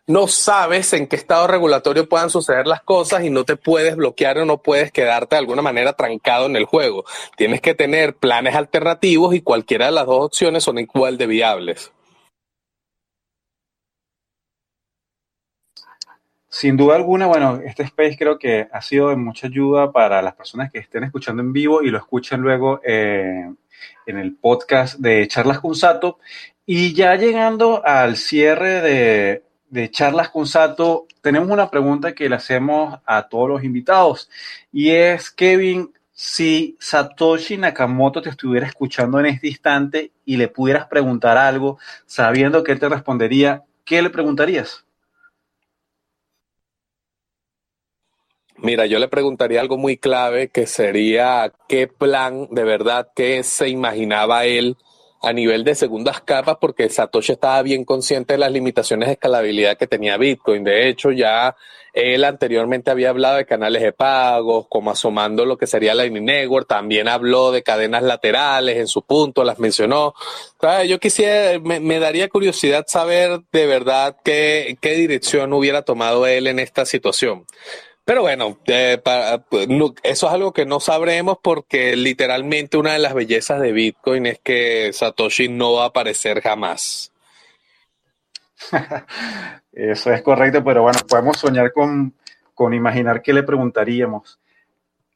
no 0.07 0.27
sabes 0.27 0.93
en 0.93 1.07
qué 1.07 1.15
estado 1.15 1.47
regulatorio 1.47 2.07
puedan 2.07 2.29
suceder 2.29 2.65
las 2.65 2.81
cosas 2.81 3.23
y 3.23 3.29
no 3.29 3.43
te 3.43 3.57
puedes 3.57 3.95
bloquear 3.95 4.37
o 4.37 4.45
no 4.45 4.61
puedes 4.61 4.91
quedarte 4.91 5.35
de 5.35 5.39
alguna 5.39 5.61
manera 5.61 5.93
trancado 5.93 6.45
en 6.45 6.55
el 6.55 6.65
juego. 6.65 7.05
Tienes 7.35 7.59
que 7.59 7.75
tener 7.75 8.15
planes 8.15 8.55
alternativos 8.55 9.35
y 9.35 9.41
cualquiera 9.41 9.87
de 9.87 9.91
las 9.91 10.05
dos 10.05 10.25
opciones 10.25 10.63
son 10.63 10.79
igual 10.79 11.17
de 11.17 11.27
viables. 11.27 11.91
Sin 16.57 16.75
duda 16.75 16.95
alguna, 16.95 17.27
bueno, 17.27 17.61
este 17.63 17.83
space 17.83 18.17
creo 18.17 18.39
que 18.39 18.67
ha 18.71 18.81
sido 18.81 19.09
de 19.09 19.15
mucha 19.15 19.45
ayuda 19.45 19.91
para 19.91 20.23
las 20.23 20.33
personas 20.33 20.71
que 20.71 20.79
estén 20.79 21.03
escuchando 21.03 21.43
en 21.43 21.53
vivo 21.53 21.83
y 21.83 21.91
lo 21.91 21.99
escuchen 21.99 22.41
luego 22.41 22.81
eh, 22.83 23.47
en 24.07 24.17
el 24.17 24.35
podcast 24.35 24.97
de 24.97 25.27
Charlas 25.27 25.59
con 25.59 25.75
Sato. 25.75 26.17
Y 26.65 26.95
ya 26.95 27.15
llegando 27.15 27.85
al 27.85 28.15
cierre 28.15 28.81
de, 28.81 29.43
de 29.69 29.91
Charlas 29.91 30.29
con 30.29 30.47
Sato, 30.47 31.05
tenemos 31.21 31.47
una 31.51 31.69
pregunta 31.69 32.15
que 32.15 32.27
le 32.27 32.37
hacemos 32.37 33.01
a 33.05 33.27
todos 33.27 33.49
los 33.49 33.63
invitados 33.63 34.27
y 34.71 34.89
es, 34.89 35.29
Kevin, 35.29 35.93
si 36.11 36.75
Satoshi 36.79 37.57
Nakamoto 37.57 38.19
te 38.19 38.31
estuviera 38.31 38.65
escuchando 38.65 39.19
en 39.19 39.27
este 39.27 39.49
instante 39.49 40.11
y 40.25 40.37
le 40.37 40.47
pudieras 40.47 40.87
preguntar 40.87 41.37
algo, 41.37 41.77
sabiendo 42.07 42.63
que 42.63 42.71
él 42.71 42.79
te 42.79 42.89
respondería, 42.89 43.63
¿qué 43.85 44.01
le 44.01 44.09
preguntarías? 44.09 44.86
Mira, 48.59 48.87
yo 48.87 48.97
le 48.97 49.07
preguntaría 49.07 49.61
algo 49.61 49.77
muy 49.77 49.97
clave 49.97 50.49
que 50.49 50.65
sería 50.65 51.53
qué 51.67 51.87
plan 51.87 52.47
de 52.49 52.63
verdad 52.63 53.09
que 53.15 53.43
se 53.43 53.69
imaginaba 53.69 54.45
él 54.45 54.77
a 55.21 55.33
nivel 55.33 55.63
de 55.63 55.75
segundas 55.75 56.21
capas 56.21 56.57
porque 56.59 56.89
Satoshi 56.89 57.33
estaba 57.33 57.61
bien 57.61 57.85
consciente 57.85 58.33
de 58.33 58.39
las 58.39 58.51
limitaciones 58.51 59.07
de 59.07 59.13
escalabilidad 59.13 59.77
que 59.77 59.87
tenía 59.87 60.17
Bitcoin. 60.17 60.63
De 60.63 60.89
hecho, 60.89 61.11
ya 61.11 61.55
él 61.93 62.23
anteriormente 62.23 62.91
había 62.91 63.09
hablado 63.09 63.37
de 63.37 63.45
canales 63.45 63.81
de 63.81 63.91
pagos, 63.91 64.67
como 64.69 64.91
asomando 64.91 65.45
lo 65.45 65.57
que 65.57 65.65
sería 65.65 65.95
Lightning 65.95 66.25
Network. 66.25 66.67
También 66.67 67.07
habló 67.07 67.51
de 67.51 67.63
cadenas 67.63 68.03
laterales 68.03 68.77
en 68.77 68.87
su 68.87 69.01
punto, 69.01 69.43
las 69.43 69.57
mencionó. 69.57 70.13
Yo 70.87 70.99
quisiera, 70.99 71.59
me, 71.59 71.99
daría 71.99 72.29
curiosidad 72.29 72.85
saber 72.87 73.39
de 73.51 73.65
verdad 73.65 74.15
qué, 74.23 74.77
qué 74.79 74.93
dirección 74.93 75.53
hubiera 75.53 75.81
tomado 75.81 76.27
él 76.27 76.45
en 76.45 76.59
esta 76.59 76.85
situación. 76.85 77.45
Pero 78.07 78.21
bueno, 78.21 78.57
eh, 78.67 79.01
pues, 79.49 79.67
eso 80.01 80.27
es 80.27 80.33
algo 80.33 80.53
que 80.53 80.65
no 80.65 80.79
sabremos 80.79 81.39
porque 81.43 81.97
literalmente 81.97 82.77
una 82.77 82.93
de 82.93 82.99
las 82.99 83.13
bellezas 83.13 83.59
de 83.59 83.73
Bitcoin 83.73 84.27
es 84.27 84.39
que 84.39 84.93
Satoshi 84.93 85.49
no 85.49 85.73
va 85.73 85.83
a 85.83 85.87
aparecer 85.87 86.41
jamás. 86.41 87.11
Eso 89.73 90.13
es 90.13 90.21
correcto, 90.21 90.63
pero 90.63 90.83
bueno, 90.83 90.99
podemos 91.05 91.35
soñar 91.37 91.73
con, 91.73 92.13
con 92.53 92.73
imaginar 92.73 93.21
qué 93.21 93.33
le 93.33 93.43
preguntaríamos. 93.43 94.39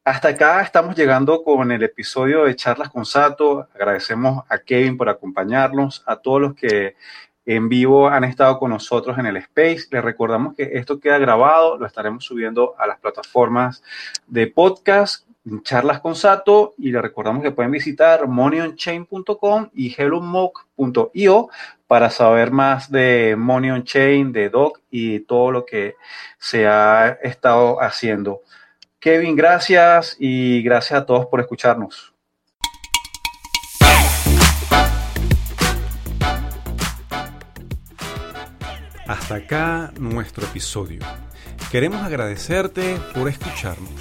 Hasta 0.04 0.28
acá 0.28 0.60
estamos 0.60 0.94
llegando 0.94 1.42
con 1.42 1.72
el 1.72 1.82
episodio 1.82 2.44
de 2.44 2.56
Charlas 2.56 2.90
con 2.90 3.06
Sato. 3.06 3.68
Agradecemos 3.74 4.44
a 4.50 4.58
Kevin 4.58 4.98
por 4.98 5.08
acompañarnos, 5.08 6.02
a 6.04 6.16
todos 6.16 6.42
los 6.42 6.54
que 6.54 6.96
en 7.44 7.68
vivo 7.68 8.08
han 8.08 8.24
estado 8.24 8.58
con 8.58 8.70
nosotros 8.70 9.18
en 9.18 9.26
el 9.26 9.36
Space. 9.38 9.86
Les 9.90 10.02
recordamos 10.02 10.54
que 10.54 10.70
esto 10.74 11.00
queda 11.00 11.18
grabado, 11.18 11.76
lo 11.76 11.86
estaremos 11.86 12.24
subiendo 12.24 12.74
a 12.78 12.86
las 12.86 12.98
plataformas 12.98 13.82
de 14.26 14.46
podcast, 14.46 15.26
charlas 15.62 16.00
con 16.00 16.14
Sato, 16.14 16.74
y 16.78 16.92
les 16.92 17.02
recordamos 17.02 17.42
que 17.42 17.50
pueden 17.50 17.72
visitar 17.72 18.26
moneyonchain.com 18.28 19.70
y 19.74 19.94
hellomock.io 19.96 21.48
para 21.86 22.10
saber 22.10 22.52
más 22.52 22.90
de 22.90 23.34
Money 23.36 23.70
on 23.70 23.84
Chain, 23.84 24.32
de 24.32 24.48
Doc 24.48 24.80
y 24.90 25.20
todo 25.20 25.50
lo 25.50 25.66
que 25.66 25.96
se 26.38 26.66
ha 26.66 27.18
estado 27.22 27.82
haciendo. 27.82 28.40
Kevin, 28.98 29.34
gracias 29.34 30.16
y 30.18 30.62
gracias 30.62 31.00
a 31.00 31.06
todos 31.06 31.26
por 31.26 31.40
escucharnos. 31.40 32.11
Hasta 39.12 39.34
acá 39.34 39.92
nuestro 40.00 40.46
episodio. 40.46 41.00
Queremos 41.70 42.00
agradecerte 42.00 42.98
por 43.14 43.28
escucharnos. 43.28 43.92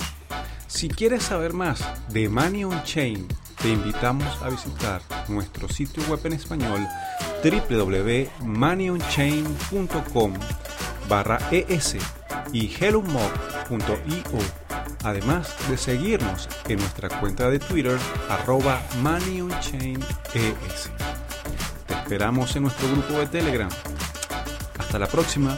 Si 0.67 0.87
quieres 0.87 1.23
saber 1.23 1.51
más 1.51 1.83
de 2.13 2.29
Money 2.29 2.63
on 2.63 2.81
Chain, 2.83 3.27
te 3.61 3.67
invitamos 3.67 4.41
a 4.41 4.49
visitar 4.49 5.01
nuestro 5.27 5.67
sitio 5.67 6.01
web 6.07 6.21
en 6.23 6.31
español 6.31 6.87
www.moneyonchain.com 7.43 10.33
barra 11.09 11.39
es 11.51 11.97
y 12.53 12.73
hellomob.io 12.73 14.39
además 15.03 15.53
de 15.69 15.77
seguirnos 15.77 16.47
en 16.69 16.79
nuestra 16.79 17.09
cuenta 17.19 17.49
de 17.49 17.59
Twitter 17.59 17.99
arroba 18.29 18.81
moneyonchaines. 19.01 20.05
Te 21.85 21.95
esperamos 21.95 22.55
en 22.55 22.63
nuestro 22.63 22.89
grupo 22.89 23.19
de 23.19 23.25
Telegram 23.25 23.69
hasta 24.81 24.99
la 24.99 25.07
próxima. 25.07 25.57